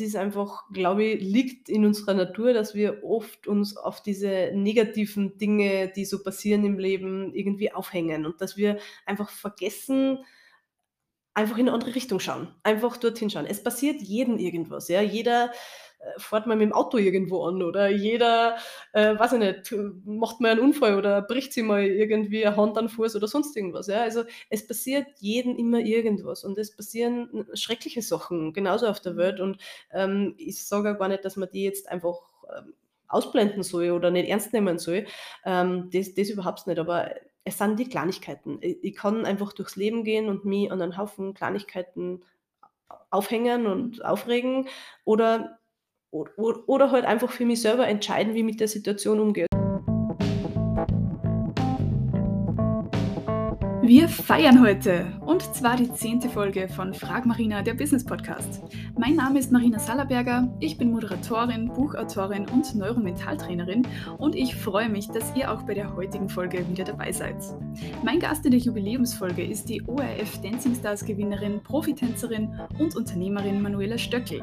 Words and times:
es 0.00 0.08
ist 0.08 0.16
einfach, 0.16 0.64
glaube 0.72 1.04
ich, 1.04 1.22
liegt 1.22 1.68
in 1.68 1.84
unserer 1.84 2.14
Natur, 2.14 2.52
dass 2.52 2.74
wir 2.74 3.04
oft 3.04 3.46
uns 3.46 3.76
auf 3.76 4.02
diese 4.02 4.52
negativen 4.54 5.38
Dinge, 5.38 5.92
die 5.94 6.04
so 6.04 6.22
passieren 6.22 6.64
im 6.64 6.78
Leben, 6.78 7.34
irgendwie 7.34 7.72
aufhängen 7.72 8.26
und 8.26 8.40
dass 8.40 8.56
wir 8.56 8.78
einfach 9.06 9.30
vergessen, 9.30 10.18
einfach 11.34 11.58
in 11.58 11.68
eine 11.68 11.74
andere 11.74 11.94
Richtung 11.94 12.20
schauen, 12.20 12.54
einfach 12.62 12.96
dorthin 12.96 13.30
schauen. 13.30 13.46
Es 13.46 13.62
passiert 13.62 14.00
jedem 14.02 14.38
irgendwas, 14.38 14.88
ja. 14.88 15.00
Jeder 15.00 15.52
fährt 16.16 16.46
mal 16.46 16.56
mit 16.56 16.66
dem 16.66 16.72
Auto 16.72 16.96
irgendwo 16.96 17.44
an 17.44 17.62
oder 17.62 17.88
jeder, 17.88 18.56
äh, 18.92 19.18
weiß 19.18 19.34
ich 19.34 19.38
nicht, 19.38 19.74
macht 20.04 20.40
mal 20.40 20.52
einen 20.52 20.60
Unfall 20.60 20.96
oder 20.96 21.22
bricht 21.22 21.52
sich 21.52 21.64
mal 21.64 21.82
irgendwie 21.82 22.44
eine 22.44 22.56
Hand 22.56 22.78
an 22.78 22.88
Fuß 22.88 23.16
oder 23.16 23.28
sonst 23.28 23.56
irgendwas. 23.56 23.86
Ja? 23.86 24.02
Also 24.02 24.24
es 24.48 24.66
passiert 24.66 25.06
jedem 25.18 25.56
immer 25.56 25.78
irgendwas 25.78 26.44
und 26.44 26.58
es 26.58 26.74
passieren 26.74 27.46
schreckliche 27.54 28.02
Sachen 28.02 28.52
genauso 28.52 28.86
auf 28.86 29.00
der 29.00 29.16
Welt 29.16 29.40
und 29.40 29.58
ähm, 29.92 30.34
ich 30.38 30.64
sage 30.64 30.92
auch 30.92 30.98
gar 30.98 31.08
nicht, 31.08 31.24
dass 31.24 31.36
man 31.36 31.50
die 31.52 31.64
jetzt 31.64 31.88
einfach 31.88 32.18
ähm, 32.56 32.74
ausblenden 33.08 33.62
soll 33.62 33.90
oder 33.90 34.10
nicht 34.10 34.28
ernst 34.28 34.52
nehmen 34.52 34.78
soll. 34.78 35.06
Ähm, 35.44 35.90
das, 35.92 36.14
das 36.14 36.30
überhaupt 36.30 36.66
nicht, 36.66 36.78
aber 36.78 37.10
es 37.44 37.58
sind 37.58 37.78
die 37.78 37.88
Kleinigkeiten. 37.88 38.58
Ich, 38.60 38.82
ich 38.82 38.94
kann 38.94 39.26
einfach 39.26 39.52
durchs 39.52 39.76
Leben 39.76 40.04
gehen 40.04 40.28
und 40.28 40.44
mich 40.44 40.70
an 40.70 40.80
einen 40.80 40.96
Haufen 40.96 41.34
Kleinigkeiten 41.34 42.22
aufhängen 43.10 43.66
und 43.66 44.04
aufregen 44.04 44.68
oder 45.04 45.59
oder, 46.10 46.68
oder 46.68 46.90
halt 46.90 47.04
einfach 47.04 47.30
für 47.30 47.44
mich 47.44 47.62
selber 47.62 47.86
entscheiden, 47.86 48.34
wie 48.34 48.40
ich 48.40 48.44
mit 48.44 48.60
der 48.60 48.68
Situation 48.68 49.20
umgehe. 49.20 49.49
Wir 53.90 54.08
feiern 54.08 54.62
heute 54.62 55.04
und 55.26 55.42
zwar 55.52 55.76
die 55.76 55.92
zehnte 55.92 56.28
Folge 56.28 56.68
von 56.68 56.94
Frag 56.94 57.26
Marina, 57.26 57.60
der 57.60 57.74
Business 57.74 58.04
Podcast. 58.04 58.62
Mein 58.96 59.16
Name 59.16 59.40
ist 59.40 59.50
Marina 59.50 59.80
Sallerberger, 59.80 60.48
ich 60.60 60.78
bin 60.78 60.92
Moderatorin, 60.92 61.66
Buchautorin 61.66 62.46
und 62.50 62.72
Neuromentaltrainerin 62.72 63.84
und 64.16 64.36
ich 64.36 64.54
freue 64.54 64.88
mich, 64.88 65.08
dass 65.08 65.34
ihr 65.34 65.50
auch 65.50 65.62
bei 65.62 65.74
der 65.74 65.96
heutigen 65.96 66.28
Folge 66.28 66.64
wieder 66.68 66.84
dabei 66.84 67.10
seid. 67.10 67.34
Mein 68.04 68.20
Gast 68.20 68.44
in 68.44 68.52
der 68.52 68.60
Jubiläumsfolge 68.60 69.44
ist 69.44 69.68
die 69.68 69.82
ORF 69.84 70.40
Dancing 70.40 70.76
Stars 70.76 71.04
Gewinnerin, 71.04 71.60
Profitänzerin 71.60 72.60
und 72.78 72.94
Unternehmerin 72.94 73.60
Manuela 73.60 73.98
Stöckel. 73.98 74.40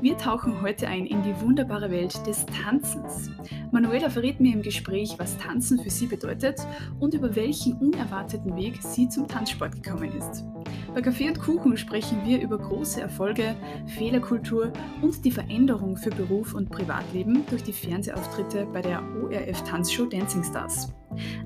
Wir 0.00 0.18
tauchen 0.18 0.62
heute 0.62 0.88
ein 0.88 1.06
in 1.06 1.22
die 1.22 1.40
wunderbare 1.40 1.92
Welt 1.92 2.26
des 2.26 2.44
Tanzens. 2.46 3.30
Manuela 3.70 4.10
verrät 4.10 4.40
mir 4.40 4.52
im 4.52 4.62
Gespräch, 4.62 5.14
was 5.18 5.38
Tanzen 5.38 5.78
für 5.78 5.90
sie 5.90 6.06
bedeutet 6.06 6.56
und 6.98 7.14
über 7.14 7.36
welchen 7.36 7.74
unerwarteten 7.74 8.56
Weg 8.56 8.79
sie 8.82 9.08
zum 9.08 9.28
Tanzsport 9.28 9.82
gekommen 9.82 10.12
ist. 10.12 10.44
Bei 10.94 11.00
Kaffee 11.00 11.28
und 11.28 11.38
Kuchen 11.38 11.76
sprechen 11.76 12.24
wir 12.24 12.40
über 12.40 12.58
große 12.58 13.00
Erfolge, 13.00 13.54
Fehlerkultur 13.86 14.72
und 15.02 15.24
die 15.24 15.30
Veränderung 15.30 15.96
für 15.96 16.10
Beruf 16.10 16.54
und 16.54 16.70
Privatleben 16.70 17.44
durch 17.48 17.62
die 17.62 17.72
Fernsehauftritte 17.72 18.66
bei 18.72 18.82
der 18.82 19.02
ORF 19.22 19.62
Tanzshow 19.62 20.06
Dancing 20.06 20.42
Stars. 20.42 20.92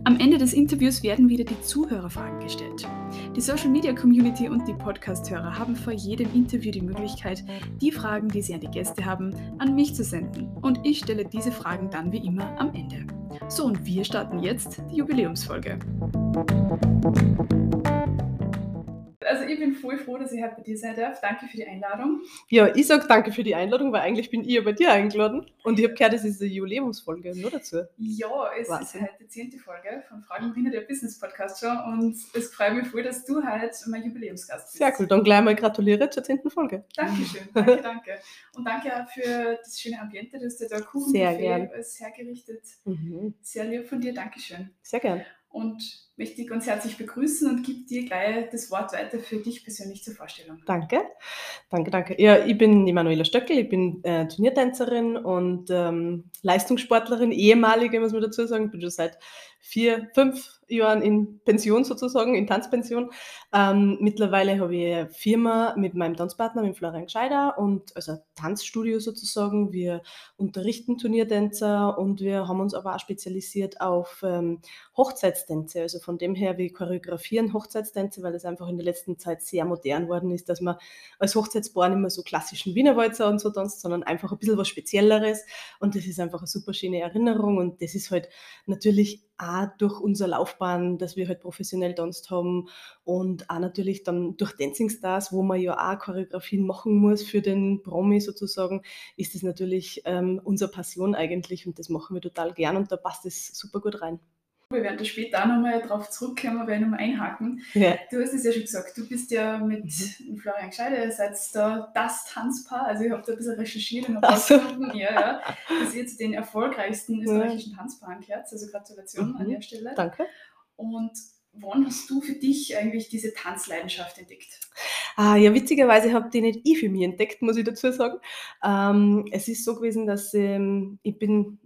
Am 0.04 0.18
Ende 0.18 0.38
des 0.38 0.52
Interviews 0.52 1.02
werden 1.02 1.28
wieder 1.28 1.44
die 1.44 1.60
Zuhörerfragen 1.60 2.40
gestellt. 2.40 2.86
Die 3.34 3.40
Social 3.40 3.70
Media 3.70 3.92
Community 3.92 4.48
und 4.48 4.66
die 4.68 4.74
Podcast-Hörer 4.74 5.58
haben 5.58 5.76
vor 5.76 5.92
jedem 5.92 6.32
Interview 6.34 6.70
die 6.70 6.82
Möglichkeit, 6.82 7.44
die 7.80 7.90
Fragen, 7.90 8.28
die 8.28 8.42
sie 8.42 8.54
an 8.54 8.60
die 8.60 8.70
Gäste 8.70 9.04
haben, 9.04 9.34
an 9.58 9.74
mich 9.74 9.94
zu 9.94 10.04
senden. 10.04 10.48
Und 10.62 10.80
ich 10.84 10.98
stelle 10.98 11.24
diese 11.24 11.52
Fragen 11.52 11.90
dann 11.90 12.12
wie 12.12 12.18
immer 12.18 12.58
am 12.60 12.74
Ende. 12.74 13.06
So, 13.48 13.64
und 13.64 13.84
wir 13.84 14.04
starten 14.04 14.40
jetzt 14.40 14.82
die 14.90 14.96
Jubiläumsfolge. 14.96 15.78
Also 19.27 19.44
ich 19.44 19.58
bin 19.58 19.75
voll 19.75 19.98
froh, 19.98 20.19
dass 20.19 20.33
ich 20.33 20.42
heute 20.42 20.55
bei 20.56 20.62
dir 20.62 20.77
sein 20.77 20.96
darf. 20.96 21.20
Danke 21.20 21.46
für 21.46 21.57
die 21.57 21.67
Einladung. 21.67 22.20
Ja, 22.48 22.74
ich 22.74 22.86
sage 22.86 23.07
danke 23.08 23.33
für 23.33 23.42
die 23.42 23.55
Einladung, 23.55 23.92
weil 23.92 24.02
eigentlich 24.02 24.30
bin 24.30 24.42
ich 24.42 24.55
ja 24.55 24.62
bei 24.62 24.73
dir 24.73 24.92
eingeladen. 24.92 25.51
Und 25.62 25.79
ich 25.79 25.85
habe 25.85 25.95
gehört, 25.95 26.14
es 26.14 26.24
ist 26.24 26.40
eine 26.40 26.51
Jubiläumsfolge, 26.51 27.34
nur 27.39 27.51
dazu. 27.51 27.83
Ja, 27.96 28.51
es 28.58 28.68
Wahnsinn. 28.68 29.02
ist 29.02 29.08
heute 29.08 29.18
die 29.20 29.29
zehnte 29.29 29.58
Folge 29.58 30.02
von 30.08 30.23
Fragen 30.23 30.48
Marina, 30.48 30.70
der 30.70 30.83
Business 30.83 31.18
Podcast 31.18 31.61
schon. 31.61 31.77
Und 31.77 32.17
es 32.34 32.55
freut 32.55 32.74
mich 32.74 32.86
voll, 32.89 33.02
dass 33.02 33.24
du 33.24 33.42
heute 33.42 33.74
mein 33.89 34.05
Jubiläumsgast 34.05 34.67
bist. 34.67 34.79
Sehr 34.79 34.92
cool, 34.98 35.07
dann 35.07 35.24
gleich 35.24 35.42
mal 35.42 35.55
gratuliere 35.55 36.11
zur 36.11 36.23
zehnten 36.23 36.51
Folge. 36.51 36.84
Dankeschön, 36.96 37.48
danke, 37.55 37.77
danke. 37.83 38.18
Und 38.57 38.64
danke 38.67 38.95
auch 38.95 39.08
für 39.08 39.58
das 39.63 39.80
schöne 39.80 40.01
Ambiente, 40.01 40.39
dass 40.39 40.58
du 40.58 40.68
da 40.68 40.80
Kuchen 40.80 41.13
Sehr 41.13 41.34
gern. 41.36 41.68
alles 41.73 41.98
hergerichtet. 42.01 42.63
Mhm. 42.84 43.34
Sehr 43.40 43.64
lieb 43.64 43.86
von 43.86 44.01
dir, 44.01 44.13
Dankeschön. 44.13 44.70
Sehr 44.83 45.01
gern 45.01 45.24
und 45.54 46.04
möchte 46.16 46.36
dich 46.36 46.48
ganz 46.48 46.66
herzlich 46.66 46.96
begrüßen 46.96 47.48
und 47.48 47.64
gebe 47.64 47.84
dir 47.86 48.04
gleich 48.04 48.50
das 48.50 48.72
Wort 48.72 48.92
weiter 48.92 49.20
für 49.20 49.36
dich 49.36 49.62
persönlich 49.62 50.02
zur 50.02 50.14
Vorstellung. 50.14 50.60
Danke, 50.66 51.02
danke, 51.70 51.92
danke. 51.92 52.20
Ja, 52.20 52.44
ich 52.44 52.58
bin 52.58 52.88
Emanuela 52.88 53.24
Stöckel, 53.24 53.58
ich 53.58 53.68
bin 53.68 54.02
äh, 54.02 54.26
Turniertänzerin 54.26 55.16
und 55.16 55.70
ähm, 55.70 56.24
Leistungssportlerin, 56.42 57.30
ehemalige, 57.30 58.00
muss 58.00 58.12
man 58.12 58.22
dazu 58.22 58.46
sagen, 58.46 58.72
bin 58.72 58.80
schon 58.80 58.90
seit 58.90 59.16
vier, 59.67 60.11
fünf 60.13 60.61
Jahren 60.69 61.01
in 61.01 61.41
Pension 61.41 61.85
sozusagen, 61.85 62.35
in 62.35 62.47
Tanzpension. 62.47 63.11
Ähm, 63.52 63.97
mittlerweile 64.01 64.61
habe 64.61 64.77
ich 64.77 64.95
eine 64.95 65.11
Firma 65.11 65.75
mit 65.77 65.95
meinem 65.95 66.17
Tanzpartner, 66.17 66.63
mit 66.63 66.77
Florian 66.77 67.07
Gscheider, 67.07 67.57
und 67.58 67.97
also 67.97 68.19
Tanzstudio 68.35 68.98
sozusagen. 69.01 69.73
Wir 69.73 70.02
unterrichten 70.36 70.98
Turniertänzer 70.98 71.97
und 71.98 72.20
wir 72.20 72.47
haben 72.47 72.61
uns 72.61 72.75
aber 72.75 72.95
auch 72.95 73.01
spezialisiert 73.01 73.80
auf 73.80 74.23
ähm, 74.23 74.61
Hochzeitstänze. 74.97 75.81
Also 75.81 75.98
von 75.98 76.19
dem 76.19 76.35
her, 76.35 76.58
wir 76.58 76.70
choreografieren 76.70 77.55
Hochzeitstänze, 77.55 78.23
weil 78.23 78.33
das 78.33 78.45
einfach 78.45 78.69
in 78.69 78.77
der 78.77 78.85
letzten 78.85 79.19
Zeit 79.19 79.42
sehr 79.42 79.64
modern 79.64 80.08
worden 80.08 80.31
ist, 80.31 80.51
dass 80.51 80.61
man 80.61 80.77
als 81.19 81.35
Hochzeitspaar 81.35 81.89
nicht 81.89 81.98
mehr 81.98 82.11
so 82.11 82.23
klassischen 82.23 82.75
Wienerwalzer 82.75 83.29
und 83.29 83.41
so 83.41 83.51
tanzt, 83.51 83.81
sondern 83.81 84.02
einfach 84.02 84.31
ein 84.31 84.39
bisschen 84.39 84.58
was 84.58 84.69
Spezielleres. 84.69 85.45
Und 85.81 85.95
das 85.95 86.05
ist 86.05 86.20
einfach 86.20 86.41
eine 86.41 86.48
super 86.48 86.75
schöne 86.75 87.01
Erinnerung 87.01 87.57
und 87.57 87.81
das 87.81 87.95
ist 87.95 88.11
halt 88.11 88.29
natürlich 88.67 89.25
auch 89.39 89.67
durch 89.78 90.00
unsere 90.00 90.30
Laufbahn, 90.30 90.98
dass 90.98 91.17
wir 91.17 91.28
halt 91.28 91.40
professionell 91.40 91.95
tanzt 91.95 92.30
haben 92.30 92.68
und 93.05 93.50
auch 93.50 93.58
natürlich 93.58 94.02
dann 94.02 94.36
durch 94.36 94.56
Dancing 94.56 94.90
Stars, 94.90 95.33
wo 95.33 95.42
man 95.42 95.61
ja 95.61 95.74
auch 95.74 95.98
Choreografien 95.98 96.67
machen 96.67 96.96
muss 96.96 97.22
für 97.22 97.42
den 97.42 97.83
Promi 97.83 98.20
sozusagen, 98.20 98.83
ist 99.17 99.34
das 99.34 99.42
natürlich 99.42 100.02
ähm, 100.05 100.40
unsere 100.45 100.70
Passion 100.70 101.14
eigentlich 101.14 101.67
und 101.67 101.78
das 101.78 101.89
machen 101.89 102.14
wir 102.14 102.20
total 102.20 102.52
gern 102.55 102.77
und 102.77 102.92
da 102.92 102.96
passt 102.96 103.27
es 103.27 103.48
super 103.58 103.80
gut 103.80 104.00
rein. 104.02 104.20
Wir 104.70 104.83
werden 104.83 104.98
da 104.98 105.05
später 105.05 105.42
auch 105.42 105.47
nochmal 105.47 105.80
darauf 105.80 106.11
zurückkommen, 106.11 106.58
aber 106.61 106.79
nochmal 106.79 107.01
einhaken. 107.01 107.63
Ja. 107.75 107.97
Du 108.11 108.20
hast 108.20 108.33
es 108.33 108.45
ja 108.45 108.52
schon 108.52 108.63
gesagt, 108.63 108.97
du 108.97 109.08
bist 109.08 109.30
ja 109.30 109.58
mit 109.58 109.85
mhm. 109.85 110.36
Florian 110.39 110.70
Gescheide, 110.70 110.97
ihr 110.97 111.13
seid 111.13 111.36
da 111.52 111.92
das 111.95 112.27
Tanzpaar, 112.27 112.86
also 112.86 113.05
ich 113.05 113.11
habe 113.11 113.23
da 113.25 113.33
ein 113.33 113.39
bisschen 113.39 113.55
recherchiert 113.55 114.08
und 114.08 114.23
habe 114.23 114.36
so. 114.36 114.55
ja, 114.95 115.13
ja, 115.13 115.41
dass 115.80 115.95
ihr 115.95 116.07
zu 116.07 116.17
den 116.17 116.35
erfolgreichsten 116.35 117.23
österreichischen 117.23 117.73
ja. 117.73 117.79
Tanzpaaren 117.79 118.20
gehört, 118.20 118.47
also 118.51 118.67
Gratulation 118.70 119.30
mhm. 119.30 119.36
an 119.36 119.48
der 119.48 119.61
Stelle. 119.61 119.92
Danke. 119.95 120.27
Und 120.77 121.13
wann 121.52 121.86
hast 121.86 122.11
du 122.11 122.20
für 122.20 122.35
dich 122.35 122.77
eigentlich 122.77 123.08
diese 123.08 123.33
Tanzleidenschaft 123.33 124.19
entdeckt? 124.19 124.61
Ah, 125.17 125.36
ja, 125.36 125.55
witzigerweise 125.55 126.13
habe 126.13 126.31
die 126.31 126.41
nicht 126.41 126.61
ich 126.64 126.81
für 126.81 126.89
mich 126.89 127.02
entdeckt, 127.02 127.42
muss 127.42 127.57
ich 127.57 127.64
dazu 127.64 127.92
sagen. 127.92 128.19
Ähm, 128.64 129.26
es 129.31 129.46
ist 129.49 129.64
so 129.64 129.76
gewesen, 129.76 130.06
dass 130.06 130.35
ähm, 130.35 130.99
ich 131.02 131.19
bin 131.19 131.61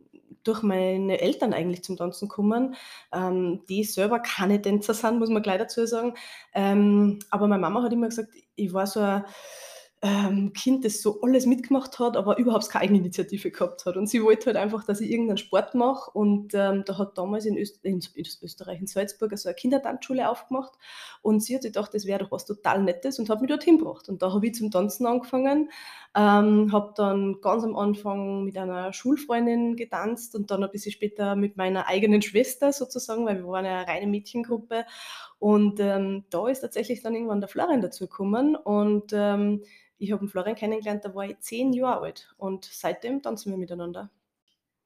durch 0.48 0.62
meine 0.62 1.20
Eltern 1.20 1.52
eigentlich 1.52 1.84
zum 1.84 1.96
Tanzen 1.96 2.28
gekommen, 2.28 2.74
ähm, 3.12 3.62
die 3.68 3.84
selber 3.84 4.18
keine 4.20 4.60
Tänzer 4.60 4.94
sind, 4.94 5.18
muss 5.18 5.28
man 5.28 5.42
gleich 5.42 5.58
dazu 5.58 5.86
sagen. 5.86 6.14
Ähm, 6.54 7.18
aber 7.30 7.46
meine 7.46 7.60
Mama 7.60 7.82
hat 7.82 7.92
immer 7.92 8.08
gesagt, 8.08 8.30
ich 8.56 8.72
war 8.72 8.86
so 8.86 9.00
ein 9.00 9.24
ähm, 10.00 10.52
Kind, 10.52 10.84
das 10.84 11.02
so 11.02 11.20
alles 11.22 11.44
mitgemacht 11.46 11.98
hat, 11.98 12.16
aber 12.16 12.38
überhaupt 12.38 12.68
keine 12.68 12.84
Eigeninitiative 12.84 13.50
gehabt 13.50 13.84
hat. 13.84 13.96
Und 13.96 14.06
sie 14.06 14.22
wollte 14.22 14.46
halt 14.46 14.56
einfach, 14.56 14.84
dass 14.84 15.00
ich 15.00 15.10
irgendeinen 15.10 15.38
Sport 15.38 15.74
mache. 15.74 16.10
Und 16.12 16.54
ähm, 16.54 16.84
da 16.86 16.98
hat 16.98 17.18
damals 17.18 17.46
in, 17.46 17.58
Öst 17.58 17.80
in, 17.82 18.00
in 18.14 18.24
Österreich, 18.42 18.80
in 18.80 18.86
Salzburg, 18.86 19.36
so 19.36 19.48
eine 19.48 19.56
Kindertanzschule 19.56 20.28
aufgemacht. 20.28 20.72
Und 21.20 21.42
sie 21.42 21.56
hat 21.56 21.62
gedacht, 21.62 21.94
das 21.94 22.06
wäre 22.06 22.20
doch 22.20 22.30
was 22.30 22.46
total 22.46 22.82
Nettes 22.82 23.18
und 23.18 23.28
hat 23.28 23.40
mich 23.40 23.48
dorthin 23.48 23.78
gebracht. 23.78 24.08
Und 24.08 24.22
da 24.22 24.32
habe 24.32 24.46
ich 24.46 24.54
zum 24.54 24.70
Tanzen 24.70 25.04
angefangen, 25.04 25.70
ähm, 26.14 26.70
habe 26.72 26.92
dann 26.96 27.40
ganz 27.40 27.64
am 27.64 27.74
Anfang 27.74 28.44
mit 28.44 28.56
einer 28.56 28.92
Schulfreundin 28.92 29.74
getanzt 29.74 30.36
und 30.36 30.50
dann 30.52 30.62
ein 30.62 30.70
bisschen 30.70 30.92
später 30.92 31.34
mit 31.34 31.56
meiner 31.56 31.88
eigenen 31.88 32.22
Schwester 32.22 32.72
sozusagen, 32.72 33.26
weil 33.26 33.38
wir 33.38 33.48
waren 33.48 33.66
eine 33.66 33.86
reine 33.86 34.06
Mädchengruppe. 34.06 34.84
Und 35.38 35.78
ähm, 35.78 36.24
da 36.30 36.48
ist 36.48 36.60
tatsächlich 36.60 37.02
dann 37.02 37.14
irgendwann 37.14 37.40
der 37.40 37.48
Florian 37.48 37.80
dazu 37.80 38.06
gekommen 38.06 38.56
und 38.56 39.12
ähm, 39.12 39.62
ich 39.98 40.12
habe 40.12 40.20
einen 40.20 40.28
Florian 40.28 40.56
kennengelernt, 40.56 41.04
da 41.04 41.14
war 41.14 41.26
ich 41.26 41.38
zehn 41.40 41.72
Jahre 41.72 42.02
alt 42.02 42.34
und 42.38 42.64
seitdem 42.64 43.22
tanzen 43.22 43.50
wir 43.50 43.58
miteinander. 43.58 44.10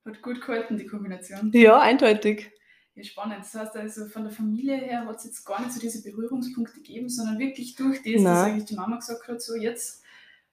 Hat 0.04 0.20
gut 0.20 0.40
gehalten, 0.40 0.76
die 0.76 0.86
Kombination. 0.86 1.50
Ja, 1.54 1.80
eindeutig. 1.80 2.50
Ja, 2.94 3.04
spannend. 3.04 3.38
Das 3.40 3.54
heißt 3.54 3.76
also, 3.76 4.06
von 4.06 4.24
der 4.24 4.32
Familie 4.32 4.76
her 4.76 5.06
hat 5.06 5.16
es 5.16 5.24
jetzt 5.24 5.44
gar 5.44 5.60
nicht 5.60 5.72
so 5.72 5.80
diese 5.80 6.02
Berührungspunkte 6.02 6.74
gegeben, 6.76 7.08
sondern 7.08 7.38
wirklich 7.38 7.74
durch 7.76 8.02
das, 8.02 8.14
Nein. 8.14 8.24
dass 8.24 8.44
eigentlich 8.44 8.64
die 8.66 8.74
Mama 8.74 8.96
gesagt 8.96 9.28
hat, 9.28 9.40
so 9.40 9.54
jetzt 9.54 10.01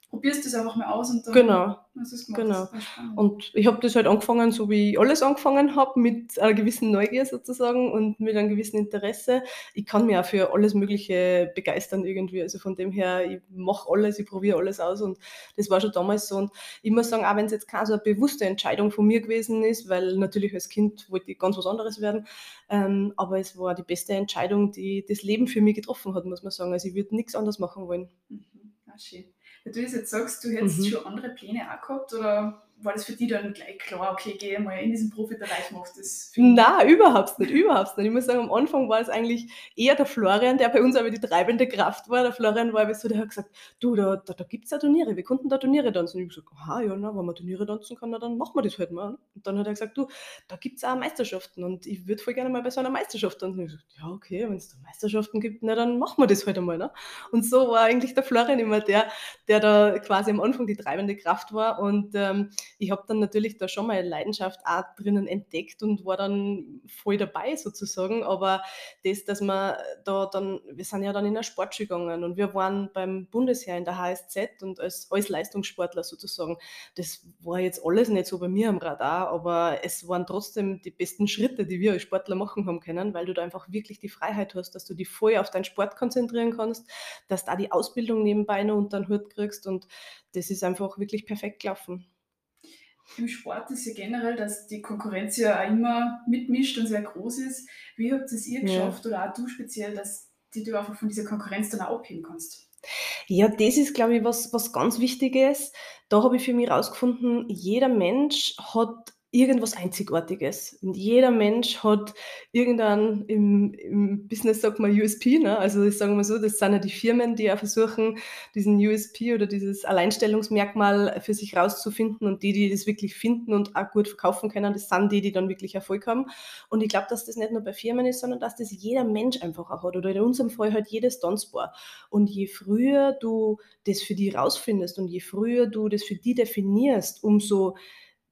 probierst 0.10 0.46
das 0.46 0.56
einfach 0.56 0.76
mal 0.76 0.88
aus 0.88 1.12
und 1.12 1.26
dann 1.28 1.34
Genau. 1.34 1.78
hast 2.00 2.12
du 2.12 2.16
es 2.16 2.26
gemacht. 2.26 2.42
Genau. 2.42 2.60
Das 2.66 2.74
ist 2.74 2.84
spannend. 2.88 3.18
Und 3.18 3.52
ich 3.54 3.68
habe 3.68 3.80
das 3.80 3.96
halt 3.96 4.08
angefangen, 4.08 4.52
so 4.52 4.70
wie 4.70 4.92
ich 4.92 5.00
alles 5.00 5.22
angefangen 5.22 5.76
habe, 5.76 6.00
mit 6.00 6.40
einer 6.40 6.54
gewissen 6.56 6.92
Neugier 6.92 7.26
sozusagen 7.26 7.92
und 7.92 8.20
mit 8.20 8.36
einem 8.36 8.50
gewissen 8.50 8.78
Interesse. 8.78 9.44
Ich 9.76 9.86
kann 9.86 10.06
mich 10.08 10.18
auch 10.18 10.26
für 10.26 10.52
alles 10.54 10.74
Mögliche 10.74 11.52
begeistern 11.54 12.06
irgendwie. 12.06 12.42
Also 12.42 12.58
von 12.58 12.76
dem 12.76 12.92
her, 12.92 13.30
ich 13.30 13.42
mache 13.50 13.88
alles, 13.92 14.18
ich 14.18 14.26
probiere 14.26 14.58
alles 14.58 14.80
aus 14.80 15.02
und 15.02 15.20
das 15.58 15.70
war 15.70 15.80
schon 15.80 15.92
damals 15.92 16.28
so. 16.28 16.38
Und 16.38 16.52
ich 16.82 16.92
muss 16.92 17.10
sagen, 17.10 17.24
auch 17.26 17.36
wenn 17.36 17.46
es 17.46 17.52
jetzt 17.52 17.68
keine 17.68 17.86
so 17.86 17.94
eine 17.94 18.02
bewusste 18.02 18.46
Entscheidung 18.46 18.92
von 18.92 19.06
mir 19.06 19.22
gewesen 19.22 19.64
ist, 19.64 19.90
weil 19.90 20.18
natürlich 20.18 20.54
als 20.56 20.70
Kind 20.70 21.10
wollte 21.12 21.30
ich 21.32 21.38
ganz 21.38 21.56
was 21.58 21.68
anderes 21.68 22.02
werden, 22.02 22.26
ähm, 22.70 23.14
aber 23.16 23.40
es 23.40 23.58
war 23.58 23.76
die 23.76 23.84
beste 23.84 24.14
Entscheidung, 24.14 24.72
die 24.72 25.06
das 25.08 25.22
Leben 25.22 25.48
für 25.48 25.62
mich 25.62 25.76
getroffen 25.76 26.16
hat, 26.16 26.26
muss 26.26 26.42
man 26.42 26.52
sagen. 26.52 26.74
Also 26.74 26.88
ich 26.88 26.96
würde 26.96 27.16
nichts 27.16 27.36
anderes 27.36 27.60
machen 27.60 27.88
wollen. 27.88 28.10
Mhm. 28.30 28.44
Ah, 28.88 28.98
schön. 28.98 29.26
Wenn 29.64 29.74
du 29.74 29.82
das 29.84 29.94
jetzt 29.94 30.10
sagst, 30.12 30.44
du 30.44 30.50
hättest 30.50 30.80
Mhm. 30.80 30.86
schon 30.86 31.06
andere 31.06 31.30
Pläne 31.30 31.62
auch 31.72 31.82
gehabt 31.86 32.14
oder 32.14 32.62
war 32.82 32.94
das 32.94 33.06
für 33.06 33.14
dich 33.14 33.30
dann 33.30 33.54
gleich 33.54 33.78
klar, 33.80 34.12
okay, 34.14 34.38
gehe 34.38 34.60
mal 34.60 34.78
in 34.80 34.92
diesen 34.92 35.10
Profibereich, 35.10 35.72
mach 35.72 35.88
das 35.96 36.32
Na, 36.36 36.86
überhaupt 36.86 37.38
nicht, 37.40 37.52
überhaupt 37.52 37.98
nicht. 37.98 38.08
Ich 38.08 38.14
muss 38.14 38.26
sagen, 38.26 38.40
am 38.40 38.52
Anfang 38.52 38.88
war 38.90 39.00
es 39.02 39.10
eigentlich 39.10 39.52
eher 39.76 39.96
der 39.96 40.06
Florian, 40.06 40.58
der 40.58 40.70
bei 40.70 40.82
uns 40.82 40.96
aber 40.96 41.10
die 41.10 41.20
treibende 41.20 41.68
Kraft 41.68 42.10
war. 42.10 42.24
Der 42.24 42.32
Florian 42.32 42.74
war 42.74 42.82
aber 42.82 42.94
so, 42.94 43.08
der 43.08 43.20
hat 43.20 43.30
gesagt, 43.30 43.50
du, 43.80 43.96
da, 43.96 44.16
da, 44.16 44.34
da 44.34 44.44
gibt 44.44 44.66
es 44.66 44.72
ja 44.72 44.78
Turniere, 44.78 45.16
wir 45.16 45.24
konnten 45.24 45.50
da 45.50 45.58
Turniere 45.58 45.92
tanzen. 45.92 46.18
Und 46.18 46.24
ich 46.24 46.38
habe 46.38 46.44
gesagt, 46.44 46.62
aha, 46.62 46.82
ja, 46.82 46.96
na, 46.96 47.16
wenn 47.16 47.26
man 47.26 47.36
Turniere 47.36 47.66
tanzen 47.66 47.98
kann, 47.98 48.12
na, 48.12 48.20
dann 48.20 48.38
machen 48.38 48.54
wir 48.56 48.62
das 48.62 48.78
halt 48.78 48.92
mal. 48.92 49.18
Und 49.36 49.48
dann 49.48 49.58
hat 49.58 49.68
er 49.68 49.74
gesagt, 49.74 49.98
du, 49.98 50.08
da 50.48 50.56
gibt 50.56 50.78
es 50.78 50.84
auch 50.84 50.96
Meisterschaften 50.96 51.64
und 51.64 51.86
ich 51.86 52.08
würde 52.08 52.24
voll 52.24 52.34
gerne 52.34 52.50
mal 52.50 52.62
bei 52.62 52.70
so 52.70 52.80
einer 52.80 52.90
Meisterschaft 52.90 53.40
tanzen. 53.40 53.60
Und 53.60 53.66
ich 53.66 53.72
habe 53.74 53.84
gesagt, 53.84 54.02
ja, 54.02 54.08
okay, 54.08 54.50
wenn 54.50 54.58
es 54.58 54.70
da 54.70 54.78
Meisterschaften 54.84 55.42
gibt, 55.42 55.64
na, 55.64 55.76
dann 55.76 56.00
machen 56.00 56.22
wir 56.22 56.28
das 56.28 56.46
halt 56.46 56.58
einmal. 56.58 56.78
Ne? 56.78 56.92
Und 57.32 57.46
so 57.46 57.70
war 57.70 57.82
eigentlich 57.82 58.14
der 58.14 58.24
Florian 58.24 58.60
immer 58.60 58.80
der, 58.80 59.08
der 59.48 59.60
da 59.60 60.00
quasi 60.00 60.32
am 60.32 60.40
Anfang 60.40 60.66
die 60.68 60.76
treibende 60.78 61.18
Kraft 61.18 61.54
war. 61.54 61.80
Und 61.80 62.12
ähm, 62.16 62.52
ich 62.78 62.92
habe 62.92 63.04
dann 63.08 63.20
natürlich 63.20 63.58
da 63.58 63.68
schon 63.68 63.88
meine 63.88 64.08
Leidenschaft 64.08 64.60
auch 64.66 64.84
drinnen 64.98 65.28
entdeckt 65.28 65.84
und 65.84 66.06
war 66.06 66.18
dann 66.18 66.82
voll 66.88 67.18
dabei 67.18 67.56
sozusagen. 67.56 68.24
Aber 68.24 68.62
das, 69.04 69.26
dass 69.26 69.42
man 69.42 69.76
da 70.06 70.28
dann, 70.28 70.60
wir 70.72 70.86
sind 70.86 71.04
ja 71.04 71.14
dann 71.14 71.26
in 71.26 71.36
eine 71.36 71.44
Sportschule 71.44 71.88
gegangen 71.88 72.24
und 72.24 72.38
wir 72.38 72.54
waren 72.54 72.90
beim 72.94 73.28
Bundesheer 73.28 73.78
in 73.78 73.86
der 73.86 73.98
HSZ 73.98 74.62
und 74.62 74.80
als, 74.80 75.12
als 75.12 75.30
Leistungssportler 75.30 76.04
sozusagen. 76.04 76.58
Das 76.96 77.26
war 77.42 77.60
jetzt 77.60 77.82
alles 77.86 78.10
nicht 78.10 78.28
so 78.28 78.40
bei 78.40 78.48
mir 78.48 78.70
am 78.70 78.78
Radar, 78.78 79.30
aber 79.30 79.80
es 79.84 80.08
waren 80.08 80.26
trotzdem 80.26 80.82
die 80.82 80.92
besten 80.92 81.28
Schritte, 81.28 81.66
die 81.66 81.80
wir 81.80 81.94
als 81.94 82.02
Sportler 82.02 82.36
machen 82.36 82.66
haben 82.66 82.80
können, 82.80 83.14
weil 83.14 83.26
du 83.26 83.34
da 83.34 83.42
einfach 83.42 83.72
wirklich 83.72 84.00
die 84.00 84.10
Freiheit 84.10 84.56
hast, 84.56 84.72
dass 84.72 84.86
du 84.86 84.94
dich 84.94 85.10
voll 85.10 85.38
auf 85.38 85.50
deinen 85.50 85.64
Sport 85.64 85.96
konzentrieren 85.96 86.56
kannst, 86.56 86.90
dass 87.28 87.48
auch 87.48 87.58
die 87.58 87.72
Ausbildung 87.72 88.24
nebenbei 88.24 88.64
noch 88.64 88.78
unter 88.78 89.00
den 89.00 89.10
Hut 89.10 89.30
kriegst 89.30 89.68
und 89.68 89.88
das 90.34 90.50
ist 90.50 90.64
einfach 90.64 90.98
wirklich 91.00 91.26
perfekt 91.26 91.62
gelaufen. 91.62 92.06
Im 93.18 93.28
Sport 93.28 93.70
ist 93.72 93.86
ja 93.86 93.94
generell, 93.94 94.36
dass 94.36 94.68
die 94.68 94.82
Konkurrenz 94.82 95.38
ja 95.38 95.62
auch 95.62 95.68
immer 95.68 96.22
mitmischt 96.28 96.78
und 96.78 96.88
sehr 96.88 97.02
groß 97.02 97.40
ist. 97.40 97.68
Wie 97.98 98.14
habt 98.14 98.32
es 98.32 98.48
ihr 98.48 98.62
Ja. 98.62 98.66
geschafft 98.66 99.06
oder 99.06 99.30
auch 99.30 99.34
du 99.34 99.48
speziell, 99.48 99.94
dass 99.96 100.30
die 100.54 100.64
du 100.64 100.78
einfach 100.78 100.98
von 100.98 101.10
dieser 101.10 101.26
Konkurrenz 101.26 101.70
dann 101.70 101.82
auch 101.82 102.00
abheben 102.00 102.24
kannst? 102.24 102.68
Ja, 103.28 103.48
das 103.50 103.78
ist, 103.78 103.94
glaube 103.94 104.16
ich, 104.18 104.24
was, 104.24 104.54
was 104.54 104.72
ganz 104.72 105.00
Wichtiges. 105.00 105.74
Da 106.08 106.24
habe 106.24 106.38
ich 106.38 106.44
für 106.44 106.54
mich 106.54 106.70
herausgefunden, 106.70 107.46
jeder 107.50 107.90
Mensch 107.90 108.56
hat 108.58 109.14
irgendwas 109.32 109.78
Einzigartiges. 109.78 110.80
Und 110.82 110.98
jeder 110.98 111.30
Mensch 111.30 111.84
hat 111.84 112.16
irgendein, 112.52 113.26
im, 113.28 113.74
im 113.76 114.28
Business 114.28 114.62
sagt 114.62 114.80
man 114.80 115.00
USP, 115.00 115.38
ne? 115.38 115.58
also 115.58 115.84
ich 115.84 115.98
sage 115.98 116.14
mal 116.14 116.24
so, 116.24 116.40
das 116.40 116.58
sind 116.58 116.74
ja 116.74 116.80
die 116.80 116.90
Firmen, 116.90 117.36
die 117.36 117.52
auch 117.52 117.60
versuchen, 117.60 118.18
diesen 118.56 118.78
USP 118.78 119.36
oder 119.36 119.46
dieses 119.46 119.86
Alleinstellungsmerkmal 119.86 121.22
für 121.22 121.36
sich 121.36 121.56
rauszufinden 121.56 122.28
und 122.28 122.42
die, 122.42 122.54
die 122.54 122.72
das 122.72 122.88
wirklich 122.88 123.16
finden 123.16 123.54
und 123.54 123.76
auch 123.76 123.92
gut 123.92 124.08
verkaufen 124.08 124.50
können, 124.50 124.74
das 124.74 124.90
sind 124.90 125.12
die, 125.12 125.22
die 125.22 125.32
dann 125.32 125.48
wirklich 125.48 125.76
Erfolg 125.76 126.08
haben. 126.08 126.26
Und 126.70 126.82
ich 126.82 126.90
glaube, 126.90 127.08
dass 127.10 127.26
das 127.26 127.36
nicht 127.36 127.52
nur 127.52 127.62
bei 127.62 127.74
Firmen 127.74 128.08
ist, 128.08 128.22
sondern 128.22 128.40
dass 128.40 128.56
das 128.56 128.72
jeder 128.72 129.04
Mensch 129.04 129.42
einfach 129.44 129.70
auch 129.70 129.84
hat 129.84 129.96
oder 129.96 130.10
in 130.10 130.22
unserem 130.22 130.50
Fall 130.50 130.74
halt 130.74 130.88
jedes 130.88 131.20
Tanzbar. 131.20 131.76
Und 132.10 132.32
je 132.32 132.48
früher 132.48 133.16
du 133.20 133.58
das 133.86 134.02
für 134.02 134.16
dich 134.16 134.36
rausfindest 134.36 134.98
und 134.98 135.08
je 135.08 135.20
früher 135.20 135.68
du 135.68 135.88
das 135.88 136.04
für 136.04 136.16
dich 136.16 136.36
definierst, 136.36 137.24
umso 137.24 137.76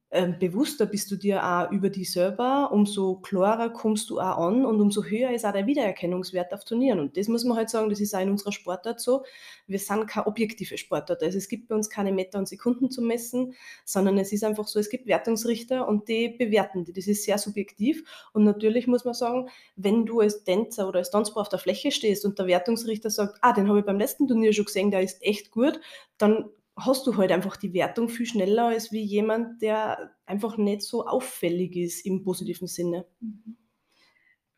ähm, 0.09 0.39
bewusster 0.39 0.86
bist 0.86 1.12
du 1.12 1.18
dir 1.18 1.44
auch 1.44 1.69
über 1.71 1.89
dich 1.89 2.13
selber, 2.13 2.71
umso 2.71 3.15
klarer 3.15 3.69
kommst 3.69 4.09
du 4.09 4.21
auch 4.21 4.38
an 4.38 4.65
und 4.65 4.80
umso 4.80 5.04
höher 5.04 5.31
ist 5.31 5.45
auch 5.45 5.51
der 5.51 5.68
Wiedererkennungswert 5.68 6.54
auf 6.54 6.63
Turnieren. 6.63 7.00
Und 7.00 7.18
das 7.18 7.27
muss 7.27 7.44
man 7.44 7.57
halt 7.57 7.69
sagen, 7.69 7.89
das 7.89 8.00
ist 8.00 8.15
auch 8.15 8.21
in 8.21 8.30
unserer 8.30 8.54
Sportart 8.54 9.01
so. 9.01 9.25
Wir 9.68 9.80
sind 9.80 10.07
keine 10.07 10.27
objektive 10.27 10.77
Sportart. 10.77 11.21
Also 11.21 11.38
es 11.38 11.50
gibt 11.50 11.68
bei 11.68 11.75
uns 11.75 11.89
keine 11.89 12.13
Meter 12.13 12.39
und 12.39 12.48
Sekunden 12.48 12.89
zu 12.89 13.01
messen, 13.01 13.54
sondern 13.83 14.18
es 14.18 14.31
ist 14.31 14.45
einfach 14.45 14.68
so, 14.68 14.80
es 14.80 14.89
gibt 14.89 15.07
Wertungsrichter 15.07 15.86
und 15.86 16.07
die 16.07 16.30
bewerten 16.30 16.86
die. 16.86 16.94
Das 16.94 17.07
ist 17.07 17.25
sehr 17.25 17.38
subjektiv. 17.38 18.04
Und 18.31 18.45
natürlich 18.45 18.88
muss 18.88 19.04
man 19.04 19.13
sagen, 19.13 19.50
wenn 19.75 20.06
du 20.06 20.21
als 20.21 20.45
Tänzer 20.45 20.88
oder 20.88 21.00
als 21.00 21.12
Tanzbauer 21.12 21.42
auf 21.42 21.50
der 21.50 21.59
Fläche 21.59 21.92
stehst 21.92 22.24
und 22.24 22.39
der 22.39 22.48
Wertungsrichter 22.48 23.09
sagt, 23.09 23.39
ah, 23.42 23.51
den 23.51 23.68
habe 23.68 23.80
ich 23.80 23.86
beim 23.86 24.00
letzten 24.00 24.25
Turnier 24.25 24.54
schon 24.54 24.65
gesehen, 24.65 24.89
der 24.89 25.01
ist 25.01 25.21
echt 25.21 25.51
gut, 25.51 25.81
dann 26.18 26.45
hast 26.77 27.07
du 27.07 27.18
halt 27.18 27.31
einfach 27.31 27.57
die 27.57 27.74
Wertung 27.74 28.07
viel 28.07 28.25
schneller 28.25 28.68
als 28.68 28.91
wie 28.91 29.01
jemand, 29.01 29.62
der 29.62 30.15
einfach 30.25 30.57
nicht 30.57 30.83
so 30.83 31.06
auffällig 31.06 31.75
ist 31.75 32.06
im 32.06 32.24
positiven 32.24 32.68
Sinne. 32.68 33.06
Mhm. 33.19 33.57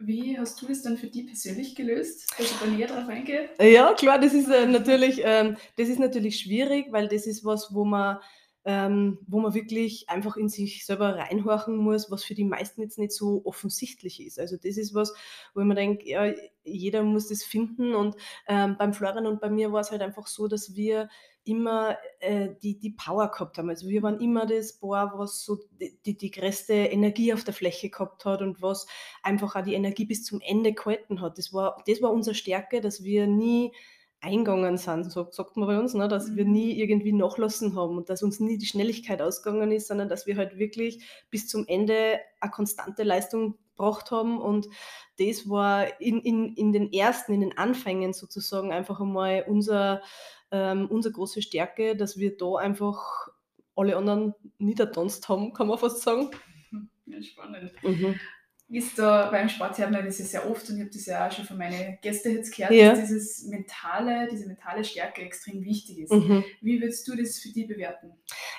Wie 0.01 0.39
hast 0.39 0.61
du 0.61 0.65
das 0.65 0.81
dann 0.81 0.97
für 0.97 1.07
dich 1.07 1.25
persönlich 1.25 1.75
gelöst? 1.75 2.31
Dass 2.37 2.51
ich 2.51 2.57
da 2.57 2.67
näher 2.67 2.87
drauf 2.87 3.09
eingehe? 3.09 3.49
Ja, 3.59 3.93
klar, 3.93 4.17
das 4.17 4.33
ist 4.33 4.47
äh, 4.47 4.65
natürlich, 4.65 5.21
ähm, 5.25 5.57
das 5.75 5.89
ist 5.89 5.99
natürlich 5.99 6.39
schwierig, 6.39 6.87
weil 6.91 7.09
das 7.09 7.27
ist 7.27 7.43
was, 7.43 7.73
wo 7.73 7.83
man, 7.83 8.19
ähm, 8.63 9.19
wo 9.27 9.41
man 9.41 9.53
wirklich 9.53 10.07
einfach 10.07 10.37
in 10.37 10.47
sich 10.47 10.85
selber 10.85 11.15
reinhorchen 11.17 11.75
muss, 11.75 12.09
was 12.09 12.23
für 12.23 12.33
die 12.33 12.45
meisten 12.45 12.81
jetzt 12.81 12.97
nicht 12.97 13.11
so 13.11 13.41
offensichtlich 13.43 14.25
ist. 14.25 14.39
Also 14.39 14.55
das 14.55 14.77
ist 14.77 14.93
was, 14.93 15.13
wo 15.53 15.61
mir 15.65 15.75
denke, 15.75 16.07
ja, 16.07 16.33
jeder 16.63 17.03
muss 17.03 17.27
das 17.27 17.43
finden. 17.43 17.93
Und 17.93 18.15
ähm, 18.47 18.77
beim 18.79 18.93
Florian 18.93 19.27
und 19.27 19.41
bei 19.41 19.49
mir 19.49 19.73
war 19.73 19.81
es 19.81 19.91
halt 19.91 20.01
einfach 20.01 20.27
so, 20.27 20.47
dass 20.47 20.75
wir 20.77 21.09
immer 21.45 21.97
äh, 22.19 22.49
die, 22.61 22.79
die 22.79 22.91
Power 22.91 23.29
gehabt 23.31 23.57
haben. 23.57 23.69
Also 23.69 23.87
wir 23.87 24.03
waren 24.03 24.19
immer 24.19 24.45
das 24.45 24.79
Paar, 24.79 25.17
was 25.17 25.43
so 25.43 25.57
die, 25.79 25.99
die, 26.05 26.17
die 26.17 26.31
größte 26.31 26.73
Energie 26.73 27.33
auf 27.33 27.43
der 27.43 27.53
Fläche 27.53 27.89
gehabt 27.89 28.25
hat 28.25 28.41
und 28.41 28.61
was 28.61 28.85
einfach 29.23 29.55
auch 29.55 29.63
die 29.63 29.73
Energie 29.73 30.05
bis 30.05 30.23
zum 30.23 30.41
Ende 30.41 30.73
gehalten 30.73 31.21
hat. 31.21 31.37
Das 31.37 31.53
war, 31.53 31.83
das 31.87 32.01
war 32.01 32.11
unsere 32.11 32.35
Stärke, 32.35 32.81
dass 32.81 33.03
wir 33.03 33.27
nie 33.27 33.71
eingegangen 34.21 34.77
sind, 34.77 35.11
so 35.11 35.27
sagt 35.31 35.55
man 35.55 35.67
bei 35.67 35.79
uns, 35.79 35.93
ne? 35.93 36.07
dass 36.07 36.35
wir 36.35 36.45
Mhm. 36.45 36.51
nie 36.51 36.79
irgendwie 36.79 37.13
nachlassen 37.13 37.75
haben 37.75 37.97
und 37.97 38.09
dass 38.09 38.21
uns 38.21 38.39
nie 38.39 38.57
die 38.57 38.65
Schnelligkeit 38.65 39.21
ausgegangen 39.21 39.71
ist, 39.71 39.87
sondern 39.87 40.09
dass 40.09 40.27
wir 40.27 40.35
halt 40.35 40.57
wirklich 40.57 41.05
bis 41.29 41.47
zum 41.47 41.65
Ende 41.67 42.19
eine 42.41 42.51
konstante 42.51 43.03
Leistung 43.03 43.57
gebracht 43.77 44.11
haben 44.11 44.41
und 44.41 44.67
das 45.17 45.49
war 45.49 46.01
in, 46.01 46.19
in, 46.21 46.53
in 46.55 46.73
den 46.73 46.91
ersten, 46.91 47.33
in 47.33 47.41
den 47.41 47.57
Anfängen 47.57 48.11
sozusagen 48.13 48.73
einfach 48.73 48.99
einmal 48.99 49.45
unser, 49.47 50.01
ähm, 50.51 50.87
unsere 50.87 51.13
große 51.13 51.41
Stärke, 51.41 51.95
dass 51.95 52.17
wir 52.17 52.37
da 52.37 52.55
einfach 52.55 53.29
alle 53.75 53.95
anderen 53.95 54.35
niedertanzt 54.57 55.29
haben, 55.29 55.53
kann 55.53 55.67
man 55.67 55.77
fast 55.77 56.01
sagen. 56.01 56.31
Ja, 57.11 57.23
spannend. 57.23 57.73
Mhm. 57.81 58.19
Ist 58.71 58.99
da 58.99 59.31
beim 59.31 59.49
Sport 59.49 59.79
hört 59.79 59.89
man 59.91 60.05
das 60.05 60.19
ja 60.19 60.25
sehr 60.25 60.47
oft 60.49 60.69
und 60.69 60.75
ich 60.75 60.81
habe 60.81 60.91
das 60.93 61.05
ja 61.07 61.27
auch 61.27 61.31
schon 61.31 61.43
von 61.45 61.57
meinen 61.57 61.97
Gästen 62.03 62.35
jetzt 62.35 62.55
gehört, 62.55 62.71
Ja. 62.71 62.91
dass 62.91 62.99
dieses 63.01 63.43
mentale, 63.47 64.27
diese 64.31 64.45
mentale 64.47 64.83
Stärke 64.83 65.21
extrem 65.21 65.63
wichtig 65.65 65.99
ist. 66.01 66.11
Mhm. 66.11 66.43
Wie 66.61 66.79
würdest 66.79 67.07
du 67.07 67.15
das 67.15 67.39
für 67.39 67.49
dich 67.49 67.67
bewerten? 67.67 68.11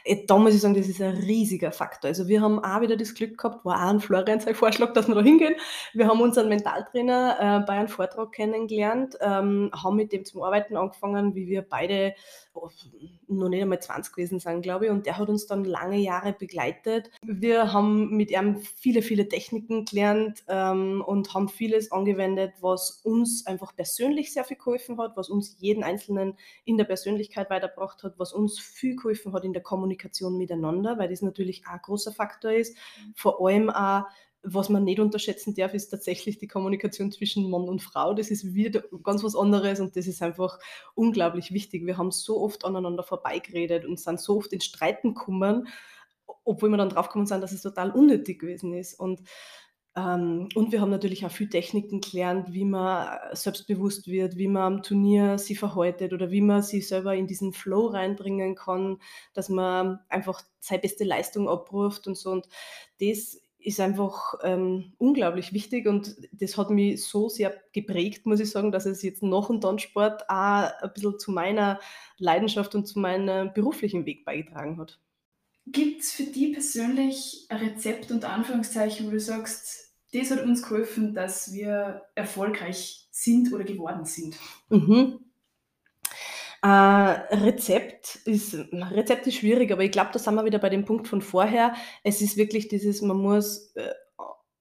Äh, 0.05 0.25
Da 0.27 0.37
muss 0.37 0.55
ich 0.55 0.61
sagen, 0.61 0.75
das 0.75 0.89
ist 0.89 1.01
ein 1.01 1.15
riesiger 1.17 1.71
Faktor. 1.71 2.09
Also 2.09 2.27
wir 2.27 2.41
haben 2.41 2.59
auch 2.59 2.81
wieder 2.81 2.97
das 2.97 3.15
Glück 3.15 3.39
gehabt, 3.39 3.65
war 3.65 3.77
auch 3.77 3.91
ein 3.91 4.01
Florian 4.01 4.41
sein 4.41 4.57
Vorschlag, 4.57 4.93
dass 4.95 5.07
wir 5.07 5.15
da 5.15 5.23
hingehen. 5.23 5.55
Wir 5.93 6.09
haben 6.09 6.21
unseren 6.21 6.49
Mentaltrainer 6.49 7.37
äh, 7.63 7.67
bei 7.67 7.75
einem 7.75 7.89
Vortrag 7.89 8.33
kennengelernt, 8.33 9.17
ähm, 9.21 9.71
haben 9.73 9.95
mit 9.97 10.13
dem 10.13 10.25
zum 10.25 10.43
Arbeiten 10.43 10.77
angefangen, 10.77 11.37
wie 11.37 11.47
wir 11.47 11.63
beide 11.63 12.15
noch 13.29 13.49
nicht 13.49 13.63
einmal 13.63 13.81
20 13.81 14.15
gewesen 14.15 14.41
sind, 14.41 14.63
glaube 14.63 14.87
ich. 14.87 14.91
Und 14.91 15.07
der 15.07 15.19
hat 15.19 15.29
uns 15.29 15.47
dann 15.47 15.65
lange 15.65 15.99
Jahre 15.99 16.33
begleitet. 16.33 17.11
Wir 17.23 17.73
haben 17.73 18.17
mit 18.17 18.31
ihm 18.31 18.61
viele, 18.77 19.03
viele 19.03 19.29
Techniken 19.29 19.85
gelernt 19.85 20.45
ähm, 20.49 21.03
und 21.07 21.33
haben 21.35 21.49
vieles 21.49 21.93
angewendet, 21.93 22.53
was 22.61 23.01
uns 23.05 23.47
einfach 23.47 23.75
persönlich 23.75 24.33
sehr 24.33 24.45
viel 24.45 24.57
geholfen 24.57 24.99
hat, 24.99 25.17
was 25.17 25.31
uns 25.31 25.57
jeden 25.59 25.85
Einzelnen 25.85 26.37
in 26.65 26.77
der 26.77 26.85
Persönlichkeit 26.85 27.51
weitergebracht 27.51 28.03
hat, 28.03 28.19
was 28.19 28.33
uns 28.33 28.59
viel 28.59 28.97
geholfen 28.97 29.33
hat 29.33 29.45
in 29.45 29.53
der 29.53 29.63
Kommunikation 29.63 30.37
miteinander, 30.37 30.99
weil 30.99 31.09
das 31.09 31.23
natürlich 31.23 31.67
auch 31.67 31.73
ein 31.73 31.81
großer 31.83 32.13
Faktor 32.13 32.53
ist. 32.53 32.77
Vor 33.15 33.47
allem 33.47 33.71
auch, 33.71 34.05
was 34.43 34.69
man 34.69 34.85
nicht 34.85 35.01
unterschätzen 35.01 35.55
darf, 35.55 35.75
ist 35.75 35.89
tatsächlich 35.91 36.39
die 36.39 36.49
Kommunikation 36.49 37.13
zwischen 37.13 37.51
Mann 37.51 37.69
und 37.69 37.83
Frau. 37.83 38.15
Das 38.15 38.31
ist 38.31 38.55
wieder 38.55 38.83
ganz 39.03 39.23
was 39.23 39.37
anderes 39.37 39.81
und 39.81 39.97
das 39.97 40.07
ist 40.07 40.23
einfach 40.23 40.59
unglaublich 40.95 41.53
wichtig. 41.53 41.87
Wir 41.87 41.99
haben 41.99 42.11
so 42.11 42.41
oft 42.41 42.65
aneinander 42.65 43.03
vorbeigeredet 43.03 43.85
und 43.85 44.01
sind 44.01 44.21
so 44.21 44.39
oft 44.39 44.53
in 44.53 44.61
Streiten 44.61 45.15
gekommen, 45.15 45.69
obwohl 46.45 46.71
wir 46.71 46.77
dann 46.79 46.89
draufgekommen 46.89 47.27
sind, 47.27 47.43
dass 47.43 47.53
es 47.53 47.63
total 47.63 47.91
unnötig 47.91 48.41
gewesen 48.41 48.73
ist. 48.75 48.99
Und 48.99 49.23
Ähm, 49.97 50.49
und 50.55 50.71
wir 50.71 50.81
haben 50.81 50.91
natürlich 50.91 51.27
auch 51.27 51.33
viel 51.33 51.49
Techniken 51.49 52.01
gelernt, 52.01 52.53
wie 52.53 52.65
man 52.65 53.19
selbstbewusst 53.33 54.07
wird, 54.07 54.37
wie 54.37 54.47
man 54.47 54.75
am 54.75 54.83
Turnier 54.85 55.37
sich 55.37 55.59
verhaltet 55.59 56.13
oder 56.13 56.31
wie 56.31 56.41
man 56.43 56.63
sich 56.63 56.87
selber 56.87 57.17
in 57.17 57.27
diesen 57.27 57.53
Flow 57.53 57.89
reinbringen 57.89 58.55
kann, 58.55 59.01
dass 59.35 59.49
man 59.49 59.99
einfach 60.09 60.43
seine 60.61 60.81
beste 60.81 61.03
Leistung 61.05 61.49
abruft 61.49 62.07
und 62.07 62.17
so. 62.17 62.31
Und 62.31 62.47
das 63.01 63.41
ist 63.63 63.81
einfach 63.81 64.35
ähm, 64.43 64.93
unglaublich 64.99 65.53
wichtig 65.53 65.87
und 65.87 66.17
das 66.33 66.57
hat 66.57 66.71
mich 66.71 67.05
so 67.05 67.29
sehr 67.29 67.55
geprägt, 67.73 68.27
muss 68.27 68.41
ich 68.41 68.51
sagen, 68.51 68.73
dass 68.73 68.87
es 68.87 69.03
jetzt 69.03 69.23
nach 69.23 69.49
und 69.49 69.65
dann 69.65 69.79
Sport 69.79 70.29
auch 70.29 70.71
ein 70.81 70.93
bisschen 70.95 71.19
zu 71.19 71.33
meiner 71.33 71.81
Leidenschaft 72.19 72.75
und 72.75 72.87
zu 72.87 72.99
meinem 72.99 73.53
beruflichen 73.53 74.07
Weg 74.07 74.25
beigetragen 74.25 74.79
hat. 74.79 74.99
Gibt 75.67 76.03
es 76.03 76.13
für 76.13 76.25
dich 76.25 76.53
persönlich 76.53 77.47
ein 77.49 77.59
Rezept 77.59 78.11
unter 78.11 78.31
Anführungszeichen, 78.31 79.07
wo 79.07 79.11
du 79.11 79.21
sagst, 79.21 79.95
das 80.13 80.31
hat 80.31 80.43
uns 80.43 80.63
geholfen, 80.63 81.15
dass 81.15 81.53
wir 81.53 82.03
erfolgreich 82.15 83.09
sind 83.11 83.53
oder 83.53 83.65
geworden 83.65 84.05
sind? 84.05 84.37
Mhm. 84.69 85.21
Äh, 86.63 86.67
Rezept 86.69 88.17
ist 88.27 88.55
Rezept 88.73 89.27
ist 89.27 89.37
schwierig, 89.37 89.73
aber 89.73 89.83
ich 89.83 89.93
glaube, 89.93 90.11
da 90.13 90.19
sind 90.19 90.35
wir 90.35 90.45
wieder 90.45 90.59
bei 90.59 90.69
dem 90.69 90.85
Punkt 90.85 91.09
von 91.09 91.23
vorher. 91.23 91.75
Es 92.03 92.21
ist 92.21 92.37
wirklich 92.37 92.69
dieses, 92.69 93.01
man 93.01 93.17
muss 93.17 93.73
äh, 93.77 93.93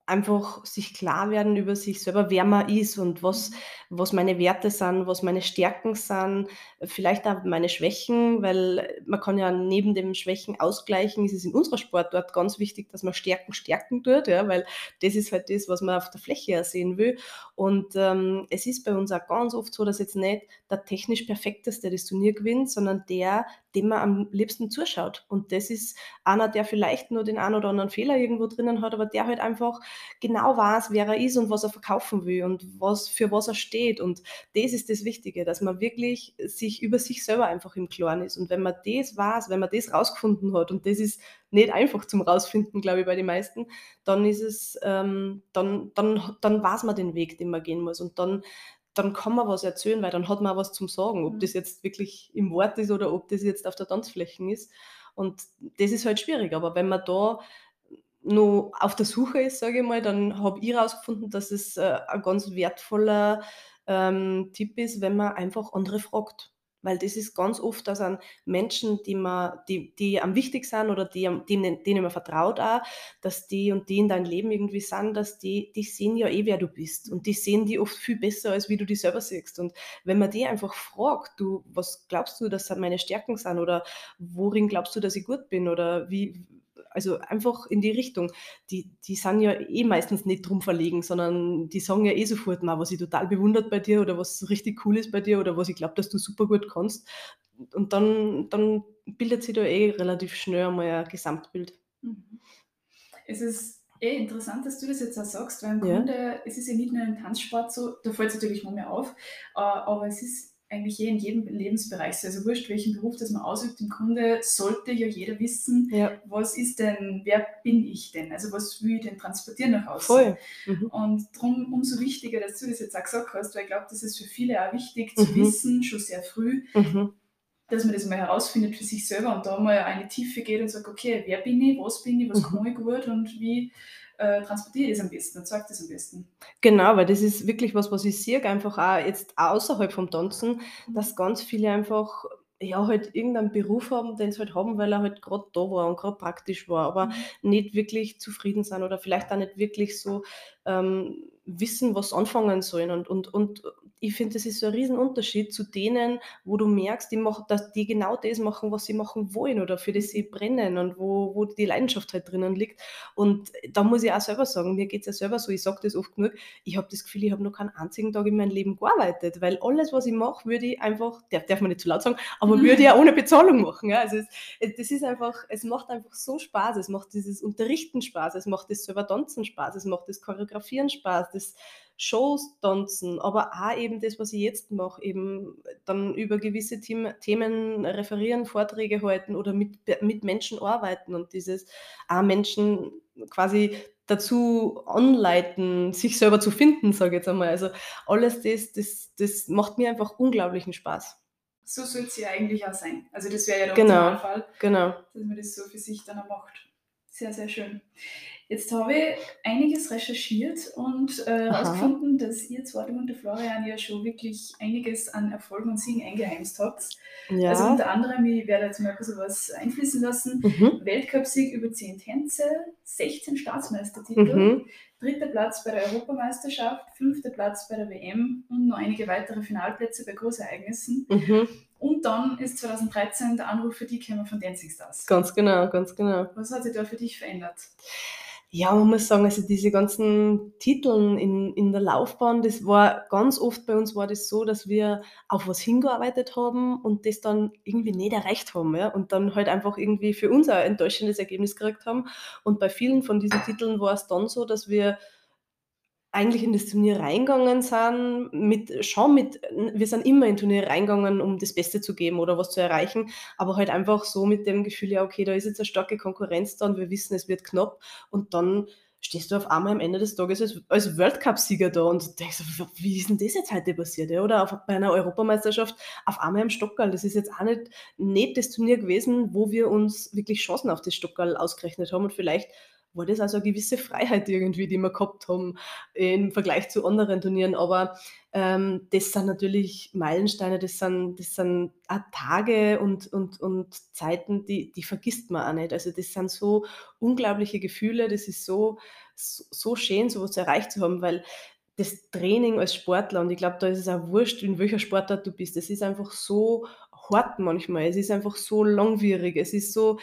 einfach 0.05 0.65
sich 0.65 0.93
klar 0.93 1.29
werden 1.29 1.55
über 1.55 1.75
sich 1.75 2.01
selber, 2.01 2.29
wer 2.29 2.43
man 2.45 2.69
ist 2.69 2.97
und 2.97 3.21
was, 3.21 3.51
was 3.89 4.13
meine 4.13 4.37
Werte 4.37 4.69
sind, 4.69 5.07
was 5.07 5.23
meine 5.23 5.41
Stärken 5.41 5.95
sind, 5.95 6.47
vielleicht 6.83 7.25
auch 7.25 7.43
meine 7.43 7.69
Schwächen, 7.69 8.43
weil 8.43 9.01
man 9.05 9.19
kann 9.19 9.39
ja 9.39 9.51
neben 9.51 9.95
dem 9.95 10.13
Schwächen 10.13 10.59
ausgleichen, 10.59 11.25
ist 11.25 11.33
es 11.33 11.45
in 11.45 11.55
unserer 11.55 11.79
Sportart 11.79 12.31
ganz 12.33 12.59
wichtig, 12.59 12.89
dass 12.91 13.01
man 13.01 13.15
Stärken 13.15 13.53
stärken 13.53 14.03
tut, 14.03 14.27
ja, 14.27 14.47
weil 14.47 14.65
das 15.01 15.15
ist 15.15 15.31
halt 15.31 15.49
das, 15.49 15.67
was 15.67 15.81
man 15.81 15.97
auf 15.97 16.11
der 16.11 16.21
Fläche 16.21 16.63
sehen 16.63 16.97
will. 16.97 17.17
Und 17.55 17.95
ähm, 17.95 18.47
es 18.51 18.65
ist 18.67 18.85
bei 18.85 18.95
uns 18.95 19.11
auch 19.11 19.25
ganz 19.27 19.53
oft 19.53 19.73
so, 19.73 19.83
dass 19.85 19.99
jetzt 19.99 20.15
nicht 20.15 20.43
der 20.69 20.85
technisch 20.85 21.23
perfekteste 21.23 21.89
das 21.89 22.05
Turnier 22.05 22.33
gewinnt, 22.33 22.71
sondern 22.71 23.03
der, 23.09 23.45
dem 23.75 23.89
man 23.89 23.99
am 23.99 24.27
liebsten 24.31 24.69
zuschaut. 24.69 25.25
Und 25.27 25.51
das 25.51 25.69
ist 25.69 25.97
einer, 26.23 26.47
der 26.47 26.63
vielleicht 26.63 27.11
nur 27.11 27.23
den 27.23 27.37
einen 27.37 27.55
oder 27.55 27.69
anderen 27.69 27.89
Fehler 27.89 28.17
irgendwo 28.17 28.47
drinnen 28.47 28.81
hat, 28.81 28.93
aber 28.93 29.05
der 29.05 29.25
halt 29.27 29.39
einfach 29.39 29.79
genau 30.21 30.57
weiß, 30.57 30.91
wer 30.91 31.07
er 31.07 31.17
ist 31.17 31.37
und 31.37 31.49
was 31.49 31.63
er 31.63 31.69
verkaufen 31.69 32.25
will 32.25 32.43
und 32.43 32.65
was, 32.79 33.07
für 33.07 33.31
was 33.31 33.47
er 33.47 33.55
steht. 33.55 33.78
Und 34.01 34.21
das 34.55 34.73
ist 34.73 34.89
das 34.89 35.03
Wichtige, 35.03 35.45
dass 35.45 35.61
man 35.61 35.79
wirklich 35.79 36.35
sich 36.37 36.81
über 36.81 36.99
sich 36.99 37.23
selber 37.23 37.45
einfach 37.45 37.75
im 37.75 37.89
Klaren 37.89 38.21
ist. 38.21 38.37
Und 38.37 38.49
wenn 38.49 38.61
man 38.61 38.75
das 38.85 39.17
weiß, 39.17 39.49
wenn 39.49 39.59
man 39.59 39.69
das 39.71 39.93
rausgefunden 39.93 40.53
hat, 40.53 40.71
und 40.71 40.85
das 40.85 40.99
ist 40.99 41.19
nicht 41.51 41.73
einfach 41.73 42.05
zum 42.05 42.21
rausfinden, 42.21 42.81
glaube 42.81 43.01
ich, 43.01 43.05
bei 43.05 43.15
den 43.15 43.25
meisten, 43.25 43.67
dann 44.03 44.25
ist 44.25 44.41
es, 44.41 44.77
ähm, 44.83 45.43
dann, 45.53 45.91
dann, 45.95 46.35
dann 46.41 46.61
weiß 46.61 46.83
man 46.83 46.95
den 46.95 47.15
Weg, 47.15 47.37
den 47.37 47.49
man 47.49 47.63
gehen 47.63 47.81
muss. 47.81 48.01
Und 48.01 48.19
dann, 48.19 48.43
dann 48.93 49.13
kann 49.13 49.35
man 49.35 49.47
was 49.47 49.63
erzählen, 49.63 50.01
weil 50.01 50.11
dann 50.11 50.27
hat 50.27 50.41
man 50.41 50.53
auch 50.53 50.57
was 50.57 50.73
zum 50.73 50.87
Sagen, 50.87 51.25
ob 51.25 51.35
mhm. 51.35 51.39
das 51.39 51.53
jetzt 51.53 51.83
wirklich 51.83 52.31
im 52.33 52.51
Wort 52.51 52.77
ist 52.77 52.91
oder 52.91 53.13
ob 53.13 53.29
das 53.29 53.43
jetzt 53.43 53.65
auf 53.65 53.75
der 53.75 53.87
Tanzfläche 53.87 54.43
ist. 54.51 54.71
Und 55.15 55.41
das 55.77 55.91
ist 55.91 56.05
halt 56.05 56.19
schwierig. 56.19 56.53
Aber 56.53 56.75
wenn 56.75 56.87
man 56.87 57.01
da 57.05 57.39
nur 58.21 58.71
auf 58.79 58.95
der 58.95 59.05
Suche 59.05 59.41
ist, 59.41 59.59
sage 59.59 59.79
ich 59.79 59.85
mal, 59.85 60.01
dann 60.01 60.41
habe 60.41 60.59
ich 60.61 60.73
herausgefunden, 60.73 61.29
dass 61.29 61.51
es 61.51 61.77
äh, 61.77 61.99
ein 62.07 62.21
ganz 62.21 62.51
wertvoller 62.51 63.43
ähm, 63.87 64.51
Tipp 64.53 64.77
ist, 64.77 65.01
wenn 65.01 65.15
man 65.15 65.33
einfach 65.33 65.73
andere 65.73 65.99
fragt. 65.99 66.51
Weil 66.81 66.97
das 66.97 67.17
ist 67.17 67.35
ganz 67.35 67.59
oft, 67.59 67.87
dass 67.87 67.99
an 67.99 68.19
Menschen, 68.45 68.99
die, 69.05 69.15
man, 69.15 69.59
die, 69.67 69.93
die 69.95 70.21
am 70.21 70.33
wichtig 70.35 70.65
sind 70.65 70.89
oder 70.89 71.03
die, 71.03 71.29
denen, 71.49 71.83
denen 71.83 72.03
man 72.03 72.11
vertraut 72.11 72.59
auch, 72.59 72.81
dass 73.21 73.47
die 73.47 73.73
und 73.73 73.89
die 73.89 73.97
in 73.97 74.07
dein 74.07 74.23
Leben 74.23 74.49
irgendwie 74.49 74.79
sind, 74.79 75.13
dass 75.15 75.39
die, 75.39 75.73
die 75.75 75.83
sehen 75.83 76.15
ja 76.15 76.29
eh, 76.29 76.45
wer 76.45 76.57
du 76.57 76.67
bist. 76.67 77.11
Und 77.11 77.25
die 77.25 77.33
sehen 77.33 77.65
die 77.65 77.79
oft 77.79 77.95
viel 77.95 78.17
besser, 78.17 78.53
als 78.53 78.69
wie 78.69 78.77
du 78.77 78.85
die 78.85 78.95
selber 78.95 79.19
siehst. 79.19 79.59
Und 79.59 79.73
wenn 80.05 80.19
man 80.19 80.31
die 80.31 80.45
einfach 80.45 80.73
fragt, 80.73 81.37
du, 81.37 81.65
was 81.67 82.07
glaubst 82.07 82.39
du, 82.39 82.47
dass 82.47 82.73
meine 82.77 82.99
Stärken 82.99 83.35
sind 83.35 83.59
oder 83.59 83.83
worin 84.17 84.69
glaubst 84.69 84.95
du, 84.95 85.01
dass 85.01 85.17
ich 85.17 85.25
gut 85.25 85.49
bin 85.49 85.67
oder 85.67 86.09
wie, 86.09 86.47
also 86.89 87.19
einfach 87.19 87.67
in 87.67 87.81
die 87.81 87.91
Richtung. 87.91 88.31
Die, 88.69 88.91
die 89.05 89.15
sind 89.15 89.41
ja 89.41 89.53
eh 89.53 89.83
meistens 89.83 90.25
nicht 90.25 90.41
drum 90.41 90.61
verlegen, 90.61 91.01
sondern 91.01 91.69
die 91.69 91.79
sagen 91.79 92.05
ja 92.05 92.13
eh 92.13 92.25
sofort 92.25 92.63
mal, 92.63 92.79
was 92.79 92.91
ich 92.91 92.99
total 92.99 93.27
bewundert 93.27 93.69
bei 93.69 93.79
dir 93.79 94.01
oder 94.01 94.17
was 94.17 94.49
richtig 94.49 94.85
cool 94.85 94.97
ist 94.97 95.11
bei 95.11 95.21
dir 95.21 95.39
oder 95.39 95.57
was 95.57 95.69
ich 95.69 95.75
glaube, 95.75 95.93
dass 95.95 96.09
du 96.09 96.17
super 96.17 96.47
gut 96.47 96.69
kannst. 96.69 97.07
Und 97.73 97.93
dann, 97.93 98.49
dann 98.49 98.83
bildet 99.05 99.43
sich 99.43 99.55
da 99.55 99.61
eh 99.61 99.91
relativ 99.91 100.33
schnell 100.33 100.67
einmal 100.67 100.89
ein 100.89 101.09
Gesamtbild. 101.09 101.73
Mhm. 102.01 102.39
Es 103.27 103.41
ist 103.41 103.83
eh 103.99 104.15
interessant, 104.15 104.65
dass 104.65 104.79
du 104.79 104.87
das 104.87 104.99
jetzt 105.01 105.17
auch 105.17 105.25
sagst, 105.25 105.61
weil 105.63 105.77
im 105.77 105.85
ja. 105.85 105.95
Grunde, 105.97 106.41
es 106.45 106.57
ist 106.57 106.67
ja 106.67 106.75
nicht 106.75 106.93
nur 106.93 107.03
im 107.03 107.17
Tanzsport 107.17 107.71
so, 107.73 107.95
da 108.03 108.11
fällt 108.11 108.29
es 108.29 108.35
natürlich 108.35 108.63
mal 108.63 108.73
mehr 108.73 108.89
auf, 108.89 109.11
äh, 109.55 109.59
aber 109.59 110.07
es 110.07 110.21
ist 110.21 110.55
eigentlich 110.71 110.99
je 110.99 111.07
in 111.07 111.17
jedem 111.17 111.47
Lebensbereich 111.47 112.17
so. 112.17 112.27
Also 112.27 112.45
wurscht, 112.45 112.69
welchen 112.69 112.93
Beruf 112.93 113.17
das 113.17 113.31
man 113.31 113.41
ausübt, 113.41 113.81
im 113.81 113.89
Grunde 113.89 114.39
sollte 114.41 114.91
ja 114.91 115.07
jeder 115.07 115.39
wissen, 115.39 115.89
ja. 115.91 116.11
was 116.25 116.57
ist 116.57 116.79
denn, 116.79 117.21
wer 117.23 117.45
bin 117.63 117.85
ich 117.87 118.11
denn? 118.11 118.31
Also 118.31 118.51
was 118.51 118.83
will 118.83 118.97
ich 118.97 119.01
denn 119.01 119.17
transportieren 119.17 119.71
nach 119.71 119.87
außen? 119.87 120.05
Voll. 120.05 120.37
Mhm. 120.67 120.87
Und 120.87 121.27
darum 121.33 121.73
umso 121.73 121.99
wichtiger, 121.99 122.39
dass 122.39 122.59
du 122.59 122.67
das 122.67 122.79
jetzt 122.79 122.95
auch 122.95 123.03
gesagt 123.03 123.33
hast, 123.33 123.55
weil 123.55 123.63
ich 123.63 123.67
glaube, 123.67 123.87
das 123.89 124.03
ist 124.03 124.19
für 124.19 124.25
viele 124.25 124.63
auch 124.63 124.71
wichtig 124.71 125.15
zu 125.15 125.25
mhm. 125.25 125.35
wissen, 125.35 125.83
schon 125.83 125.99
sehr 125.99 126.21
früh, 126.21 126.63
mhm. 126.75 127.13
dass 127.69 127.85
man 127.85 127.93
das 127.93 128.05
mal 128.05 128.17
herausfindet 128.17 128.75
für 128.75 128.83
sich 128.83 129.07
selber 129.07 129.35
und 129.35 129.47
da 129.47 129.59
mal 129.59 129.79
eine 129.79 130.07
Tiefe 130.07 130.41
geht 130.41 130.61
und 130.61 130.69
sagt, 130.69 130.87
okay, 130.87 131.23
wer 131.25 131.39
bin 131.39 131.59
ich, 131.61 131.79
was 131.79 132.03
bin 132.03 132.19
ich, 132.19 132.29
was 132.29 132.41
mhm. 132.41 132.45
kann 132.45 132.67
ich 132.67 132.75
gut 132.75 133.07
und 133.07 133.39
wie 133.39 133.71
äh, 134.19 134.43
transportiere 134.43 134.91
das 134.91 134.99
am 134.99 135.09
besten 135.09 135.39
und 135.39 135.47
sage 135.47 135.65
das 135.69 135.81
am 135.81 135.87
besten. 135.87 136.27
Genau, 136.61 136.97
weil 136.97 137.05
das 137.05 137.21
ist 137.21 137.47
wirklich 137.47 137.73
was, 137.73 137.91
was 137.91 138.03
ich 138.03 138.21
sehe, 138.21 138.43
einfach 138.43 138.77
auch 138.77 139.05
jetzt 139.05 139.33
außerhalb 139.37 139.91
vom 139.91 140.11
Tanzen, 140.11 140.61
mhm. 140.87 140.93
dass 140.93 141.15
ganz 141.15 141.41
viele 141.41 141.71
einfach 141.71 142.25
ja, 142.61 142.85
halt 142.85 143.15
irgendeinen 143.15 143.53
Beruf 143.53 143.91
haben, 143.91 144.17
den 144.17 144.33
sie 144.33 144.39
halt 144.39 144.53
haben, 144.53 144.77
weil 144.77 144.91
er 144.91 144.99
halt 144.99 145.21
gerade 145.21 145.45
da 145.53 145.61
war 145.61 145.87
und 145.87 145.95
gerade 145.95 146.17
praktisch 146.17 146.67
war, 146.67 146.87
aber 146.87 147.05
mhm. 147.05 147.13
nicht 147.41 147.73
wirklich 147.73 148.19
zufrieden 148.19 148.65
sind 148.65 148.83
oder 148.83 148.99
vielleicht 148.99 149.31
auch 149.31 149.37
nicht 149.37 149.57
wirklich 149.57 150.01
so 150.01 150.23
ähm, 150.69 151.29
wissen, 151.45 151.95
was 151.95 152.13
anfangen 152.13 152.61
sollen. 152.61 152.91
Und, 152.91 153.07
und, 153.07 153.33
und 153.33 153.63
ich 154.01 154.15
finde, 154.15 154.35
das 154.35 154.45
ist 154.45 154.59
so 154.59 154.67
ein 154.67 154.73
Riesenunterschied 154.73 155.53
zu 155.53 155.63
denen, 155.63 156.19
wo 156.45 156.57
du 156.57 156.67
merkst, 156.67 157.11
die, 157.11 157.17
mach, 157.17 157.45
dass 157.47 157.73
die 157.73 157.85
genau 157.85 158.15
das 158.15 158.39
machen, 158.39 158.71
was 158.71 158.85
sie 158.85 158.93
machen 158.93 159.35
wollen 159.35 159.61
oder 159.61 159.77
für 159.77 159.91
das 159.91 160.09
sie 160.09 160.23
brennen 160.23 160.77
und 160.77 160.97
wo, 160.97 161.35
wo 161.35 161.45
die 161.45 161.65
Leidenschaft 161.65 162.13
halt 162.13 162.31
drinnen 162.31 162.55
liegt. 162.55 162.81
Und 163.15 163.51
da 163.71 163.83
muss 163.83 164.03
ich 164.03 164.11
auch 164.11 164.21
selber 164.21 164.45
sagen, 164.45 164.75
mir 164.75 164.87
geht 164.87 165.01
es 165.01 165.07
ja 165.07 165.13
selber 165.13 165.39
so, 165.39 165.51
ich 165.51 165.61
sage 165.61 165.79
das 165.83 165.95
oft 165.95 166.15
genug, 166.15 166.33
ich 166.63 166.77
habe 166.77 166.87
das 166.89 167.03
Gefühl, 167.03 167.25
ich 167.25 167.31
habe 167.31 167.43
noch 167.43 167.51
keinen 167.51 167.69
einzigen 167.69 168.13
Tag 168.13 168.25
in 168.27 168.37
meinem 168.37 168.51
Leben 168.51 168.77
gearbeitet, 168.77 169.41
weil 169.41 169.59
alles, 169.61 169.91
was 169.91 170.05
ich 170.05 170.13
mache, 170.13 170.47
würde 170.47 170.67
ich 170.67 170.81
einfach, 170.81 171.21
darf, 171.29 171.45
darf 171.45 171.59
man 171.59 171.69
nicht 171.69 171.81
zu 171.81 171.89
laut 171.89 172.01
sagen, 172.01 172.15
aber 172.39 172.55
mhm. 172.55 172.61
würde 172.61 172.81
ich 172.81 172.89
auch 172.89 172.99
ohne 172.99 173.11
Bezahlung 173.11 173.61
machen. 173.61 173.89
Ja? 173.89 173.99
Also 173.99 174.17
es, 174.17 174.75
das 174.77 174.91
ist 174.91 175.03
einfach, 175.03 175.35
es 175.49 175.63
macht 175.63 175.89
einfach 175.89 176.13
so 176.13 176.39
Spaß, 176.39 176.77
es 176.77 176.87
macht 176.87 177.13
dieses 177.13 177.41
Unterrichten 177.41 178.01
Spaß, 178.01 178.35
es 178.35 178.45
macht 178.45 178.71
das 178.71 178.85
selber 178.85 179.05
Tanzen 179.05 179.43
Spaß, 179.43 179.75
es 179.75 179.83
macht 179.83 180.07
das 180.07 180.21
Choreografieren 180.59 180.89
Spaß, 180.89 181.27
das 181.33 181.55
Shows 181.97 182.57
tanzen, 182.61 183.19
aber 183.19 183.51
auch 183.53 183.77
eben 183.77 183.99
das, 183.99 184.19
was 184.19 184.31
ich 184.31 184.39
jetzt 184.39 184.71
mache, 184.71 185.03
eben 185.03 185.61
dann 185.85 186.15
über 186.15 186.37
gewisse 186.37 186.79
Themen 186.79 187.85
referieren, 187.85 188.45
Vorträge 188.45 189.01
halten 189.01 189.35
oder 189.35 189.53
mit, 189.53 189.79
mit 190.01 190.23
Menschen 190.23 190.59
arbeiten 190.59 191.13
und 191.13 191.33
dieses 191.33 191.65
auch 192.07 192.21
Menschen 192.21 192.91
quasi 193.29 193.75
dazu 194.05 194.81
anleiten, 194.85 195.91
sich 195.93 196.17
selber 196.17 196.39
zu 196.39 196.51
finden, 196.51 196.93
sage 196.93 197.17
ich 197.17 197.19
jetzt 197.19 197.27
einmal. 197.27 197.49
Also 197.49 197.69
alles 198.07 198.41
das, 198.41 198.71
das, 198.71 199.13
das 199.17 199.47
macht 199.49 199.77
mir 199.77 199.89
einfach 199.89 200.17
unglaublichen 200.19 200.71
Spaß. 200.71 201.17
So 201.65 201.83
soll 201.83 202.03
es 202.03 202.17
ja 202.17 202.29
eigentlich 202.29 202.65
auch 202.65 202.73
sein. 202.73 203.07
Also 203.11 203.29
das 203.29 203.45
wäre 203.47 203.59
ja 203.59 203.65
der 203.65 203.75
genau, 203.75 204.17
Fall, 204.17 204.47
genau. 204.59 204.95
dass 205.13 205.23
man 205.23 205.35
das 205.35 205.53
so 205.53 205.63
für 205.69 205.77
sich 205.77 206.03
dann 206.05 206.17
auch 206.17 206.27
macht. 206.29 206.68
Sehr, 207.09 207.33
sehr 207.33 207.49
schön. 207.49 207.81
Jetzt 208.49 208.71
habe 208.71 208.95
ich 208.95 209.15
einiges 209.43 209.91
recherchiert 209.91 210.71
und 210.75 211.23
herausgefunden, 211.27 212.15
äh, 212.15 212.25
dass 212.25 212.49
ihr 212.49 212.65
zwei, 212.65 212.85
und 212.85 213.05
der 213.05 213.15
Florian, 213.15 213.67
ja 213.67 213.77
schon 213.77 214.03
wirklich 214.03 214.53
einiges 214.59 215.07
an 215.07 215.31
Erfolg 215.31 215.65
und 215.65 215.79
Siegen 215.79 216.01
eingeheimst 216.01 216.57
habt. 216.57 216.89
Ja. 217.29 217.51
Also 217.51 217.65
unter 217.65 217.91
anderem, 217.91 218.25
ich 218.25 218.47
werde 218.47 218.65
jetzt 218.65 218.79
mal 218.79 218.89
ein 218.89 218.97
bisschen 218.97 219.19
was 219.19 219.51
einfließen 219.51 220.01
lassen, 220.01 220.41
mhm. 220.41 220.83
Weltcupsieg 220.83 221.53
über 221.53 221.71
10 221.71 221.99
Tänze, 221.99 222.43
16 222.85 223.37
Staatsmeistertitel, 223.37 224.35
mhm. 224.35 224.65
dritter 224.99 225.27
Platz 225.27 225.63
bei 225.63 225.69
der 225.69 225.83
Europameisterschaft, 225.83 226.89
fünfter 226.97 227.29
Platz 227.29 227.67
bei 227.67 227.75
der 227.75 227.87
WM 227.91 228.45
und 228.49 228.67
noch 228.69 228.77
einige 228.77 229.05
weitere 229.05 229.43
Finalplätze 229.43 230.05
bei 230.05 230.13
Großereignissen. 230.13 231.05
Mhm. 231.07 231.47
Und 231.79 232.03
dann 232.03 232.37
ist 232.39 232.59
2013 232.59 233.37
der 233.37 233.47
Anruf 233.47 233.75
für 233.75 233.85
die 233.85 233.99
Kämmer 233.99 234.25
von 234.25 234.39
Dancing 234.39 234.69
Stars. 234.69 235.05
Ganz 235.07 235.33
genau, 235.33 235.69
ganz 235.69 235.95
genau. 235.95 236.27
Was 236.35 236.51
hat 236.51 236.63
sich 236.63 236.73
da 236.73 236.83
für 236.83 236.97
dich 236.97 237.17
verändert? 237.17 237.55
Ja, 238.51 238.73
man 238.73 238.87
muss 238.87 239.07
sagen, 239.07 239.25
also 239.25 239.43
diese 239.43 239.69
ganzen 239.69 240.57
Titeln 240.57 241.19
in, 241.19 241.53
in 241.53 241.71
der 241.71 241.81
Laufbahn, 241.81 242.41
das 242.41 242.65
war 242.65 243.05
ganz 243.09 243.39
oft 243.39 243.67
bei 243.67 243.75
uns 243.75 243.95
war 243.95 244.07
das 244.07 244.27
so, 244.27 244.43
dass 244.43 244.67
wir 244.67 245.03
auf 245.27 245.47
was 245.47 245.59
hingearbeitet 245.59 246.35
haben 246.35 246.81
und 246.81 247.05
das 247.05 247.21
dann 247.21 247.51
irgendwie 247.63 247.91
nicht 247.91 248.11
erreicht 248.11 248.55
haben, 248.55 248.75
ja, 248.75 248.87
und 248.87 249.11
dann 249.11 249.35
halt 249.35 249.49
einfach 249.49 249.77
irgendwie 249.77 250.15
für 250.15 250.31
uns 250.31 250.49
ein 250.49 250.65
enttäuschendes 250.65 251.19
Ergebnis 251.19 251.55
gekriegt 251.55 251.85
haben. 251.85 252.07
Und 252.43 252.59
bei 252.59 252.69
vielen 252.69 253.03
von 253.03 253.19
diesen 253.19 253.43
Titeln 253.43 253.79
war 253.79 253.93
es 253.93 254.07
dann 254.07 254.27
so, 254.27 254.45
dass 254.45 254.67
wir 254.67 254.97
eigentlich 256.11 256.43
in 256.43 256.53
das 256.53 256.65
Turnier 256.65 256.99
reingegangen 256.99 257.61
sind, 257.61 258.29
mit 258.33 258.83
schon 258.85 259.13
mit 259.13 259.39
wir 259.73 259.85
sind 259.87 260.05
immer 260.05 260.25
in 260.27 260.37
Turniere 260.37 260.67
reingegangen, 260.67 261.21
um 261.21 261.37
das 261.37 261.53
Beste 261.53 261.81
zu 261.81 261.93
geben 261.95 262.19
oder 262.19 262.37
was 262.37 262.49
zu 262.51 262.61
erreichen, 262.61 263.09
aber 263.37 263.55
halt 263.57 263.69
einfach 263.69 264.05
so 264.05 264.25
mit 264.25 264.47
dem 264.47 264.63
Gefühl: 264.63 264.89
„Ja, 264.91 265.03
okay, 265.03 265.23
da 265.23 265.33
ist 265.33 265.45
jetzt 265.45 265.59
eine 265.59 265.65
starke 265.65 265.97
Konkurrenz 265.97 266.57
da 266.57 266.65
und 266.65 266.77
wir 266.77 266.89
wissen, 266.89 267.13
es 267.15 267.27
wird 267.27 267.43
knapp.“ 267.43 267.79
Und 268.09 268.33
dann 268.33 268.67
stehst 269.01 269.31
du 269.31 269.35
auf 269.37 269.49
einmal 269.49 269.71
am 269.71 269.79
Ende 269.79 269.97
des 269.99 270.15
Tages 270.15 270.41
als 270.41 270.61
als 270.67 270.97
Weltcupsieger 270.97 271.69
da 271.69 271.83
und 271.83 272.19
denkst 272.19 272.41
„Wie 272.75 272.97
ist 272.97 273.09
denn 273.09 273.17
das 273.17 273.33
jetzt 273.33 273.51
heute 273.51 273.73
passiert?“ 273.73 274.09
Ja, 274.11 274.23
oder 274.23 274.43
auf 274.43 274.51
bei 274.67 274.75
einer 274.75 274.91
Europameisterschaft 274.91 275.75
auf 276.05 276.19
einmal 276.19 276.41
am 276.41 276.49
Stockerl. 276.49 276.91
Das 276.91 277.03
ist 277.03 277.13
jetzt 277.15 277.31
auch 277.33 277.43
nicht 277.43 277.69
nicht 277.97 278.37
das 278.37 278.49
Turnier 278.51 278.77
gewesen, 278.77 279.33
wo 279.33 279.51
wir 279.51 279.69
uns 279.69 280.13
wirklich 280.15 280.41
Chancen 280.41 280.69
auf 280.69 280.81
das 280.81 280.95
Stockerl 280.95 281.37
ausgerechnet 281.37 281.91
haben 281.93 282.03
und 282.05 282.13
vielleicht 282.13 282.49
war 282.93 283.05
das 283.05 283.19
also 283.19 283.37
eine 283.37 283.43
gewisse 283.45 283.77
Freiheit 283.77 284.27
irgendwie, 284.29 284.67
die 284.67 284.77
wir 284.77 284.91
gehabt 284.91 285.27
haben 285.27 285.57
im 285.93 286.31
Vergleich 286.31 286.69
zu 286.69 286.85
anderen 286.85 287.21
Turnieren. 287.21 287.55
Aber, 287.55 287.97
ähm, 288.33 288.87
das 288.91 289.11
sind 289.11 289.25
natürlich 289.25 289.91
Meilensteine, 289.93 290.59
das 290.59 290.77
sind 290.79 291.19
das 291.19 291.35
sind 291.35 291.71
auch 291.87 291.99
Tage 292.11 292.79
und 292.79 293.07
und 293.11 293.39
und 293.41 293.73
Zeiten, 293.95 294.45
die 294.45 294.71
die 294.71 294.83
vergisst 294.83 295.31
man 295.31 295.47
auch 295.47 295.53
nicht. 295.53 295.73
Also, 295.73 295.91
das 295.91 296.13
sind 296.13 296.29
so 296.31 296.65
unglaubliche 296.99 297.59
Gefühle, 297.59 298.07
das 298.07 298.27
ist 298.27 298.45
so 298.45 298.77
so 299.15 299.75
schön, 299.75 300.09
so 300.09 300.21
was 300.21 300.37
erreicht 300.37 300.71
zu 300.71 300.81
haben, 300.81 301.01
weil 301.01 301.23
das 301.77 302.09
Training 302.11 302.59
als 302.59 302.75
Sportler 302.75 303.21
und 303.21 303.29
ich 303.31 303.37
glaube, 303.37 303.57
da 303.59 303.67
ist 303.67 303.79
es 303.79 303.87
auch 303.87 304.07
wurscht, 304.09 304.43
in 304.43 304.59
welcher 304.59 304.79
Sportart 304.79 305.25
du 305.25 305.31
bist. 305.31 305.55
Es 305.57 305.69
ist 305.69 305.81
einfach 305.81 306.11
so 306.11 306.67
hart 307.09 307.39
manchmal. 307.39 307.83
Es 307.87 307.95
ist 307.95 308.11
einfach 308.11 308.35
so 308.35 308.63
langwierig. 308.63 309.37
Es 309.37 309.53
ist 309.53 309.73
so 309.73 309.99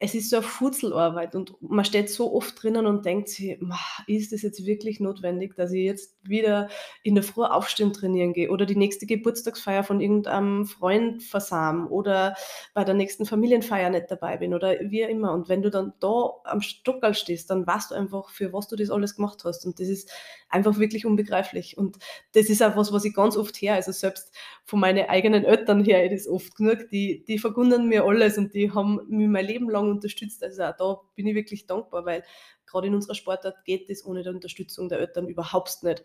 es 0.00 0.14
ist 0.14 0.30
so 0.30 0.36
eine 0.36 0.46
Furzelarbeit 0.46 1.34
und 1.34 1.54
man 1.62 1.84
steht 1.84 2.10
so 2.10 2.34
oft 2.34 2.62
drinnen 2.62 2.86
und 2.86 3.04
denkt 3.06 3.28
sich: 3.28 3.56
„Ma, 3.60 3.78
ist 4.06 4.32
das 4.32 4.42
jetzt 4.42 4.66
wirklich 4.66 5.00
notwendig, 5.00 5.54
dass 5.56 5.72
ich 5.72 5.84
jetzt 5.84 6.17
wieder 6.28 6.68
in 7.02 7.14
der 7.14 7.24
Früh 7.24 7.44
aufstehen 7.44 7.92
trainieren 7.92 8.32
gehe 8.32 8.50
oder 8.50 8.66
die 8.66 8.76
nächste 8.76 9.06
Geburtstagsfeier 9.06 9.84
von 9.84 10.00
irgendeinem 10.00 10.66
Freund 10.66 11.22
versame 11.22 11.88
oder 11.88 12.34
bei 12.74 12.84
der 12.84 12.94
nächsten 12.94 13.26
Familienfeier 13.26 13.90
nicht 13.90 14.10
dabei 14.10 14.36
bin“ 14.36 14.54
oder 14.54 14.74
wie 14.80 15.02
immer. 15.02 15.32
Und 15.32 15.48
wenn 15.48 15.62
du 15.62 15.70
dann 15.70 15.92
da 16.00 16.30
am 16.44 16.60
Stockerl 16.60 17.14
stehst, 17.14 17.50
dann 17.50 17.66
weißt 17.66 17.90
du 17.90 17.94
einfach, 17.94 18.30
für 18.30 18.52
was 18.52 18.68
du 18.68 18.76
das 18.76 18.90
alles 18.90 19.16
gemacht 19.16 19.42
hast 19.44 19.64
und 19.66 19.80
das 19.80 19.88
ist 19.88 20.10
einfach 20.48 20.78
wirklich 20.78 21.06
unbegreiflich. 21.06 21.76
Und 21.78 21.98
das 22.32 22.46
ist 22.48 22.62
auch 22.62 22.76
was, 22.76 22.92
was 22.92 23.04
ich 23.04 23.14
ganz 23.14 23.36
oft 23.36 23.56
her 23.56 23.74
also 23.74 23.92
selbst 23.92 24.32
von 24.64 24.80
meinen 24.80 25.08
eigenen 25.08 25.44
Eltern 25.44 25.84
her 25.84 26.04
ich 26.04 26.10
das 26.12 26.28
oft 26.28 26.54
genug, 26.56 26.88
die 26.90 27.24
die 27.26 27.38
vergundern 27.38 27.88
mir 27.88 28.04
alles 28.04 28.38
und 28.38 28.54
die 28.54 28.72
haben 28.72 29.00
mich 29.08 29.28
mein 29.28 29.46
Leben 29.46 29.68
lang 29.70 29.90
unterstützt. 29.90 30.42
Also 30.42 30.62
auch 30.64 30.76
da 30.76 31.00
bin 31.14 31.26
ich 31.26 31.34
wirklich 31.34 31.66
dankbar, 31.66 32.04
weil 32.04 32.24
gerade 32.68 32.88
in 32.88 32.94
unserer 32.94 33.14
Sportart 33.16 33.64
geht 33.64 33.90
das 33.90 34.04
ohne 34.06 34.22
die 34.22 34.28
Unterstützung 34.30 34.88
der 34.88 35.00
Eltern 35.00 35.28
überhaupt 35.28 35.82
nicht. 35.82 36.04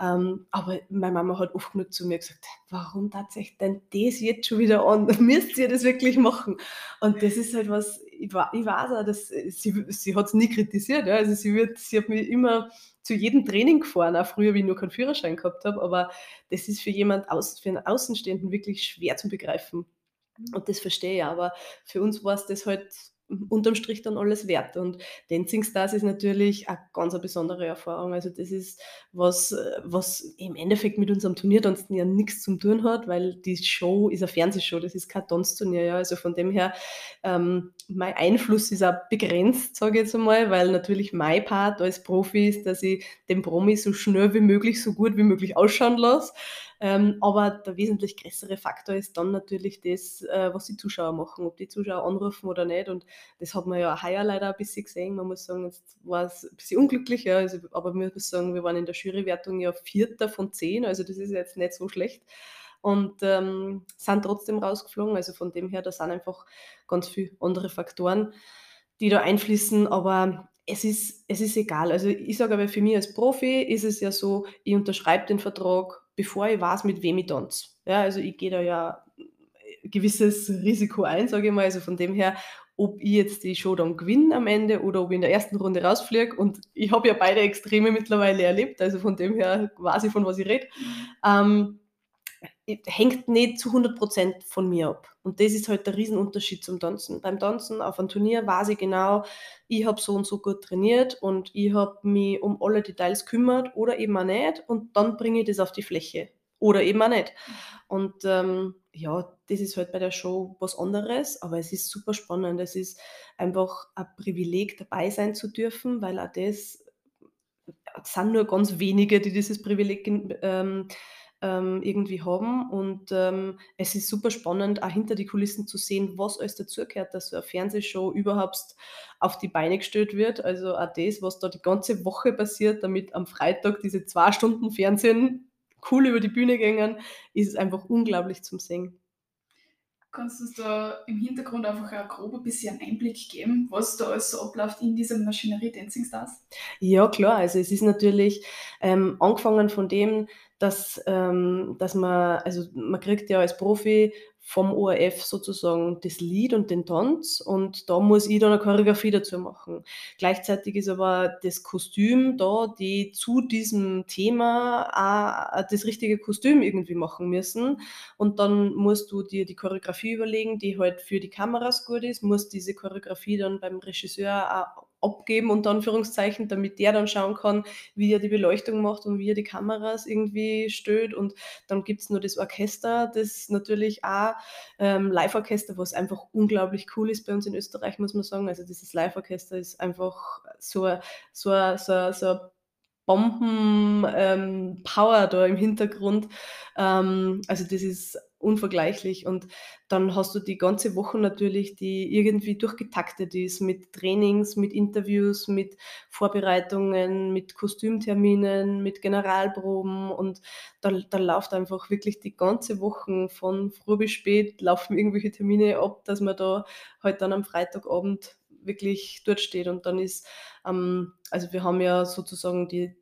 Ähm, 0.00 0.46
aber 0.50 0.80
meine 0.90 1.12
Mama 1.14 1.38
hat 1.38 1.54
oft 1.54 1.72
genug 1.72 1.92
zu 1.92 2.06
mir 2.06 2.18
gesagt: 2.18 2.46
„Warum 2.70 3.10
tatsächlich 3.10 3.58
denn 3.58 3.82
das 3.92 4.20
jetzt 4.20 4.46
schon 4.46 4.58
wieder 4.58 4.84
an? 4.86 5.06
Müsst 5.20 5.58
ihr 5.58 5.68
das 5.68 5.82
wirklich 5.84 6.16
machen?“ 6.18 6.56
Und 7.00 7.22
das 7.22 7.36
ist 7.36 7.54
halt 7.54 7.68
was, 7.68 8.00
ich 8.10 8.32
weiß 8.32 8.90
auch, 8.92 9.04
dass 9.04 9.28
sie 9.28 9.84
sie 9.88 10.14
hat's 10.16 10.34
nie 10.34 10.48
kritisiert, 10.48 11.06
ja. 11.06 11.16
Also, 11.16 11.34
sie 11.34 11.54
wird 11.54 11.78
sie 11.78 11.98
hat 11.98 12.08
mich 12.08 12.28
immer 12.28 12.70
zu 13.02 13.14
jedem 13.14 13.44
Training 13.44 13.80
gefahren, 13.80 14.16
auch 14.16 14.26
früher, 14.26 14.54
wie 14.54 14.60
ich 14.60 14.64
noch 14.64 14.76
keinen 14.76 14.90
Führerschein 14.90 15.36
gehabt 15.36 15.64
habe, 15.64 15.82
aber 15.82 16.10
das 16.50 16.68
ist 16.68 16.80
für 16.82 16.90
jemand 16.90 17.28
aus 17.30 17.58
für 17.60 17.70
'n 17.70 17.78
Außenstehenden 17.78 18.50
wirklich 18.52 18.84
schwer 18.84 19.16
zu 19.16 19.28
begreifen. 19.28 19.86
Und 20.54 20.68
das 20.68 20.80
verstehe 20.80 21.16
ich, 21.18 21.24
aber 21.24 21.52
für 21.84 22.02
uns 22.02 22.24
war 22.24 22.34
es 22.34 22.46
das 22.46 22.66
halt 22.66 22.88
unterm 23.48 23.74
Strich 23.74 24.02
dann 24.02 24.16
alles 24.16 24.48
wert. 24.48 24.76
Und 24.76 24.98
Dancing 25.30 25.62
Stars 25.62 25.92
ist 25.92 26.02
natürlich 26.02 26.68
eine 26.68 26.78
ganz 26.92 27.18
besondere 27.20 27.66
Erfahrung. 27.66 28.14
Also, 28.14 28.30
das 28.30 28.50
ist 28.50 28.80
was, 29.12 29.54
was 29.84 30.20
im 30.38 30.56
Endeffekt 30.56 30.98
mit 30.98 31.10
unserem 31.10 31.34
Turniertanzen 31.34 31.94
ja 31.94 32.04
nichts 32.04 32.42
zu 32.42 32.56
tun 32.56 32.84
hat, 32.84 33.06
weil 33.06 33.34
die 33.34 33.56
Show 33.56 34.08
ist 34.08 34.22
eine 34.22 34.28
Fernsehshow, 34.28 34.80
das 34.80 34.94
ist 34.94 35.08
kein 35.08 35.26
Tanzturnier, 35.26 35.84
ja. 35.84 35.96
Also, 35.96 36.16
von 36.16 36.34
dem 36.34 36.50
her, 36.50 36.72
ähm, 37.22 37.72
mein 37.88 38.14
Einfluss 38.14 38.70
ist 38.70 38.82
auch 38.82 38.94
begrenzt, 39.10 39.76
sage 39.76 39.98
ich 39.98 40.04
jetzt 40.04 40.14
einmal, 40.14 40.50
weil 40.50 40.70
natürlich 40.70 41.12
mein 41.12 41.44
Part 41.44 41.80
als 41.80 42.02
Profi 42.02 42.48
ist, 42.48 42.66
dass 42.66 42.82
ich 42.82 43.04
den 43.28 43.42
Promi 43.42 43.76
so 43.76 43.92
schnell 43.92 44.34
wie 44.34 44.40
möglich, 44.40 44.82
so 44.82 44.94
gut 44.94 45.16
wie 45.16 45.22
möglich 45.22 45.56
ausschauen 45.56 45.96
lasse. 45.98 46.32
Ähm, 46.80 47.16
aber 47.20 47.50
der 47.50 47.76
wesentlich 47.76 48.16
größere 48.16 48.56
Faktor 48.56 48.94
ist 48.94 49.16
dann 49.16 49.32
natürlich 49.32 49.80
das, 49.80 50.22
äh, 50.22 50.54
was 50.54 50.66
die 50.66 50.76
Zuschauer 50.76 51.12
machen, 51.12 51.44
ob 51.44 51.56
die 51.56 51.66
Zuschauer 51.66 52.04
anrufen 52.04 52.48
oder 52.48 52.64
nicht. 52.64 52.88
Und 52.88 53.04
das 53.40 53.54
hat 53.54 53.66
man 53.66 53.80
ja 53.80 54.00
heuer 54.00 54.22
leider 54.22 54.48
ein 54.50 54.56
bisschen 54.56 54.84
gesehen. 54.84 55.16
Man 55.16 55.26
muss 55.26 55.44
sagen, 55.44 55.64
jetzt 55.64 55.98
war 56.04 56.26
es 56.26 56.44
ein 56.44 56.56
bisschen 56.56 56.80
unglücklich, 56.80 57.24
ja, 57.24 57.38
also, 57.38 57.58
aber 57.72 57.94
wir 57.94 57.98
müssen 57.98 58.20
sagen, 58.20 58.54
wir 58.54 58.62
waren 58.62 58.76
in 58.76 58.86
der 58.86 58.94
Jurywertung 58.94 59.60
ja 59.60 59.72
Vierter 59.72 60.28
von 60.28 60.52
zehn, 60.52 60.84
also 60.84 61.02
das 61.02 61.16
ist 61.16 61.32
jetzt 61.32 61.56
nicht 61.56 61.74
so 61.74 61.88
schlecht. 61.88 62.22
Und 62.80 63.22
ähm, 63.22 63.84
sind 63.96 64.22
trotzdem 64.22 64.58
rausgeflogen. 64.58 65.16
Also 65.16 65.32
von 65.32 65.50
dem 65.52 65.68
her, 65.68 65.82
da 65.82 65.90
sind 65.90 66.12
einfach 66.12 66.46
ganz 66.86 67.08
viele 67.08 67.32
andere 67.40 67.70
Faktoren, 67.70 68.32
die 69.00 69.08
da 69.08 69.20
einfließen. 69.20 69.88
Aber 69.88 70.50
es 70.64 70.84
ist, 70.84 71.24
es 71.26 71.40
ist 71.40 71.56
egal. 71.56 71.90
Also 71.90 72.08
ich 72.08 72.36
sage 72.36 72.54
aber, 72.54 72.68
für 72.68 72.80
mich 72.80 72.94
als 72.94 73.14
Profi 73.14 73.62
ist 73.62 73.82
es 73.84 73.98
ja 73.98 74.12
so, 74.12 74.46
ich 74.62 74.76
unterschreibe 74.76 75.26
den 75.26 75.40
Vertrag, 75.40 76.07
bevor 76.18 76.48
ich 76.48 76.60
weiß, 76.60 76.82
mit 76.82 77.00
wem 77.00 77.16
ich 77.18 77.26
tanze. 77.26 77.66
Ja, 77.86 78.02
also 78.02 78.18
ich 78.18 78.36
gehe 78.36 78.50
da 78.50 78.60
ja 78.60 79.04
ein 79.84 79.90
gewisses 79.90 80.50
Risiko 80.50 81.04
ein, 81.04 81.28
sage 81.28 81.46
ich 81.46 81.52
mal. 81.52 81.64
Also 81.64 81.78
von 81.78 81.96
dem 81.96 82.12
her, 82.12 82.34
ob 82.76 83.00
ich 83.00 83.12
jetzt 83.12 83.44
die 83.44 83.54
Show 83.54 83.76
dann 83.76 83.96
gewinne 83.96 84.34
am 84.34 84.48
Ende 84.48 84.82
oder 84.82 85.00
ob 85.00 85.12
ich 85.12 85.14
in 85.14 85.20
der 85.20 85.32
ersten 85.32 85.54
Runde 85.56 85.80
rausfliege. 85.80 86.34
Und 86.34 86.60
ich 86.74 86.90
habe 86.90 87.06
ja 87.06 87.14
beide 87.14 87.40
Extreme 87.40 87.92
mittlerweile 87.92 88.42
erlebt, 88.42 88.82
also 88.82 88.98
von 88.98 89.14
dem 89.14 89.36
her 89.36 89.70
weiß 89.78 90.04
ich, 90.04 90.12
von 90.12 90.26
was 90.26 90.38
ich 90.38 90.48
rede. 90.48 90.66
Ähm, 91.24 91.78
hängt 92.86 93.28
nicht 93.28 93.58
zu 93.58 93.70
100% 93.70 94.44
von 94.46 94.68
mir 94.68 94.88
ab. 94.88 95.08
Und 95.22 95.40
das 95.40 95.52
ist 95.52 95.68
halt 95.68 95.86
der 95.86 95.96
Riesenunterschied 95.96 96.64
zum 96.64 96.80
Tanzen. 96.80 97.20
Beim 97.20 97.38
Tanzen 97.38 97.82
auf 97.82 97.98
einem 97.98 98.08
Turnier 98.08 98.46
weiß 98.46 98.68
ich 98.70 98.78
genau, 98.78 99.24
ich 99.68 99.86
habe 99.86 100.00
so 100.00 100.14
und 100.14 100.26
so 100.26 100.38
gut 100.40 100.62
trainiert 100.62 101.18
und 101.20 101.50
ich 101.54 101.72
habe 101.74 101.98
mich 102.02 102.42
um 102.42 102.62
alle 102.62 102.82
Details 102.82 103.26
kümmert 103.26 103.74
oder 103.76 103.98
eben 103.98 104.16
auch 104.16 104.24
nicht 104.24 104.64
und 104.68 104.96
dann 104.96 105.16
bringe 105.16 105.40
ich 105.40 105.46
das 105.46 105.60
auf 105.60 105.72
die 105.72 105.82
Fläche 105.82 106.30
oder 106.58 106.82
eben 106.82 107.00
auch 107.02 107.08
nicht. 107.08 107.32
Und 107.88 108.24
ähm, 108.24 108.74
ja, 108.92 109.32
das 109.48 109.60
ist 109.60 109.76
halt 109.76 109.92
bei 109.92 109.98
der 109.98 110.10
Show 110.10 110.56
was 110.60 110.78
anderes, 110.78 111.40
aber 111.40 111.58
es 111.58 111.72
ist 111.72 111.88
super 111.88 112.14
spannend. 112.14 112.60
Es 112.60 112.74
ist 112.76 113.00
einfach 113.36 113.88
ein 113.94 114.06
Privileg, 114.16 114.76
dabei 114.76 115.10
sein 115.10 115.34
zu 115.34 115.48
dürfen, 115.50 116.02
weil 116.02 116.18
auch 116.18 116.32
das 116.32 116.84
es 118.02 118.12
sind 118.12 118.32
nur 118.32 118.46
ganz 118.46 118.78
wenige, 118.78 119.20
die 119.20 119.32
dieses 119.32 119.60
Privileg 119.62 120.06
ähm, 120.42 120.88
ähm, 121.42 121.82
irgendwie 121.82 122.22
haben. 122.22 122.70
Und 122.70 123.10
ähm, 123.12 123.58
es 123.76 123.94
ist 123.94 124.08
super 124.08 124.30
spannend, 124.30 124.82
auch 124.82 124.90
hinter 124.90 125.14
die 125.14 125.26
Kulissen 125.26 125.66
zu 125.66 125.78
sehen, 125.78 126.14
was 126.16 126.38
alles 126.38 126.56
dazugehört, 126.56 127.14
dass 127.14 127.30
so 127.30 127.36
eine 127.36 127.42
Fernsehshow 127.42 128.12
überhaupt 128.12 128.76
auf 129.20 129.38
die 129.38 129.48
Beine 129.48 129.78
gestellt 129.78 130.16
wird. 130.16 130.44
Also 130.44 130.76
auch 130.76 130.92
das, 130.94 131.22
was 131.22 131.38
da 131.38 131.48
die 131.48 131.62
ganze 131.62 132.04
Woche 132.04 132.32
passiert, 132.32 132.82
damit 132.82 133.14
am 133.14 133.26
Freitag 133.26 133.80
diese 133.80 134.04
zwei 134.04 134.32
Stunden 134.32 134.70
Fernsehen 134.70 135.50
cool 135.90 136.06
über 136.08 136.20
die 136.20 136.28
Bühne 136.28 136.58
gehen, 136.58 136.98
ist 137.34 137.56
einfach 137.56 137.84
unglaublich 137.84 138.42
zum 138.42 138.58
Sehen. 138.58 138.98
Kannst 140.10 140.40
du 140.40 140.44
uns 140.44 140.54
da 140.54 140.98
im 141.06 141.18
Hintergrund 141.18 141.66
einfach 141.66 141.92
ein 141.92 142.08
grober 142.08 142.40
bisschen 142.40 142.80
Einblick 142.80 143.28
geben, 143.30 143.68
was 143.70 143.96
da 143.96 144.06
alles 144.06 144.30
so 144.30 144.40
abläuft 144.40 144.80
in 144.80 144.96
dieser 144.96 145.18
Maschinerie 145.18 145.70
Dancing 145.70 146.04
Stars? 146.04 146.42
Ja, 146.80 147.08
klar. 147.08 147.36
Also 147.36 147.58
es 147.58 147.70
ist 147.70 147.82
natürlich 147.82 148.44
ähm, 148.80 149.16
angefangen 149.20 149.68
von 149.68 149.88
dem, 149.88 150.28
dass, 150.58 151.00
ähm, 151.06 151.76
dass 151.78 151.94
man, 151.94 152.38
also 152.38 152.64
man 152.74 153.00
kriegt 153.00 153.30
ja 153.30 153.40
als 153.40 153.56
Profi 153.56 154.12
vom 154.48 154.72
ORF 154.72 155.22
sozusagen 155.24 156.00
das 156.00 156.20
Lied 156.20 156.54
und 156.54 156.70
den 156.70 156.86
Tanz 156.86 157.42
und 157.42 157.90
da 157.90 158.00
muss 158.00 158.26
ich 158.26 158.40
dann 158.40 158.50
eine 158.50 158.58
Choreografie 158.58 159.10
dazu 159.10 159.38
machen. 159.38 159.84
Gleichzeitig 160.16 160.74
ist 160.76 160.88
aber 160.88 161.36
das 161.42 161.62
Kostüm 161.62 162.38
da, 162.38 162.74
die 162.78 163.12
zu 163.12 163.42
diesem 163.42 164.06
Thema 164.06 164.88
auch 164.88 165.66
das 165.70 165.84
richtige 165.84 166.16
Kostüm 166.16 166.62
irgendwie 166.62 166.94
machen 166.94 167.28
müssen 167.28 167.82
und 168.16 168.38
dann 168.38 168.74
musst 168.74 169.12
du 169.12 169.22
dir 169.22 169.44
die 169.44 169.54
Choreografie 169.54 170.12
überlegen, 170.12 170.58
die 170.58 170.78
halt 170.78 171.02
für 171.02 171.20
die 171.20 171.28
Kameras 171.28 171.84
gut 171.84 172.02
ist, 172.02 172.22
musst 172.22 172.54
diese 172.54 172.72
Choreografie 172.72 173.36
dann 173.36 173.60
beim 173.60 173.76
Regisseur 173.80 174.62
auch 174.78 174.87
abgeben, 175.00 175.50
unter 175.50 175.70
Anführungszeichen, 175.70 176.48
damit 176.48 176.78
der 176.78 176.92
dann 176.92 177.08
schauen 177.08 177.34
kann, 177.34 177.64
wie 177.94 178.12
er 178.12 178.18
die 178.18 178.28
Beleuchtung 178.28 178.82
macht 178.82 179.06
und 179.06 179.18
wie 179.18 179.30
er 179.30 179.34
die 179.34 179.44
Kameras 179.44 180.06
irgendwie 180.06 180.68
stellt. 180.70 181.14
Und 181.14 181.34
dann 181.66 181.84
gibt 181.84 182.00
es 182.00 182.10
nur 182.10 182.20
das 182.20 182.36
Orchester, 182.38 183.10
das 183.14 183.48
natürlich 183.48 184.04
auch 184.04 184.34
ähm, 184.78 185.10
Live-Orchester, 185.10 185.78
was 185.78 185.94
einfach 185.94 186.26
unglaublich 186.32 186.86
cool 186.96 187.10
ist 187.10 187.26
bei 187.26 187.34
uns 187.34 187.46
in 187.46 187.54
Österreich, 187.54 187.98
muss 187.98 188.14
man 188.14 188.22
sagen. 188.22 188.48
Also 188.48 188.64
dieses 188.64 188.92
Live-Orchester 188.92 189.58
ist 189.58 189.80
einfach 189.80 190.42
so, 190.58 190.98
so, 191.32 191.50
so, 191.76 192.12
so 192.12 192.38
Bomben-Power 193.06 195.22
ähm, 195.22 195.28
da 195.30 195.46
im 195.46 195.56
Hintergrund. 195.56 196.28
Ähm, 196.76 197.40
also 197.48 197.64
das 197.64 197.82
ist 197.82 198.18
unvergleichlich. 198.38 199.26
Und 199.26 199.48
dann 199.88 200.14
hast 200.14 200.34
du 200.34 200.40
die 200.40 200.58
ganze 200.58 200.94
Woche 200.94 201.18
natürlich, 201.18 201.74
die 201.76 202.14
irgendwie 202.14 202.56
durchgetaktet 202.56 203.34
ist 203.34 203.60
mit 203.60 203.92
Trainings, 203.92 204.56
mit 204.56 204.72
Interviews, 204.72 205.48
mit 205.48 205.76
Vorbereitungen, 206.08 207.32
mit 207.32 207.54
Kostümterminen, 207.54 208.82
mit 208.82 209.02
Generalproben 209.02 210.10
und 210.10 210.40
da, 210.80 210.90
da 210.90 211.18
läuft 211.18 211.52
einfach 211.52 211.90
wirklich 211.90 212.20
die 212.20 212.36
ganze 212.36 212.80
Woche 212.80 213.28
von 213.28 213.70
früh 213.70 213.96
bis 213.96 214.12
spät 214.12 214.60
laufen 214.60 214.96
irgendwelche 214.98 215.30
Termine 215.30 215.78
ab, 215.78 216.04
dass 216.04 216.20
man 216.20 216.36
da 216.36 216.64
halt 217.02 217.20
dann 217.22 217.32
am 217.32 217.44
Freitagabend 217.44 218.36
wirklich 218.62 219.22
dort 219.24 219.40
steht 219.40 219.68
und 219.68 219.86
dann 219.86 219.98
ist, 219.98 220.26
ähm, 220.66 221.14
also 221.30 221.52
wir 221.52 221.62
haben 221.62 221.80
ja 221.80 222.04
sozusagen 222.04 222.68
die, 222.68 222.96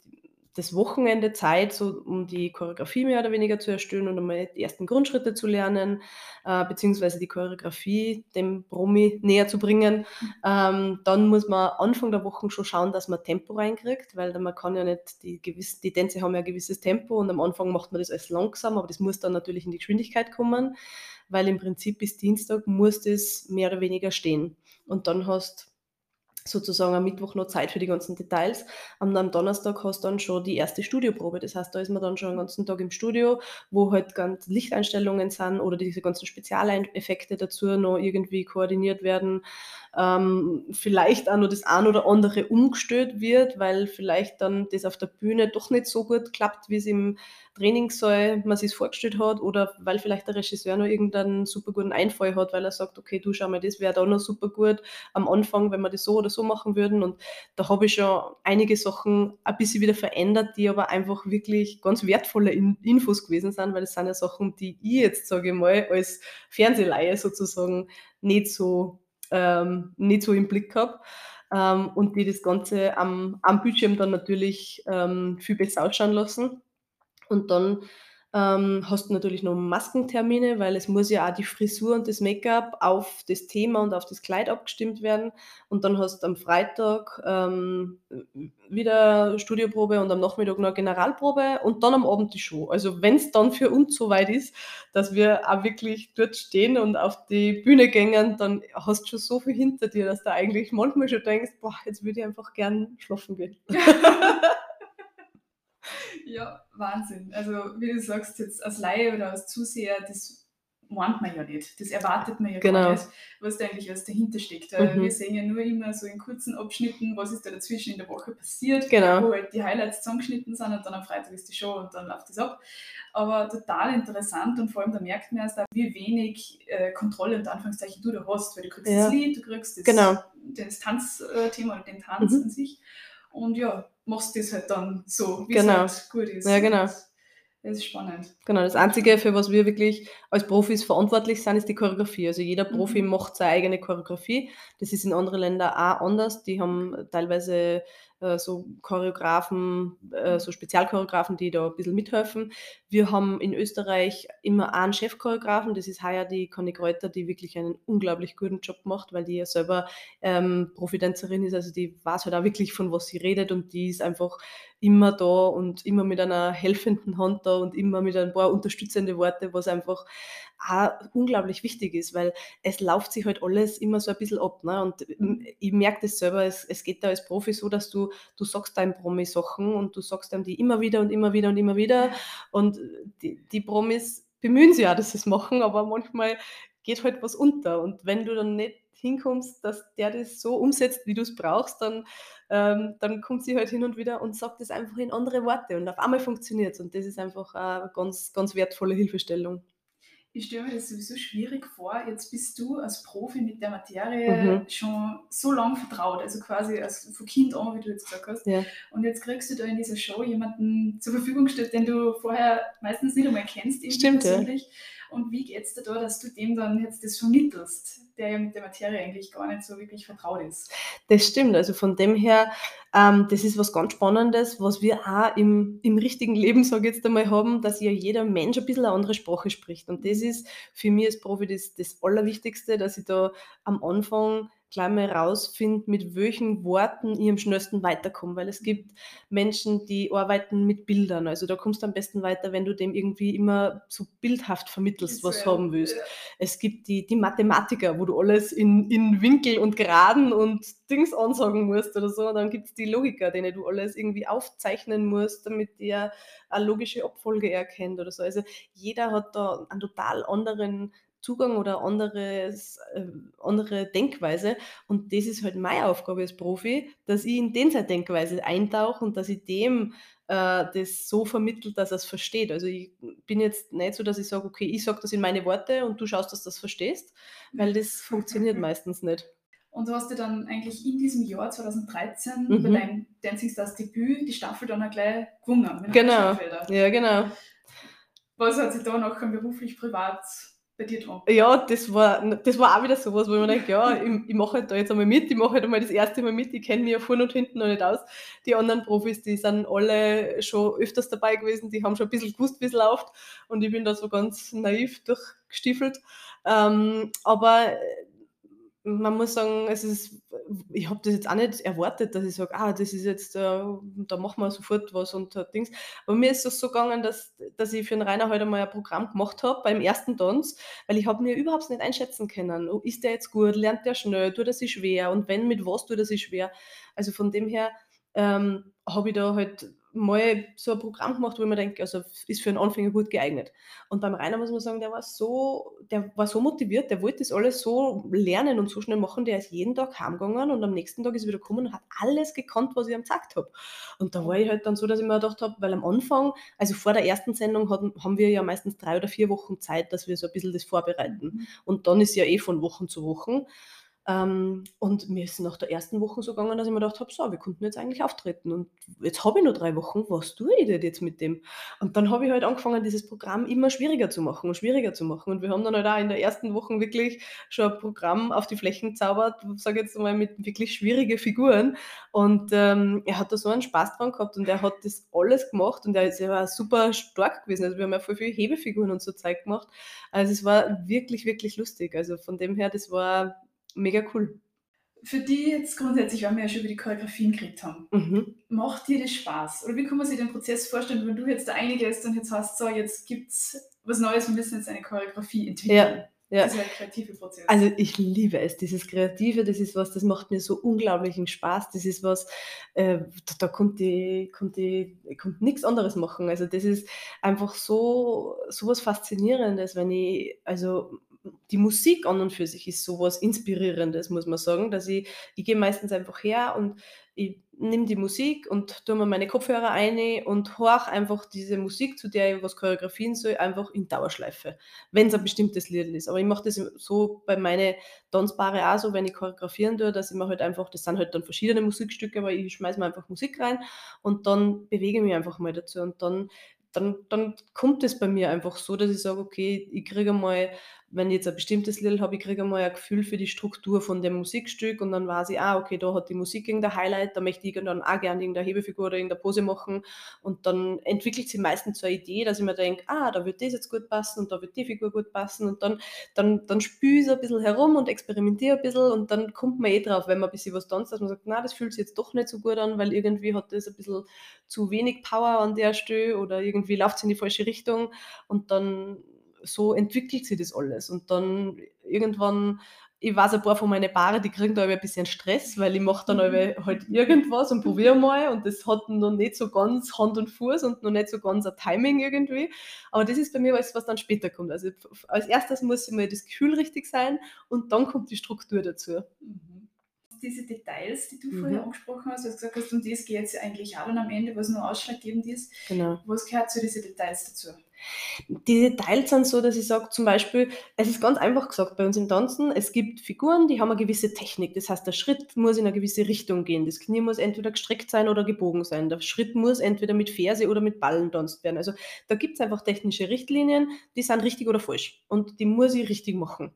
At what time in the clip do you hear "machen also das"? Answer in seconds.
405.95-406.65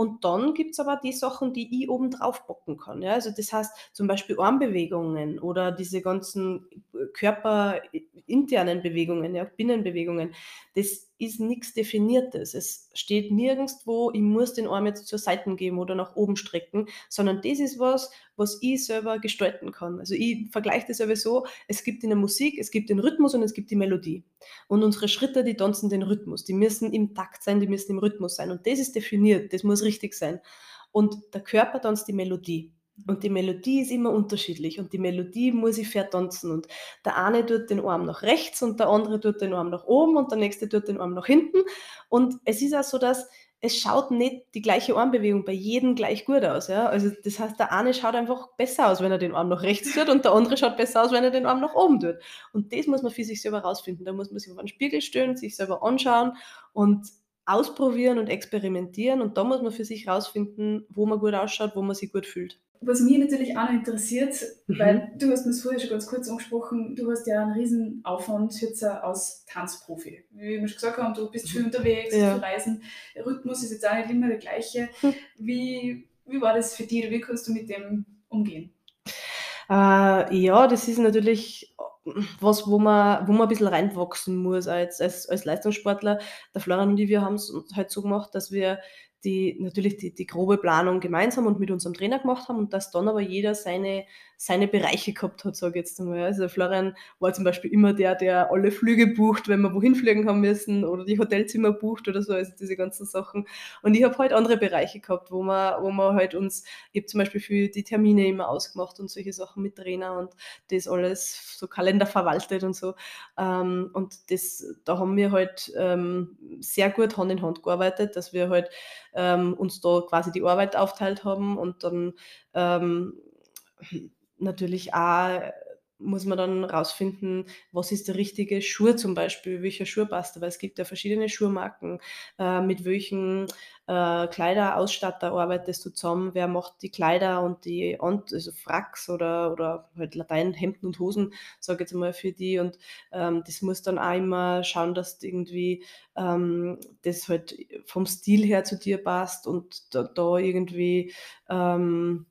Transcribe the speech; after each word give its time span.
Und 0.00 0.24
dann 0.24 0.54
gibt 0.54 0.70
es 0.70 0.80
aber 0.80 0.96
die 0.96 1.12
Sachen, 1.12 1.52
die 1.52 1.82
ich 1.82 1.90
oben 1.90 2.10
drauf 2.10 2.46
bocken 2.46 2.78
kann. 2.78 3.02
Ja? 3.02 3.12
Also 3.12 3.32
das 3.36 3.52
heißt 3.52 3.90
zum 3.92 4.06
Beispiel 4.06 4.40
Armbewegungen 4.40 5.38
oder 5.38 5.72
diese 5.72 6.00
ganzen 6.00 6.66
körperinternen 7.12 8.80
Bewegungen, 8.80 9.34
ja, 9.34 9.44
Binnenbewegungen 9.44 10.32
das 10.74 11.10
ist 11.18 11.40
nichts 11.40 11.74
Definiertes. 11.74 12.54
Es 12.54 12.88
steht 12.94 13.30
nirgendwo, 13.30 14.10
ich 14.12 14.20
muss 14.20 14.54
den 14.54 14.68
Arm 14.68 14.86
jetzt 14.86 15.06
zur 15.06 15.18
Seite 15.18 15.54
geben 15.56 15.78
oder 15.78 15.94
nach 15.94 16.16
oben 16.16 16.36
strecken, 16.36 16.86
sondern 17.08 17.42
das 17.42 17.58
ist 17.58 17.78
was, 17.78 18.10
was 18.40 18.58
ich 18.60 18.84
selber 18.84 19.20
gestalten 19.20 19.70
kann. 19.70 20.00
Also 20.00 20.14
ich 20.14 20.50
vergleiche 20.50 20.86
das 20.88 20.98
sowieso, 20.98 21.46
es 21.68 21.84
gibt 21.84 22.02
in 22.02 22.10
der 22.10 22.18
Musik, 22.18 22.58
es 22.58 22.72
gibt 22.72 22.90
den 22.90 22.98
Rhythmus 22.98 23.34
und 23.34 23.42
es 23.42 23.54
gibt 23.54 23.70
die 23.70 23.76
Melodie. 23.76 24.24
Und 24.66 24.82
unsere 24.82 25.06
Schritte, 25.06 25.44
die 25.44 25.54
tanzen 25.54 25.88
den 25.90 26.02
Rhythmus. 26.02 26.44
Die 26.44 26.54
müssen 26.54 26.92
im 26.92 27.14
Takt 27.14 27.44
sein, 27.44 27.60
die 27.60 27.68
müssen 27.68 27.92
im 27.92 27.98
Rhythmus 27.98 28.34
sein. 28.36 28.50
Und 28.50 28.66
das 28.66 28.80
ist 28.80 28.96
definiert, 28.96 29.52
das 29.52 29.62
muss 29.62 29.82
richtig 29.82 30.14
sein. 30.14 30.40
Und 30.90 31.16
der 31.32 31.42
Körper 31.42 31.80
tanzt 31.80 32.08
die 32.08 32.12
Melodie. 32.12 32.72
Und 33.06 33.22
die 33.22 33.30
Melodie 33.30 33.80
ist 33.80 33.90
immer 33.90 34.10
unterschiedlich 34.10 34.78
und 34.78 34.92
die 34.92 34.98
Melodie 34.98 35.52
muss 35.52 35.78
ich 35.78 35.88
vertanzen 35.88 36.50
und 36.50 36.66
der 37.04 37.16
eine 37.16 37.46
tut 37.46 37.70
den 37.70 37.80
Arm 37.80 38.04
nach 38.04 38.22
rechts 38.22 38.62
und 38.62 38.78
der 38.78 38.88
andere 38.88 39.20
tut 39.20 39.40
den 39.40 39.54
Arm 39.54 39.70
nach 39.70 39.84
oben 39.84 40.16
und 40.16 40.30
der 40.30 40.38
nächste 40.38 40.68
tut 40.68 40.88
den 40.88 41.00
Arm 41.00 41.14
nach 41.14 41.26
hinten. 41.26 41.58
Und 42.08 42.36
es 42.44 42.60
ist 42.60 42.74
auch 42.74 42.84
so, 42.84 42.98
dass 42.98 43.26
es 43.62 43.76
schaut 43.76 44.10
nicht 44.10 44.46
die 44.54 44.62
gleiche 44.62 44.96
Armbewegung 44.96 45.44
bei 45.44 45.52
jedem 45.52 45.94
gleich 45.94 46.24
gut 46.24 46.44
aus. 46.44 46.68
Ja? 46.68 46.86
Also 46.86 47.10
das 47.22 47.38
heißt, 47.38 47.58
der 47.58 47.72
eine 47.72 47.92
schaut 47.92 48.14
einfach 48.14 48.48
besser 48.56 48.88
aus, 48.88 49.02
wenn 49.02 49.12
er 49.12 49.18
den 49.18 49.34
Arm 49.34 49.48
nach 49.50 49.62
rechts 49.62 49.92
tut 49.94 50.08
und 50.08 50.24
der 50.24 50.32
andere 50.32 50.56
schaut 50.56 50.78
besser 50.78 51.02
aus, 51.04 51.12
wenn 51.12 51.24
er 51.24 51.30
den 51.30 51.44
Arm 51.44 51.60
nach 51.60 51.74
oben 51.74 52.00
tut. 52.00 52.16
Und 52.52 52.72
das 52.72 52.86
muss 52.86 53.02
man 53.02 53.12
für 53.12 53.24
sich 53.24 53.42
selber 53.42 53.60
rausfinden. 53.60 54.06
Da 54.06 54.12
muss 54.12 54.30
man 54.30 54.38
sich 54.38 54.50
auf 54.50 54.58
einen 54.58 54.68
Spiegel 54.68 55.02
stellen, 55.02 55.36
sich 55.36 55.56
selber 55.56 55.82
anschauen 55.82 56.32
und 56.72 57.06
ausprobieren 57.44 58.18
und 58.18 58.28
experimentieren. 58.28 59.20
Und 59.20 59.36
da 59.36 59.44
muss 59.44 59.60
man 59.60 59.72
für 59.72 59.84
sich 59.84 60.08
rausfinden, 60.08 60.86
wo 60.88 61.04
man 61.04 61.18
gut 61.18 61.34
ausschaut, 61.34 61.72
wo 61.74 61.82
man 61.82 61.94
sich 61.94 62.12
gut 62.12 62.24
fühlt. 62.24 62.58
Was 62.82 63.00
mich 63.00 63.18
natürlich 63.18 63.58
auch 63.58 63.64
noch 63.64 63.74
interessiert, 63.74 64.34
mhm. 64.66 64.78
weil 64.78 65.12
du 65.18 65.30
hast 65.30 65.44
mir 65.44 65.52
vorher 65.52 65.78
schon 65.78 65.90
ganz 65.90 66.06
kurz 66.06 66.28
angesprochen, 66.30 66.96
du 66.96 67.10
hast 67.10 67.26
ja 67.26 67.42
einen 67.42 67.52
riesen 67.52 68.00
Aufwand 68.04 68.58
jetzt 68.62 68.82
als 68.82 69.44
Tanzprofi. 69.44 70.24
Wie 70.30 70.60
wir 70.60 70.68
schon 70.68 70.76
gesagt 70.76 70.96
haben, 70.96 71.12
du 71.12 71.30
bist 71.30 71.50
viel 71.50 71.64
unterwegs, 71.64 72.16
ja. 72.16 72.34
viel 72.34 72.42
reisen, 72.42 72.82
der 73.14 73.26
Rhythmus 73.26 73.62
ist 73.62 73.72
jetzt 73.72 73.86
auch 73.86 73.94
nicht 73.94 74.08
immer 74.08 74.28
der 74.28 74.38
gleiche. 74.38 74.88
Hm. 75.00 75.14
Wie, 75.36 76.08
wie 76.24 76.40
war 76.40 76.54
das 76.54 76.74
für 76.74 76.84
dich? 76.84 77.10
Wie 77.10 77.20
kannst 77.20 77.46
du 77.48 77.52
mit 77.52 77.68
dem 77.68 78.06
umgehen? 78.28 78.72
Äh, 79.68 80.34
ja, 80.34 80.66
das 80.66 80.88
ist 80.88 80.98
natürlich 80.98 81.74
was, 82.40 82.66
wo 82.66 82.78
man, 82.78 83.26
wo 83.28 83.32
man 83.32 83.42
ein 83.42 83.48
bisschen 83.48 83.68
reinwachsen 83.68 84.36
muss 84.36 84.66
als, 84.66 85.00
als, 85.00 85.28
als 85.28 85.44
Leistungssportler. 85.44 86.18
Der 86.54 86.60
Florian 86.60 86.90
und 86.90 86.98
ich, 86.98 87.08
wir 87.08 87.20
haben 87.20 87.34
es 87.34 87.52
halt 87.74 87.90
so 87.90 88.02
gemacht, 88.02 88.34
dass 88.34 88.50
wir 88.50 88.78
die 89.24 89.56
natürlich 89.60 89.96
die, 89.96 90.14
die 90.14 90.26
grobe 90.26 90.58
Planung 90.58 91.00
gemeinsam 91.00 91.46
und 91.46 91.60
mit 91.60 91.70
unserem 91.70 91.94
Trainer 91.94 92.18
gemacht 92.18 92.48
haben 92.48 92.58
und 92.58 92.72
dass 92.72 92.90
dann 92.90 93.08
aber 93.08 93.20
jeder 93.20 93.54
seine, 93.54 94.04
seine 94.42 94.68
Bereiche 94.68 95.12
gehabt 95.12 95.44
hat, 95.44 95.54
sage 95.54 95.78
ich 95.78 95.84
jetzt 95.84 96.00
einmal. 96.00 96.22
Also 96.22 96.48
Florian 96.48 96.96
war 97.18 97.34
zum 97.34 97.44
Beispiel 97.44 97.70
immer 97.74 97.92
der, 97.92 98.14
der 98.14 98.50
alle 98.50 98.70
Flüge 98.70 99.08
bucht, 99.08 99.48
wenn 99.48 99.60
wir 99.60 99.74
wohin 99.74 99.94
fliegen 99.94 100.26
haben 100.26 100.40
müssen 100.40 100.82
oder 100.82 101.04
die 101.04 101.18
Hotelzimmer 101.18 101.72
bucht 101.72 102.08
oder 102.08 102.22
so, 102.22 102.32
also 102.32 102.50
diese 102.58 102.74
ganzen 102.74 103.04
Sachen. 103.04 103.46
Und 103.82 103.94
ich 103.94 104.02
habe 104.02 104.16
halt 104.16 104.32
andere 104.32 104.56
Bereiche 104.56 104.98
gehabt, 104.98 105.30
wo 105.30 105.42
man, 105.42 105.82
wo 105.82 105.90
man 105.90 106.14
halt 106.16 106.34
uns, 106.34 106.64
ich 106.92 107.02
habe 107.02 107.06
zum 107.06 107.18
Beispiel 107.18 107.42
für 107.42 107.68
die 107.68 107.84
Termine 107.84 108.28
immer 108.28 108.48
ausgemacht 108.48 108.98
und 108.98 109.10
solche 109.10 109.34
Sachen 109.34 109.62
mit 109.62 109.76
Trainer 109.76 110.16
und 110.16 110.32
das 110.70 110.88
alles 110.88 111.58
so 111.58 111.68
Kalender 111.68 112.06
verwaltet 112.06 112.64
und 112.64 112.74
so. 112.74 112.94
Ähm, 113.36 113.90
und 113.92 114.30
das, 114.30 114.64
da 114.86 114.96
haben 114.96 115.18
wir 115.18 115.32
halt 115.32 115.70
ähm, 115.76 116.38
sehr 116.60 116.88
gut 116.88 117.18
Hand 117.18 117.30
in 117.30 117.42
Hand 117.42 117.62
gearbeitet, 117.62 118.16
dass 118.16 118.32
wir 118.32 118.48
halt 118.48 118.70
ähm, 119.12 119.52
uns 119.52 119.82
da 119.82 120.00
quasi 120.08 120.32
die 120.32 120.42
Arbeit 120.42 120.76
aufteilt 120.76 121.24
haben 121.24 121.58
und 121.58 121.84
dann 121.84 122.14
natürlich 124.40 124.94
auch 124.94 125.40
muss 126.00 126.24
man 126.24 126.38
dann 126.38 126.64
rausfinden, 126.64 127.44
was 127.72 127.92
ist 127.92 128.08
der 128.08 128.14
richtige 128.16 128.62
Schuh 128.62 128.94
zum 128.94 129.14
Beispiel, 129.14 129.62
welcher 129.62 129.86
Schuh 129.86 130.06
passt. 130.06 130.40
Weil 130.40 130.48
es 130.48 130.58
gibt 130.58 130.78
ja 130.78 130.84
verschiedene 130.84 131.28
Schuhmarken, 131.28 132.00
äh, 132.38 132.60
mit 132.62 132.84
welchen 132.84 133.46
äh, 133.86 134.26
Kleiderausstatter 134.28 135.32
arbeitest 135.32 135.84
du 135.84 135.90
zusammen, 135.90 136.30
wer 136.34 136.48
macht 136.48 136.82
die 136.82 136.90
Kleider 136.90 137.42
und 137.42 137.64
die 137.64 137.98
also 138.00 138.52
Fracks 138.52 139.08
oder, 139.10 139.52
oder 139.52 139.90
halt 139.96 140.14
Latein, 140.14 140.54
Hemden 140.54 140.86
und 140.86 140.98
Hosen, 140.98 141.34
sage 141.60 141.84
ich 141.84 141.90
jetzt 141.90 141.94
mal 141.94 142.12
für 142.12 142.32
die. 142.32 142.58
Und 142.58 142.78
ähm, 143.12 143.42
das 143.46 143.62
muss 143.62 143.82
dann 143.82 143.98
auch 143.98 144.14
immer 144.14 144.64
schauen, 144.64 144.94
dass 144.94 145.22
irgendwie 145.22 145.84
ähm, 146.16 146.78
das 147.02 147.28
halt 147.28 147.56
vom 147.84 148.06
Stil 148.06 148.44
her 148.44 148.64
zu 148.64 148.78
dir 148.78 149.02
passt 149.02 149.46
und 149.46 149.94
da, 149.94 150.04
da 150.04 150.38
irgendwie 150.38 151.12
ähm, 151.48 152.26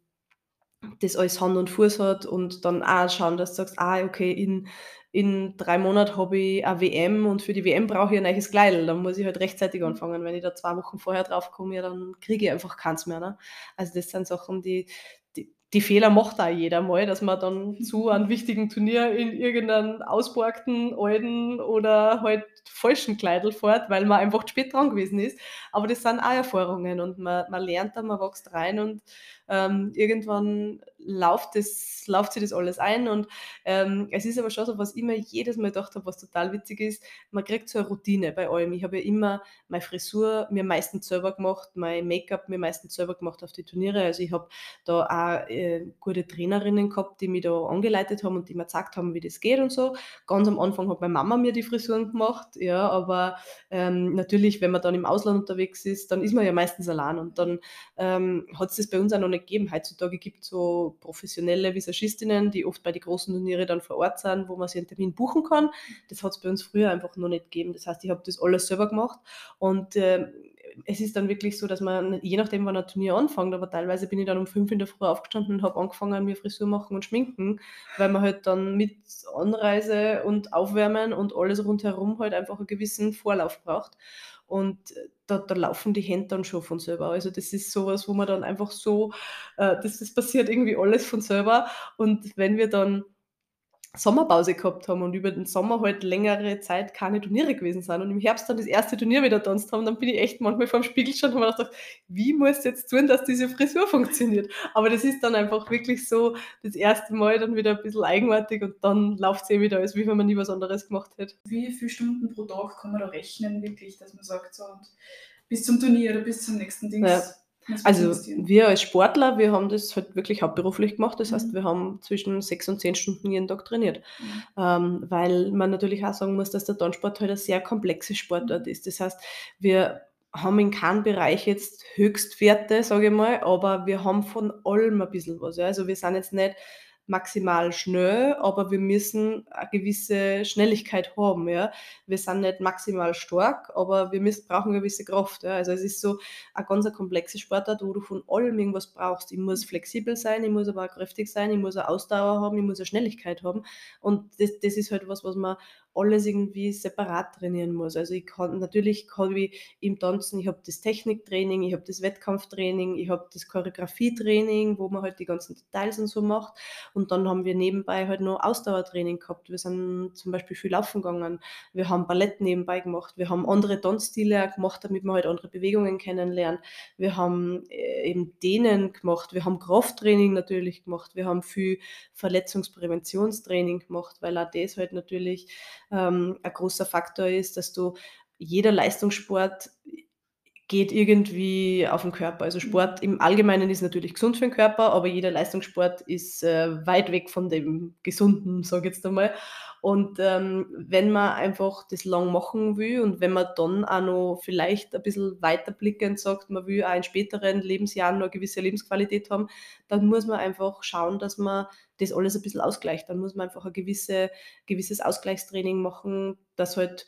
das 1.01 1.15
alles 1.15 1.41
Hand 1.41 1.57
und 1.57 1.69
Fuß 1.69 1.99
hat 1.99 2.25
und 2.25 2.65
dann 2.65 2.83
auch 2.83 3.09
schauen, 3.09 3.37
dass 3.37 3.51
du 3.51 3.55
sagst, 3.57 3.79
ah, 3.79 4.01
okay, 4.03 4.31
in, 4.31 4.67
in 5.11 5.57
drei 5.57 5.77
Monaten 5.77 6.17
habe 6.17 6.37
ich 6.37 6.65
eine 6.65 6.81
WM 6.81 7.25
und 7.25 7.41
für 7.41 7.53
die 7.53 7.65
WM 7.65 7.87
brauche 7.87 8.13
ich 8.13 8.19
ein 8.19 8.23
neues 8.23 8.51
Kleidel. 8.51 8.85
Dann 8.85 9.01
muss 9.01 9.17
ich 9.17 9.25
halt 9.25 9.39
rechtzeitig 9.39 9.83
anfangen. 9.83 10.23
Wenn 10.23 10.35
ich 10.35 10.43
da 10.43 10.53
zwei 10.53 10.75
Wochen 10.77 10.99
vorher 10.99 11.23
drauf 11.23 11.51
komme, 11.51 11.75
ja, 11.75 11.81
dann 11.81 12.13
kriege 12.21 12.45
ich 12.45 12.51
einfach 12.51 12.77
keins 12.77 13.07
mehr. 13.07 13.19
Ne? 13.19 13.37
Also 13.75 13.93
das 13.95 14.09
sind 14.09 14.27
Sachen, 14.27 14.61
die, 14.61 14.87
die, 15.35 15.51
die 15.73 15.81
Fehler 15.81 16.11
macht 16.11 16.39
auch 16.39 16.47
jeder 16.47 16.81
mal, 16.81 17.07
dass 17.07 17.23
man 17.23 17.39
dann 17.39 17.77
zu 17.81 18.09
einem 18.09 18.29
wichtigen 18.29 18.69
Turnier 18.69 19.11
in 19.11 19.33
irgendeinen 19.33 20.03
ausborgten, 20.03 20.93
alten 20.95 21.59
oder 21.59 22.21
halt 22.21 22.45
falschen 22.69 23.17
Kleidel 23.17 23.51
fährt, 23.51 23.89
weil 23.89 24.05
man 24.05 24.19
einfach 24.19 24.47
spät 24.47 24.73
dran 24.73 24.91
gewesen 24.91 25.19
ist. 25.19 25.39
Aber 25.71 25.87
das 25.87 26.03
sind 26.03 26.19
auch 26.19 26.33
Erfahrungen 26.33 26.99
und 26.99 27.17
man, 27.17 27.45
man 27.49 27.63
lernt 27.63 27.95
da, 27.95 28.03
man 28.03 28.19
wächst 28.19 28.53
rein 28.53 28.79
und 28.79 29.01
ähm, 29.49 29.91
irgendwann 29.95 30.81
läuft, 30.99 31.55
das, 31.55 32.03
läuft 32.07 32.33
sich 32.33 32.43
das 32.43 32.53
alles 32.53 32.79
ein. 32.79 33.07
Und 33.07 33.27
ähm, 33.65 34.07
es 34.11 34.25
ist 34.25 34.37
aber 34.37 34.49
schon 34.49 34.65
so, 34.65 34.77
was 34.77 34.95
ich 34.95 35.01
immer 35.01 35.15
jedes 35.15 35.57
Mal 35.57 35.69
gedacht 35.69 35.95
habe, 35.95 36.05
was 36.05 36.17
total 36.17 36.51
witzig 36.51 36.79
ist, 36.81 37.03
man 37.31 37.43
kriegt 37.43 37.69
so 37.69 37.79
eine 37.79 37.87
Routine 37.87 38.31
bei 38.31 38.49
allem. 38.49 38.73
Ich 38.73 38.83
habe 38.83 38.97
ja 38.97 39.03
immer 39.03 39.41
meine 39.67 39.81
Frisur 39.81 40.47
mir 40.51 40.63
meistens 40.63 41.07
selber 41.07 41.33
gemacht, 41.33 41.69
mein 41.75 42.07
Make-up 42.07 42.49
mir 42.49 42.59
meistens 42.59 42.95
selber 42.95 43.15
gemacht 43.15 43.43
auf 43.43 43.51
die 43.51 43.63
Turniere. 43.63 44.03
Also 44.03 44.23
ich 44.23 44.31
habe 44.31 44.49
da 44.85 45.05
auch 45.05 45.49
äh, 45.49 45.85
gute 45.99 46.27
Trainerinnen 46.27 46.89
gehabt, 46.89 47.21
die 47.21 47.27
mich 47.27 47.41
da 47.41 47.65
angeleitet 47.65 48.23
haben 48.23 48.35
und 48.35 48.49
die 48.49 48.55
mir 48.55 48.65
gesagt 48.65 48.97
haben, 48.97 49.13
wie 49.13 49.19
das 49.19 49.39
geht 49.39 49.59
und 49.59 49.71
so. 49.71 49.95
Ganz 50.27 50.47
am 50.47 50.59
Anfang 50.59 50.89
hat 50.89 51.01
meine 51.01 51.13
Mama 51.13 51.37
mir 51.37 51.53
die 51.53 51.63
Frisuren 51.63 52.11
gemacht, 52.11 52.55
ja, 52.55 52.89
aber 52.89 53.37
ähm, 53.71 54.13
natürlich, 54.13 54.61
wenn 54.61 54.71
man 54.71 54.81
dann 54.81 54.95
im 54.95 55.05
Ausland 55.05 55.39
unterwegs 55.39 55.85
ist, 55.85 56.11
dann 56.11 56.21
ist 56.21 56.33
man 56.33 56.45
ja 56.45 56.51
meistens 56.51 56.89
allein 56.89 57.17
und 57.17 57.39
dann 57.39 57.59
ähm, 57.97 58.47
hat 58.57 58.69
es 58.69 58.77
das 58.77 58.89
bei 58.89 58.99
uns 58.99 59.13
auch 59.13 59.19
noch 59.19 59.27
nicht 59.27 59.38
gegeben. 59.39 59.71
Heutzutage 59.71 60.17
gibt 60.17 60.41
es 60.43 60.47
so 60.49 60.95
professionelle 61.01 61.73
Visagistinnen, 61.75 62.51
die 62.51 62.65
oft 62.65 62.83
bei 62.83 62.91
den 62.91 63.01
großen 63.01 63.33
Turniere 63.33 63.65
dann 63.65 63.81
vor 63.81 63.97
Ort 63.97 64.19
sind, 64.19 64.47
wo 64.47 64.55
man 64.55 64.67
sich 64.67 64.79
einen 64.79 64.87
Termin 64.87 65.13
buchen 65.13 65.43
kann. 65.43 65.69
Das 66.09 66.23
hat 66.23 66.31
es 66.33 66.39
bei 66.39 66.49
uns 66.49 66.63
früher 66.63 66.91
einfach 66.91 67.15
noch 67.15 67.29
nicht 67.29 67.45
gegeben. 67.45 67.73
Das 67.73 67.87
heißt, 67.87 68.03
ich 68.03 68.09
habe 68.09 68.21
das 68.25 68.41
alles 68.41 68.67
selber 68.67 68.87
gemacht 68.87 69.19
und 69.57 69.95
äh, 69.95 70.27
es 70.85 71.01
ist 71.01 71.15
dann 71.15 71.29
wirklich 71.29 71.57
so, 71.57 71.67
dass 71.67 71.81
man, 71.81 72.19
je 72.21 72.37
nachdem, 72.37 72.65
wann 72.65 72.77
ein 72.77 72.87
Turnier 72.87 73.15
anfängt, 73.15 73.53
aber 73.53 73.69
teilweise 73.69 74.07
bin 74.07 74.19
ich 74.19 74.25
dann 74.25 74.37
um 74.37 74.47
fünf 74.47 74.71
in 74.71 74.79
der 74.79 74.87
Früh 74.87 75.05
aufgestanden 75.05 75.55
und 75.55 75.61
habe 75.61 75.79
angefangen, 75.79 76.25
mir 76.25 76.35
Frisur 76.35 76.67
machen 76.67 76.95
und 76.95 77.05
schminken, 77.05 77.59
weil 77.97 78.09
man 78.09 78.21
halt 78.21 78.47
dann 78.47 78.75
mit 78.75 78.97
Anreise 79.35 80.23
und 80.23 80.53
Aufwärmen 80.53 81.13
und 81.13 81.35
alles 81.35 81.65
rundherum 81.65 82.19
halt 82.19 82.33
einfach 82.33 82.57
einen 82.57 82.67
gewissen 82.67 83.13
Vorlauf 83.13 83.61
braucht. 83.63 83.97
Und 84.49 84.79
da, 85.27 85.37
da 85.37 85.55
laufen 85.55 85.93
die 85.93 86.01
Hände 86.01 86.27
dann 86.27 86.43
schon 86.43 86.63
von 86.63 86.79
selber. 86.79 87.11
Also 87.11 87.29
das 87.29 87.53
ist 87.53 87.71
sowas, 87.71 88.07
wo 88.07 88.13
man 88.13 88.27
dann 88.27 88.43
einfach 88.43 88.71
so, 88.71 89.11
äh, 89.57 89.75
das, 89.81 89.99
das 89.99 90.13
passiert 90.13 90.49
irgendwie 90.49 90.75
alles 90.75 91.05
von 91.05 91.21
selber. 91.21 91.67
Und 91.97 92.35
wenn 92.35 92.57
wir 92.57 92.69
dann 92.69 93.03
Sommerpause 93.95 94.53
gehabt 94.53 94.87
haben 94.87 95.01
und 95.01 95.13
über 95.13 95.31
den 95.31 95.47
Sommer 95.47 95.81
halt 95.81 96.03
längere 96.03 96.59
Zeit 96.59 96.93
keine 96.93 97.19
Turniere 97.19 97.55
gewesen 97.55 97.81
sind 97.81 98.01
und 98.01 98.11
im 98.11 98.19
Herbst 98.19 98.47
dann 98.47 98.57
das 98.57 98.67
erste 98.67 98.97
Turnier 98.97 99.23
wieder 99.23 99.41
tanzt 99.41 99.71
haben, 99.71 99.83
dann 99.83 99.97
bin 99.97 100.09
ich 100.09 100.19
echt 100.19 100.41
manchmal 100.41 100.67
vor 100.67 100.81
dem 100.81 100.83
Spiegel 100.83 101.13
schon 101.13 101.33
und 101.33 101.41
habe 101.41 101.57
gedacht, 101.57 101.75
wie 102.07 102.33
muss 102.33 102.59
ich 102.59 102.65
jetzt 102.65 102.87
tun, 102.89 103.07
dass 103.07 103.23
diese 103.23 103.49
Frisur 103.49 103.87
funktioniert? 103.87 104.51
Aber 104.75 104.89
das 104.89 105.03
ist 105.03 105.21
dann 105.21 105.33
einfach 105.33 105.71
wirklich 105.71 106.07
so 106.07 106.35
das 106.61 106.75
erste 106.75 107.15
Mal 107.15 107.39
dann 107.39 107.55
wieder 107.55 107.71
ein 107.71 107.83
bisschen 107.83 108.03
eigenartig 108.03 108.61
und 108.61 108.75
dann 108.81 109.17
läuft 109.17 109.45
es 109.45 109.49
eh 109.49 109.59
wieder, 109.59 109.79
als 109.79 109.95
wie 109.95 110.05
wenn 110.05 110.17
man 110.17 110.27
nie 110.27 110.37
was 110.37 110.51
anderes 110.51 110.87
gemacht 110.87 111.11
hätte. 111.17 111.35
Wie 111.45 111.71
viele 111.71 111.89
Stunden 111.89 112.29
pro 112.29 112.45
Tag 112.45 112.77
kann 112.81 112.91
man 112.91 113.01
da 113.01 113.07
rechnen, 113.07 113.63
wirklich, 113.63 113.97
dass 113.97 114.13
man 114.13 114.23
sagt, 114.23 114.53
so 114.53 114.65
und 114.65 114.87
bis 115.47 115.65
zum 115.65 115.79
Turnier 115.79 116.11
oder 116.11 116.21
bis 116.21 116.45
zum 116.45 116.57
nächsten 116.57 116.91
Ding? 116.91 117.05
Ja. 117.05 117.23
Also 117.83 118.15
wir 118.37 118.67
als 118.67 118.81
Sportler, 118.81 119.37
wir 119.37 119.51
haben 119.51 119.69
das 119.69 119.95
halt 119.95 120.15
wirklich 120.15 120.41
hauptberuflich 120.41 120.95
gemacht. 120.95 121.19
Das 121.19 121.31
mhm. 121.31 121.35
heißt, 121.35 121.53
wir 121.53 121.63
haben 121.63 121.99
zwischen 122.01 122.41
sechs 122.41 122.67
und 122.69 122.79
zehn 122.79 122.95
Stunden 122.95 123.31
jeden 123.31 123.47
Tag 123.47 123.65
trainiert. 123.65 124.01
Mhm. 124.19 124.43
Ähm, 124.57 125.05
weil 125.09 125.51
man 125.51 125.71
natürlich 125.71 126.05
auch 126.05 126.13
sagen 126.13 126.35
muss, 126.35 126.51
dass 126.51 126.65
der 126.65 126.77
Turnsport 126.77 127.19
halt 127.19 127.31
ein 127.31 127.37
sehr 127.37 127.61
komplexes 127.61 128.17
Sportart 128.17 128.65
mhm. 128.65 128.71
ist. 128.71 128.87
Das 128.87 128.99
heißt, 128.99 129.19
wir 129.59 130.01
haben 130.33 130.59
in 130.59 130.71
keinem 130.71 131.03
Bereich 131.03 131.47
jetzt 131.47 131.83
Höchstwerte, 131.95 132.83
sage 132.83 133.07
ich 133.07 133.11
mal, 133.11 133.41
aber 133.41 133.85
wir 133.85 134.03
haben 134.03 134.23
von 134.23 134.53
allem 134.63 135.01
ein 135.01 135.09
bisschen 135.09 135.41
was. 135.41 135.57
Ja. 135.57 135.65
Also 135.65 135.87
wir 135.87 135.95
sind 135.95 136.15
jetzt 136.15 136.33
nicht 136.33 136.55
maximal 137.09 137.73
schnell, 137.73 138.35
aber 138.35 138.71
wir 138.71 138.79
müssen 138.79 139.45
eine 139.49 139.69
gewisse 139.71 140.45
Schnelligkeit 140.45 141.15
haben. 141.17 141.49
Ja. 141.49 141.71
Wir 142.05 142.17
sind 142.17 142.41
nicht 142.41 142.59
maximal 142.59 143.13
stark, 143.13 143.71
aber 143.75 144.11
wir 144.11 144.21
müssen, 144.21 144.47
brauchen 144.47 144.69
eine 144.69 144.79
gewisse 144.79 145.03
Kraft. 145.03 145.43
Ja. 145.43 145.55
Also 145.55 145.71
es 145.71 145.81
ist 145.81 146.01
so 146.01 146.19
ein 146.53 146.65
ganz 146.65 146.85
ein 146.85 146.93
komplexes 146.93 147.41
Sportart, 147.41 147.81
wo 147.81 147.93
du 147.93 148.01
von 148.01 148.23
allem 148.27 148.59
irgendwas 148.59 148.87
brauchst. 148.87 149.31
Ich 149.31 149.39
muss 149.39 149.65
flexibel 149.65 150.15
sein, 150.15 150.43
ich 150.43 150.51
muss 150.51 150.67
aber 150.67 150.85
auch 150.85 150.89
kräftig 150.89 151.31
sein, 151.31 151.51
ich 151.51 151.57
muss 151.57 151.75
eine 151.75 151.89
Ausdauer 151.89 152.41
haben, 152.41 152.57
ich 152.57 152.63
muss 152.63 152.79
eine 152.79 152.85
Schnelligkeit 152.85 153.43
haben. 153.43 153.63
Und 153.99 154.29
das, 154.39 154.59
das 154.59 154.77
ist 154.77 154.91
halt 154.91 155.07
was, 155.07 155.23
was 155.23 155.35
man 155.35 155.57
alles 155.99 156.25
irgendwie 156.25 156.71
separat 156.71 157.35
trainieren 157.35 157.73
muss. 157.73 157.95
Also 157.95 158.13
ich 158.13 158.25
kann 158.25 158.59
natürlich 158.59 159.07
kann 159.07 159.35
ich 159.35 159.77
im 159.79 159.99
Tanzen, 159.99 160.39
ich 160.39 160.47
habe 160.47 160.59
das 160.65 160.81
Techniktraining, 160.81 161.63
ich 161.63 161.73
habe 161.73 161.83
das 161.85 162.01
Wettkampftraining, 162.01 162.95
ich 162.95 163.09
habe 163.09 163.27
das 163.33 163.47
Choreografietraining, 163.47 164.77
wo 164.77 164.89
man 164.89 165.01
halt 165.01 165.19
die 165.19 165.25
ganzen 165.25 165.55
Details 165.55 165.99
und 165.99 166.07
so 166.07 166.21
macht. 166.21 166.53
Und 166.93 167.11
dann 167.11 167.27
haben 167.27 167.45
wir 167.45 167.55
nebenbei 167.55 168.07
halt 168.07 168.21
noch 168.21 168.41
Ausdauertraining 168.41 169.19
gehabt. 169.19 169.49
Wir 169.49 169.57
sind 169.57 170.15
zum 170.15 170.31
Beispiel 170.31 170.55
viel 170.55 170.71
laufen 170.71 171.01
gegangen. 171.01 171.39
Wir 171.73 171.89
haben 171.89 172.07
Ballett 172.07 172.41
nebenbei 172.41 172.79
gemacht. 172.79 173.17
Wir 173.17 173.29
haben 173.29 173.47
andere 173.47 173.81
Tanzstile 173.81 174.51
gemacht, 174.55 174.83
damit 174.83 175.03
man 175.03 175.15
halt 175.15 175.25
andere 175.25 175.47
Bewegungen 175.47 175.97
kennenlernt. 175.97 176.59
Wir 176.97 177.17
haben 177.17 177.63
äh, 177.69 178.09
eben 178.09 178.39
Dehnen 178.39 178.93
gemacht. 178.93 179.33
Wir 179.33 179.45
haben 179.45 179.59
Krafttraining 179.59 180.33
natürlich 180.33 180.83
gemacht. 180.83 181.15
Wir 181.15 181.25
haben 181.25 181.43
viel 181.43 181.79
Verletzungspräventionstraining 182.13 183.79
gemacht, 183.79 184.17
weil 184.21 184.37
auch 184.37 184.49
das 184.51 184.77
halt 184.77 184.93
natürlich 184.93 185.47
ähm, 185.91 186.39
ein 186.43 186.53
großer 186.53 186.85
Faktor 186.85 187.27
ist, 187.27 187.57
dass 187.57 187.73
du 187.73 187.95
jeder 188.37 188.71
Leistungssport 188.71 189.69
geht 190.69 190.91
irgendwie 190.91 191.87
auf 191.89 192.03
den 192.03 192.11
Körper. 192.11 192.45
Also 192.45 192.59
Sport 192.59 193.01
im 193.01 193.19
Allgemeinen 193.19 193.71
ist 193.71 193.81
natürlich 193.81 194.13
gesund 194.13 194.37
für 194.37 194.45
den 194.45 194.53
Körper, 194.53 194.93
aber 194.93 195.07
jeder 195.07 195.31
Leistungssport 195.31 196.01
ist 196.01 196.43
äh, 196.43 196.85
weit 196.85 197.11
weg 197.11 197.31
von 197.31 197.49
dem 197.49 197.95
Gesunden, 198.03 198.63
sage 198.63 198.87
ich 198.87 198.95
jetzt 198.95 199.05
einmal. 199.05 199.33
Und 199.81 200.19
ähm, 200.19 200.67
wenn 200.77 201.11
man 201.11 201.33
einfach 201.33 201.87
das 201.89 202.05
lang 202.05 202.31
machen 202.31 202.77
will 202.77 203.01
und 203.01 203.19
wenn 203.19 203.31
man 203.31 203.47
dann 203.55 203.83
auch 203.83 204.01
noch 204.01 204.41
vielleicht 204.43 204.93
ein 204.93 205.01
bisschen 205.01 205.41
weiterblickend 205.41 206.19
sagt, 206.19 206.51
man 206.51 206.67
will 206.67 206.83
auch 206.83 206.95
in 206.95 207.03
späteren 207.03 207.61
Lebensjahren 207.61 208.19
noch 208.19 208.25
eine 208.25 208.31
gewisse 208.31 208.61
Lebensqualität 208.61 209.31
haben, 209.31 209.47
dann 209.87 210.05
muss 210.05 210.27
man 210.27 210.39
einfach 210.39 210.83
schauen, 210.83 211.17
dass 211.17 211.39
man 211.39 211.65
das 211.97 212.13
alles 212.13 212.35
ein 212.35 212.43
bisschen 212.43 212.61
ausgleicht. 212.61 213.09
Dann 213.09 213.17
muss 213.17 213.33
man 213.33 213.47
einfach 213.47 213.65
ein 213.65 213.73
gewisse, 213.73 214.29
gewisses 214.67 215.01
Ausgleichstraining 215.01 215.81
machen, 215.81 216.37
dass 216.55 216.77
halt 216.77 217.07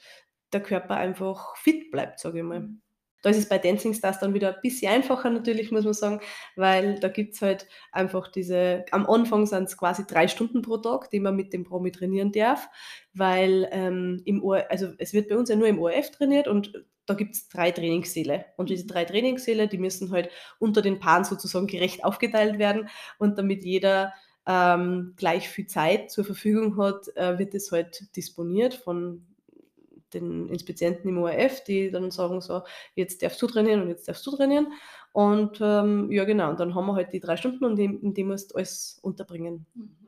der 0.52 0.64
Körper 0.64 0.96
einfach 0.96 1.56
fit 1.58 1.92
bleibt, 1.92 2.20
sage 2.20 2.40
ich 2.40 2.44
mal. 2.44 2.70
Da 3.22 3.30
ist 3.30 3.38
es 3.38 3.50
bei 3.50 3.58
Dancing 3.58 3.94
Stars 3.94 4.20
dann 4.20 4.34
wieder 4.34 4.56
ein 4.56 4.62
bisschen 4.62 4.92
einfacher 4.92 5.30
natürlich, 5.30 5.72
muss 5.72 5.84
man 5.84 5.94
sagen, 5.94 6.22
weil 6.56 7.00
da 7.00 7.08
gibt 7.08 7.36
es 7.36 7.42
halt 7.42 7.68
einfach 7.92 8.30
diese, 8.30 8.86
am 8.92 9.06
Anfang 9.06 9.46
sind 9.46 9.66
es 9.66 9.78
quasi 9.78 10.06
drei 10.08 10.28
Stunden 10.28 10.62
pro 10.62 10.78
Tag, 10.78 11.10
die 11.12 11.20
man 11.20 11.36
mit 11.36 11.54
dem 11.54 11.64
Promi 11.64 11.92
trainieren 11.92 12.32
darf, 12.32 12.70
weil 13.14 13.68
ähm, 13.72 14.22
im 14.26 14.44
OR, 14.44 14.66
also 14.70 14.94
es 14.98 15.14
wird 15.14 15.30
bei 15.30 15.38
uns 15.38 15.50
ja 15.50 15.56
nur 15.56 15.68
im 15.68 15.80
ORF 15.80 16.12
trainiert 16.12 16.48
und 16.48 16.86
da 17.06 17.14
gibt 17.14 17.36
es 17.36 17.50
drei 17.50 17.72
Trainingssäle. 17.72 18.46
Und 18.58 18.70
diese 18.70 18.88
drei 18.88 19.06
Trainingssäle, 19.06 19.68
die 19.68 19.78
müssen 19.78 20.12
halt 20.12 20.30
unter 20.60 20.82
den 20.82 21.00
Paaren 21.00 21.24
sozusagen 21.24 21.68
gerecht 21.68 22.04
aufgeteilt 22.04 22.58
werden 22.60 22.90
und 23.18 23.38
damit 23.38 23.64
jeder 23.64 24.14
ähm, 24.48 25.14
gleich 25.18 25.50
viel 25.50 25.68
Zeit 25.68 26.12
zur 26.12 26.26
Verfügung 26.26 26.78
hat, 26.78 27.08
äh, 27.16 27.38
wird 27.38 27.54
es 27.54 27.72
halt 27.72 28.16
disponiert 28.16 28.74
von 28.74 29.26
den 30.14 30.48
Inspizienten 30.50 31.10
im 31.10 31.18
ORF, 31.18 31.64
die 31.64 31.92
dann 31.92 32.12
sagen 32.12 32.42
so, 32.42 32.62
jetzt 32.96 33.22
darfst 33.22 33.42
du 33.42 33.48
trainieren 33.48 33.82
und 33.82 33.90
jetzt 33.90 34.08
darfst 34.08 34.26
du 34.26 34.32
trainieren. 34.32 34.68
Und 35.14 35.60
ähm, 35.62 36.12
ja, 36.12 36.24
genau, 36.24 36.52
und 36.52 36.60
dann 36.60 36.76
haben 36.76 36.86
wir 36.88 36.96
halt 36.96 37.14
die 37.14 37.20
drei 37.20 37.38
Stunden 37.38 37.66
und 37.66 37.78
in, 37.80 38.02
in 38.02 38.14
die 38.14 38.24
musst 38.24 38.52
du 38.52 38.56
alles 38.56 39.00
unterbringen. 39.02 39.66
Mhm. 39.74 40.02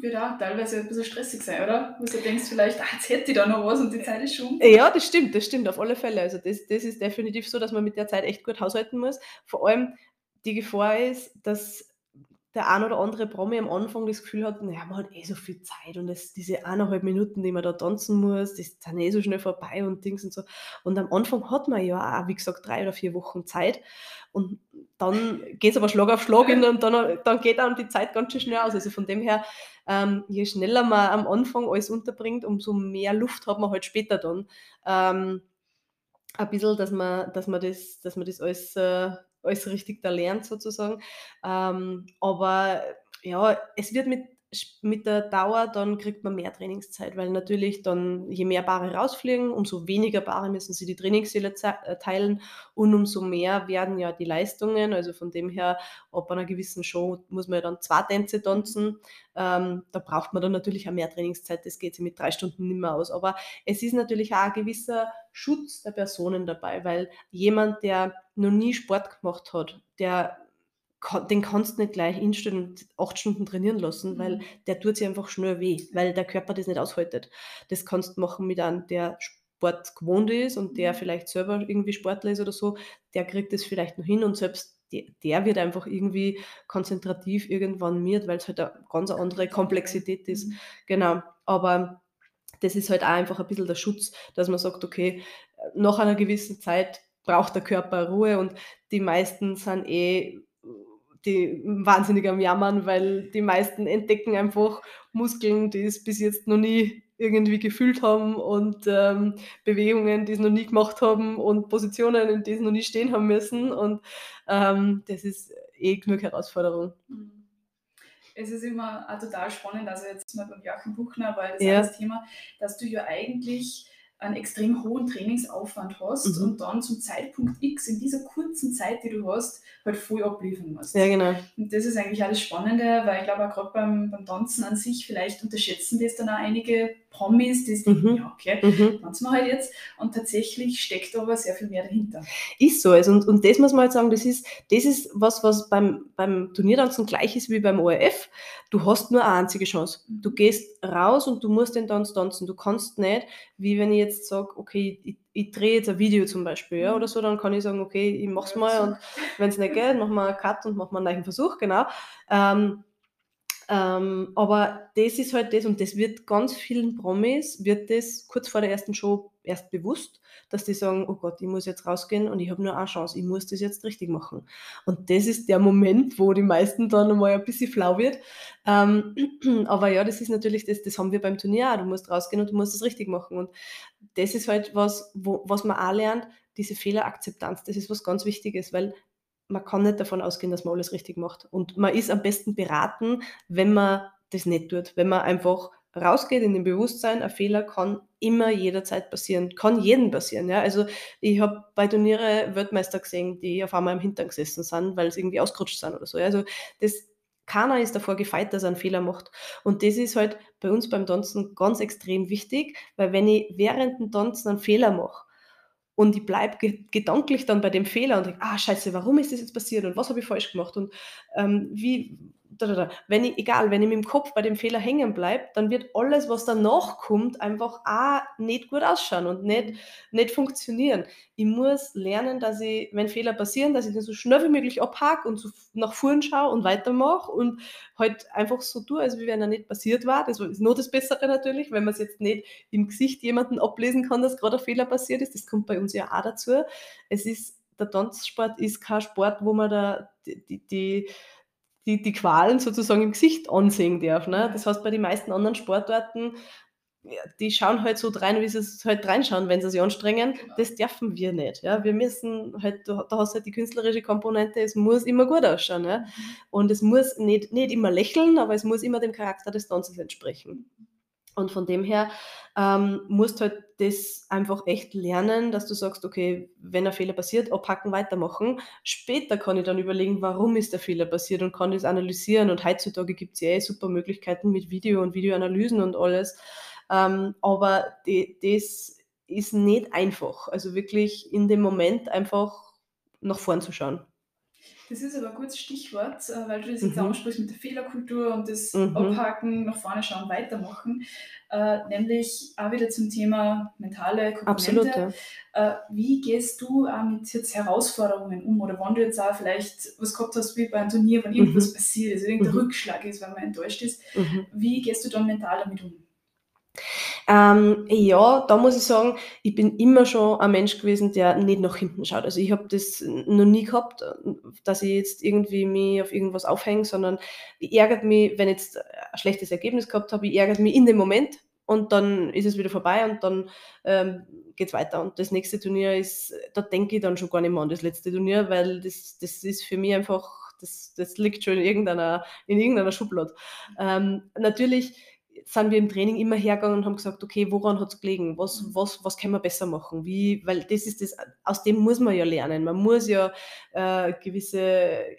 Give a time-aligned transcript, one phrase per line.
[0.00, 1.96] Wird auch teilweise ein bisschen stressig sein, oder?
[1.98, 4.34] Wo du denkst vielleicht, ach, jetzt hätte ich da noch was und die Zeit ist
[4.34, 4.58] schon.
[4.60, 6.20] Ja, das stimmt, das stimmt auf alle Fälle.
[6.20, 9.18] Also das, das ist definitiv so, dass man mit der Zeit echt gut haushalten muss.
[9.46, 9.94] Vor allem
[10.44, 11.88] die Gefahr ist, dass
[12.56, 15.34] der ein oder andere Promi am Anfang das Gefühl hat, naja, man hat eh so
[15.34, 19.10] viel Zeit und das, diese eineinhalb Minuten, die man da tanzen muss, das sind eh
[19.10, 20.42] so schnell vorbei und Dings und so.
[20.82, 23.80] Und am Anfang hat man ja auch, wie gesagt, drei oder vier Wochen Zeit
[24.32, 24.58] und
[24.98, 28.32] dann geht es aber Schlag auf Schlag und dann, dann geht auch die Zeit ganz
[28.32, 28.74] schön schnell aus.
[28.74, 29.44] Also von dem her,
[29.86, 34.18] ähm, je schneller man am Anfang alles unterbringt, umso mehr Luft hat man halt später
[34.18, 34.48] dann.
[34.86, 35.42] Ähm,
[36.38, 39.10] ein bisschen, dass man, dass man, das, dass man das alles äh,
[39.46, 41.02] alles richtig da lernt sozusagen.
[41.44, 42.82] Ähm, aber
[43.22, 44.26] ja, es wird mit,
[44.80, 49.50] mit der Dauer, dann kriegt man mehr Trainingszeit, weil natürlich dann, je mehr Paare rausfliegen,
[49.50, 52.40] umso weniger Paare müssen sie die Trainingsziele äh, teilen
[52.74, 54.92] und umso mehr werden ja die Leistungen.
[54.92, 55.78] Also von dem her,
[56.12, 59.00] ab einer gewissen Show muss man ja dann zwei Tänze tanzen.
[59.34, 61.66] Ähm, da braucht man dann natürlich auch mehr Trainingszeit.
[61.66, 63.10] Das geht sich mit drei Stunden nicht mehr aus.
[63.10, 63.34] Aber
[63.64, 68.72] es ist natürlich auch ein gewisser Schutz der Personen dabei, weil jemand, der noch nie
[68.72, 70.38] Sport gemacht hat, der
[71.30, 74.42] den kannst du nicht gleich instant acht Stunden trainieren lassen, weil mhm.
[74.66, 77.30] der tut sich einfach schnell weh, weil der Körper das nicht aushaltet.
[77.68, 80.96] Das kannst du machen mit einem, der Sport gewohnt ist und der mhm.
[80.96, 82.76] vielleicht selber irgendwie Sportler ist oder so,
[83.14, 88.02] der kriegt das vielleicht noch hin und selbst der, der wird einfach irgendwie konzentrativ irgendwann
[88.02, 90.46] miert, weil es halt eine ganz andere Komplexität ist.
[90.46, 90.58] Mhm.
[90.86, 91.22] Genau.
[91.44, 92.02] Aber
[92.60, 95.22] das ist halt auch einfach ein bisschen der Schutz, dass man sagt, okay,
[95.74, 98.54] nach einer gewissen Zeit braucht der Körper Ruhe und
[98.92, 100.38] die meisten sind eh
[101.26, 106.56] die wahnsinnig am Jammern, weil die meisten entdecken einfach Muskeln, die es bis jetzt noch
[106.56, 112.28] nie irgendwie gefühlt haben und ähm, Bewegungen, die es noch nie gemacht haben und Positionen,
[112.28, 113.72] in denen sie noch nie stehen haben müssen.
[113.72, 114.02] Und
[114.46, 116.92] ähm, das ist eh genug Herausforderung.
[117.08, 117.36] Mhm.
[118.38, 121.80] Es ist immer auch total spannend, also jetzt mal beim Joachim Buchner, weil das ja.
[121.80, 122.22] ist das Thema,
[122.60, 126.44] dass du ja eigentlich einen extrem hohen Trainingsaufwand hast mhm.
[126.44, 130.72] und dann zum Zeitpunkt X in dieser kurzen Zeit, die du hast, halt voll abliefern
[130.72, 130.94] musst.
[130.94, 131.34] Ja, genau.
[131.56, 134.76] Und das ist eigentlich alles Spannende, weil ich glaube auch gerade beim, beim Tanzen an
[134.76, 138.16] sich, vielleicht unterschätzen das dann auch einige Promis, die denken, mhm.
[138.16, 139.00] ja, okay, mhm.
[139.00, 139.72] tanzen wir halt jetzt.
[139.98, 142.22] Und tatsächlich steckt aber sehr viel mehr dahinter.
[142.58, 142.90] Ist so.
[142.90, 146.06] Also, und, und das muss man halt sagen, das ist, das ist was, was beim,
[146.16, 148.28] beim Turniertanzen gleich ist wie beim ORF.
[148.70, 150.00] Du hast nur eine einzige Chance.
[150.08, 150.22] Mhm.
[150.22, 152.46] Du gehst raus und du musst den Tanz tanzen.
[152.46, 153.26] Du kannst nicht,
[153.58, 156.90] wie wenn ich jetzt sage, okay, ich, ich drehe jetzt ein Video zum Beispiel, ja,
[156.90, 156.96] mhm.
[156.96, 158.96] oder so, dann kann ich sagen, okay, ich mach's mal und
[159.38, 161.86] wenn es nicht geht, machen wir einen Cut und machen wir einen neuen Versuch, genau.
[162.30, 162.84] Ähm,
[163.68, 168.48] ähm, aber das ist halt das, und das wird ganz vielen Promis, wird das kurz
[168.48, 172.28] vor der ersten Show erst bewusst, dass die sagen, oh Gott, ich muss jetzt rausgehen
[172.28, 174.46] und ich habe nur eine Chance, ich muss das jetzt richtig machen.
[174.84, 178.18] Und das ist der Moment, wo die meisten dann einmal ein bisschen flau wird.
[178.66, 179.16] Ähm,
[179.66, 181.78] aber ja, das ist natürlich das, das haben wir beim Turnier auch.
[181.78, 183.38] Du musst rausgehen und du musst es richtig machen.
[183.38, 183.50] Und
[184.14, 188.24] das ist halt was, wo, was man auch lernt, diese Fehlerakzeptanz, das ist was ganz
[188.24, 188.94] Wichtiges, weil
[189.48, 191.46] man kann nicht davon ausgehen, dass man alles richtig macht.
[191.50, 196.42] Und man ist am besten beraten, wenn man das nicht tut, wenn man einfach rausgeht
[196.42, 200.48] in dem Bewusstsein, ein Fehler kann immer jederzeit passieren, kann jedem passieren.
[200.48, 200.60] Ja?
[200.60, 200.86] Also
[201.20, 205.20] ich habe bei Turniere Weltmeister gesehen, die auf einmal im Hintern gesessen sind, weil sie
[205.20, 206.18] irgendwie ausgerutscht sind oder so.
[206.18, 206.26] Ja?
[206.26, 206.44] Also
[206.80, 207.08] das
[207.46, 209.30] keiner ist davor gefeit, dass er einen Fehler macht.
[209.62, 214.00] Und das ist halt bei uns beim Tanzen ganz extrem wichtig, weil wenn ich während
[214.00, 215.25] dem Tanzen einen Fehler mache
[215.96, 216.58] und ich bleibe
[216.92, 219.96] gedanklich dann bei dem Fehler und denke, ah, scheiße, warum ist das jetzt passiert und
[219.96, 220.94] was habe ich falsch gemacht und
[221.34, 222.16] ähm, wie.
[223.08, 225.90] Wenn ich, egal, wenn ich mit dem Kopf bei dem Fehler hängen bleibe, dann wird
[225.94, 229.74] alles, was danach kommt, einfach auch nicht gut ausschauen und nicht,
[230.10, 231.04] nicht funktionieren.
[231.36, 234.80] Ich muss lernen, dass ich, wenn Fehler passieren, dass ich den so schnell wie möglich
[234.80, 237.60] abhake und so nach vorn schaue und weitermache und
[237.98, 240.24] halt einfach so tue, als wenn er nicht passiert war.
[240.24, 244.08] Das ist nur das Bessere natürlich, wenn man es jetzt nicht im Gesicht jemanden ablesen
[244.08, 245.34] kann, dass gerade ein Fehler passiert ist.
[245.34, 246.62] Das kommt bei uns ja auch dazu.
[247.08, 251.08] Es ist, der Tanzsport ist kein Sport, wo man da die, die, die
[251.86, 254.26] die, die Qualen sozusagen im Gesicht ansehen darf.
[254.26, 254.50] Ne?
[254.52, 256.34] Das heißt, bei den meisten anderen Sportarten,
[257.38, 260.34] die schauen halt so rein, wie sie es halt reinschauen, wenn sie sich anstrengen.
[260.34, 260.54] Genau.
[260.56, 261.62] Das dürfen wir nicht.
[261.62, 261.84] Ja?
[261.84, 265.84] Wir müssen halt, da hast du halt die künstlerische Komponente, es muss immer gut ausschauen.
[265.84, 265.98] Ja?
[266.00, 266.06] Mhm.
[266.50, 269.98] Und es muss nicht, nicht immer lächeln, aber es muss immer dem Charakter des Tanzes
[269.98, 270.68] entsprechen.
[271.36, 272.10] Und von dem her
[272.56, 277.52] ähm, musst halt das einfach echt lernen, dass du sagst, okay, wenn ein Fehler passiert,
[277.52, 278.60] abhacken, weitermachen.
[278.82, 282.50] Später kann ich dann überlegen, warum ist der Fehler passiert und kann das analysieren.
[282.50, 286.38] Und heutzutage gibt es ja eh super Möglichkeiten mit Video und Videoanalysen und alles.
[286.90, 290.48] Ähm, aber die, das ist nicht einfach.
[290.48, 292.72] Also wirklich in dem Moment einfach
[293.20, 294.00] nach vorn zu schauen.
[294.88, 297.06] Das ist aber ein gutes Stichwort, äh, weil du das jetzt mhm.
[297.06, 298.96] ansprichst mit der Fehlerkultur und das mhm.
[298.96, 301.04] Abhaken, nach vorne schauen, weitermachen.
[301.50, 304.80] Äh, nämlich auch wieder zum Thema mentale Komponente.
[304.80, 305.14] Absolut,
[305.54, 305.70] ja.
[305.70, 308.60] äh, wie gehst du auch mit jetzt Herausforderungen um?
[308.60, 311.70] Oder wenn du jetzt auch vielleicht was gehabt hast wie bei einem Turnier, wenn irgendwas
[311.70, 311.74] mhm.
[311.74, 312.60] passiert ist, irgendein mhm.
[312.60, 314.46] Rückschlag ist, wenn man enttäuscht ist, mhm.
[314.52, 316.05] wie gehst du dann mental damit um?
[317.28, 321.60] Ähm, ja, da muss ich sagen, ich bin immer schon ein Mensch gewesen, der nicht
[321.60, 322.24] nach hinten schaut.
[322.24, 324.04] Also ich habe das noch nie gehabt,
[324.62, 327.18] dass ich jetzt irgendwie mich auf irgendwas aufhänge, sondern
[327.58, 330.86] ich ärgert mich, wenn ich jetzt ein schlechtes Ergebnis gehabt habe, ich ärgert mich in
[330.86, 333.50] dem Moment und dann ist es wieder vorbei und dann
[333.84, 334.24] ähm,
[334.54, 335.02] geht es weiter.
[335.02, 337.82] Und das nächste Turnier ist, da denke ich dann schon gar nicht mehr an das
[337.82, 342.24] letzte Turnier, weil das, das ist für mich einfach, das, das liegt schon in irgendeiner,
[342.46, 343.34] in irgendeiner Schublade.
[343.80, 344.96] Ähm, natürlich
[345.48, 348.36] sind wir im Training immer hergegangen und haben gesagt, okay, woran hat es gelegen?
[348.36, 350.04] Was, was, was können wir besser machen?
[350.04, 352.64] Wie, weil das ist das, aus dem muss man ja lernen.
[352.64, 353.32] Man muss ja
[353.72, 354.60] äh, gewisse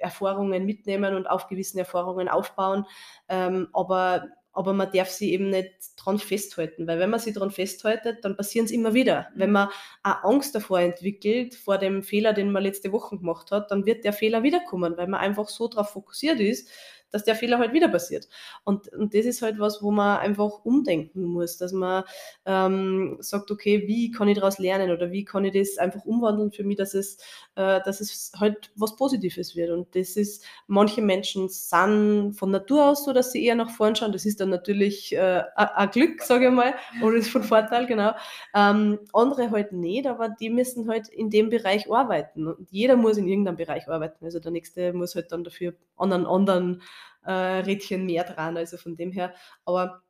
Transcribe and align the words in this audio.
Erfahrungen 0.01 0.65
mitnehmen 0.65 1.15
und 1.15 1.27
auf 1.27 1.47
gewissen 1.47 1.79
Erfahrungen 1.79 2.27
aufbauen. 2.27 2.85
Ähm, 3.29 3.69
aber, 3.71 4.27
aber 4.51 4.73
man 4.73 4.91
darf 4.91 5.09
sie 5.09 5.31
eben 5.31 5.49
nicht 5.49 5.71
dran 5.95 6.19
festhalten, 6.19 6.87
weil 6.87 6.99
wenn 6.99 7.09
man 7.09 7.21
sie 7.21 7.31
dran 7.31 7.51
festhält, 7.51 8.01
dann 8.21 8.35
passieren 8.35 8.65
es 8.65 8.71
immer 8.71 8.93
wieder. 8.93 9.29
Wenn 9.33 9.53
man 9.53 9.69
auch 10.03 10.23
Angst 10.23 10.53
davor 10.55 10.81
entwickelt, 10.81 11.55
vor 11.55 11.77
dem 11.77 12.03
Fehler, 12.03 12.33
den 12.33 12.51
man 12.51 12.63
letzte 12.63 12.91
Woche 12.91 13.17
gemacht 13.17 13.51
hat, 13.51 13.71
dann 13.71 13.85
wird 13.85 14.03
der 14.03 14.11
Fehler 14.11 14.43
wiederkommen, 14.43 14.97
weil 14.97 15.07
man 15.07 15.21
einfach 15.21 15.47
so 15.47 15.69
darauf 15.69 15.91
fokussiert 15.91 16.41
ist, 16.41 16.69
dass 17.11 17.23
der 17.23 17.35
Fehler 17.35 17.57
halt 17.59 17.73
wieder 17.73 17.87
passiert. 17.87 18.27
Und, 18.63 18.91
und 18.93 19.13
das 19.13 19.25
ist 19.25 19.41
halt 19.41 19.59
was, 19.59 19.81
wo 19.81 19.91
man 19.91 20.19
einfach 20.19 20.65
umdenken 20.65 21.23
muss, 21.23 21.57
dass 21.57 21.71
man 21.71 22.03
ähm, 22.45 23.17
sagt, 23.19 23.51
okay, 23.51 23.87
wie 23.87 24.11
kann 24.11 24.27
ich 24.27 24.37
daraus 24.37 24.59
lernen 24.59 24.91
oder 24.91 25.11
wie 25.11 25.25
kann 25.25 25.45
ich 25.45 25.53
das 25.53 25.77
einfach 25.77 26.05
umwandeln 26.05 26.51
für 26.51 26.63
mich, 26.63 26.77
dass 26.77 26.93
es, 26.93 27.17
äh, 27.55 27.81
dass 27.83 28.01
es 28.01 28.31
halt 28.39 28.71
was 28.75 28.95
Positives 28.95 29.55
wird. 29.55 29.71
Und 29.71 29.95
das 29.95 30.17
ist, 30.17 30.43
manche 30.67 31.01
Menschen 31.01 31.49
sind 31.49 32.33
von 32.33 32.51
Natur 32.51 32.89
aus 32.89 33.05
so, 33.05 33.13
dass 33.13 33.31
sie 33.31 33.45
eher 33.45 33.55
nach 33.55 33.69
vorn 33.69 33.95
schauen. 33.95 34.11
Das 34.11 34.25
ist 34.25 34.39
dann 34.39 34.49
natürlich 34.49 35.15
äh, 35.15 35.43
ein 35.55 35.89
Glück, 35.91 36.21
sage 36.21 36.47
ich 36.47 36.51
mal, 36.53 36.73
oder 37.01 37.17
ist 37.17 37.29
von 37.29 37.43
Vorteil, 37.43 37.85
genau. 37.85 38.11
Ähm, 38.53 38.99
andere 39.13 39.51
halt 39.51 39.71
nicht, 39.71 40.07
aber 40.07 40.29
die 40.29 40.49
müssen 40.49 40.89
halt 40.89 41.07
in 41.07 41.29
dem 41.29 41.49
Bereich 41.49 41.91
arbeiten. 41.91 42.47
Und 42.47 42.67
jeder 42.71 42.95
muss 42.95 43.17
in 43.17 43.27
irgendeinem 43.27 43.57
Bereich 43.57 43.87
arbeiten. 43.87 44.25
Also 44.25 44.39
der 44.39 44.51
nächste 44.51 44.93
muss 44.93 45.15
halt 45.15 45.31
dann 45.31 45.43
dafür 45.43 45.73
an 45.97 46.13
einen 46.13 46.25
anderen 46.25 46.81
äh, 47.27 47.59
Rädchen 47.59 48.05
mehr 48.05 48.23
dran. 48.23 48.57
Also 48.57 48.77
von 48.77 48.95
dem 48.95 49.11
her, 49.11 49.33
aber 49.65 50.03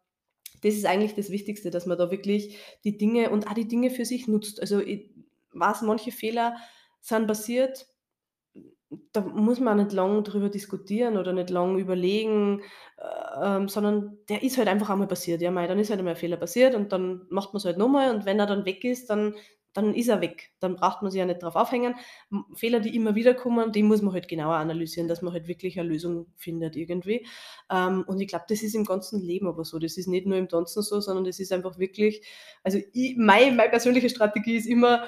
das 0.62 0.76
ist 0.76 0.86
eigentlich 0.86 1.16
das 1.16 1.30
Wichtigste, 1.30 1.72
dass 1.72 1.86
man 1.86 1.98
da 1.98 2.12
wirklich 2.12 2.58
die 2.84 2.98
Dinge 2.98 3.30
und 3.30 3.48
auch 3.48 3.54
die 3.54 3.68
Dinge 3.68 3.90
für 3.90 4.06
sich 4.06 4.28
nutzt. 4.28 4.62
Also 4.62 4.80
ich 4.80 5.12
weiß, 5.54 5.82
manche 5.84 6.12
Fehler 6.12 6.58
sind 7.02 7.28
passiert, 7.28 7.88
da 9.12 9.22
muss 9.22 9.60
man 9.60 9.78
nicht 9.78 9.92
lange 9.92 10.24
drüber 10.24 10.50
diskutieren 10.50 11.18
oder 11.18 11.34
nicht 11.34 11.50
lange 11.50 11.80
überlegen, 11.80 12.62
äh, 12.98 13.58
ähm, 13.58 13.68
sondern 13.68 14.18
der 14.30 14.44
ist 14.44 14.58
halt 14.58 14.70
einfach 14.70 14.90
einmal 14.90 15.08
passiert. 15.08 15.42
Ja, 15.42 15.52
mei, 15.52 15.68
dann 15.68 15.80
ist 15.80 15.90
halt 15.90 16.00
einmal 16.00 16.14
ein 16.14 16.20
Fehler 16.20 16.38
passiert 16.38 16.74
und 16.74 16.94
dann 16.94 17.26
macht 17.30 17.54
man 17.54 17.58
es 17.58 17.66
halt 17.66 17.78
nochmal 17.78 18.16
und 18.16 18.26
wenn 18.26 18.40
er 18.40 18.46
dann 18.46 18.66
weg 18.66 18.84
ist, 18.86 19.10
dann 19.10 19.36
dann 19.78 19.94
ist 19.94 20.08
er 20.08 20.22
weg. 20.22 20.50
Dann 20.60 20.76
braucht 20.76 21.04
man 21.04 21.12
sich 21.12 21.20
ja 21.20 21.26
nicht 21.28 21.44
drauf 21.44 21.56
aufhängen. 21.56 21.94
Fehler, 22.56 22.80
die 22.80 22.96
immer 22.96 23.14
wieder 23.14 23.36
kommen, 23.36 23.72
die 23.72 23.84
muss 23.84 24.02
man 24.02 24.12
halt 24.12 24.28
genauer 24.28 24.56
analysieren, 24.56 25.08
dass 25.08 25.22
man 25.22 25.34
halt 25.34 25.48
wirklich 25.48 25.80
eine 25.80 25.88
Lösung 25.88 26.26
findet 26.36 26.76
irgendwie. 26.76 27.28
Ähm, 27.72 28.04
und 28.08 28.20
ich 28.20 28.28
glaube, 28.28 28.46
das 28.50 28.64
ist 28.64 28.74
im 28.74 28.86
ganzen 28.86 29.22
Leben 29.22 29.48
aber 29.48 29.64
so. 29.66 29.78
Das 29.78 29.98
ist 29.98 30.08
nicht 30.08 30.26
nur 30.26 30.36
im 30.40 30.50
Tanzen 30.50 30.82
so, 30.82 31.00
sondern 31.00 31.26
das 31.26 31.40
ist 31.40 31.54
einfach 31.54 31.78
wirklich, 31.78 32.26
also 32.64 32.80
ich, 32.92 33.18
meine, 33.18 33.56
meine 33.56 33.70
persönliche 33.70 34.10
Strategie 34.10 34.56
ist 34.56 34.66
immer, 34.66 35.04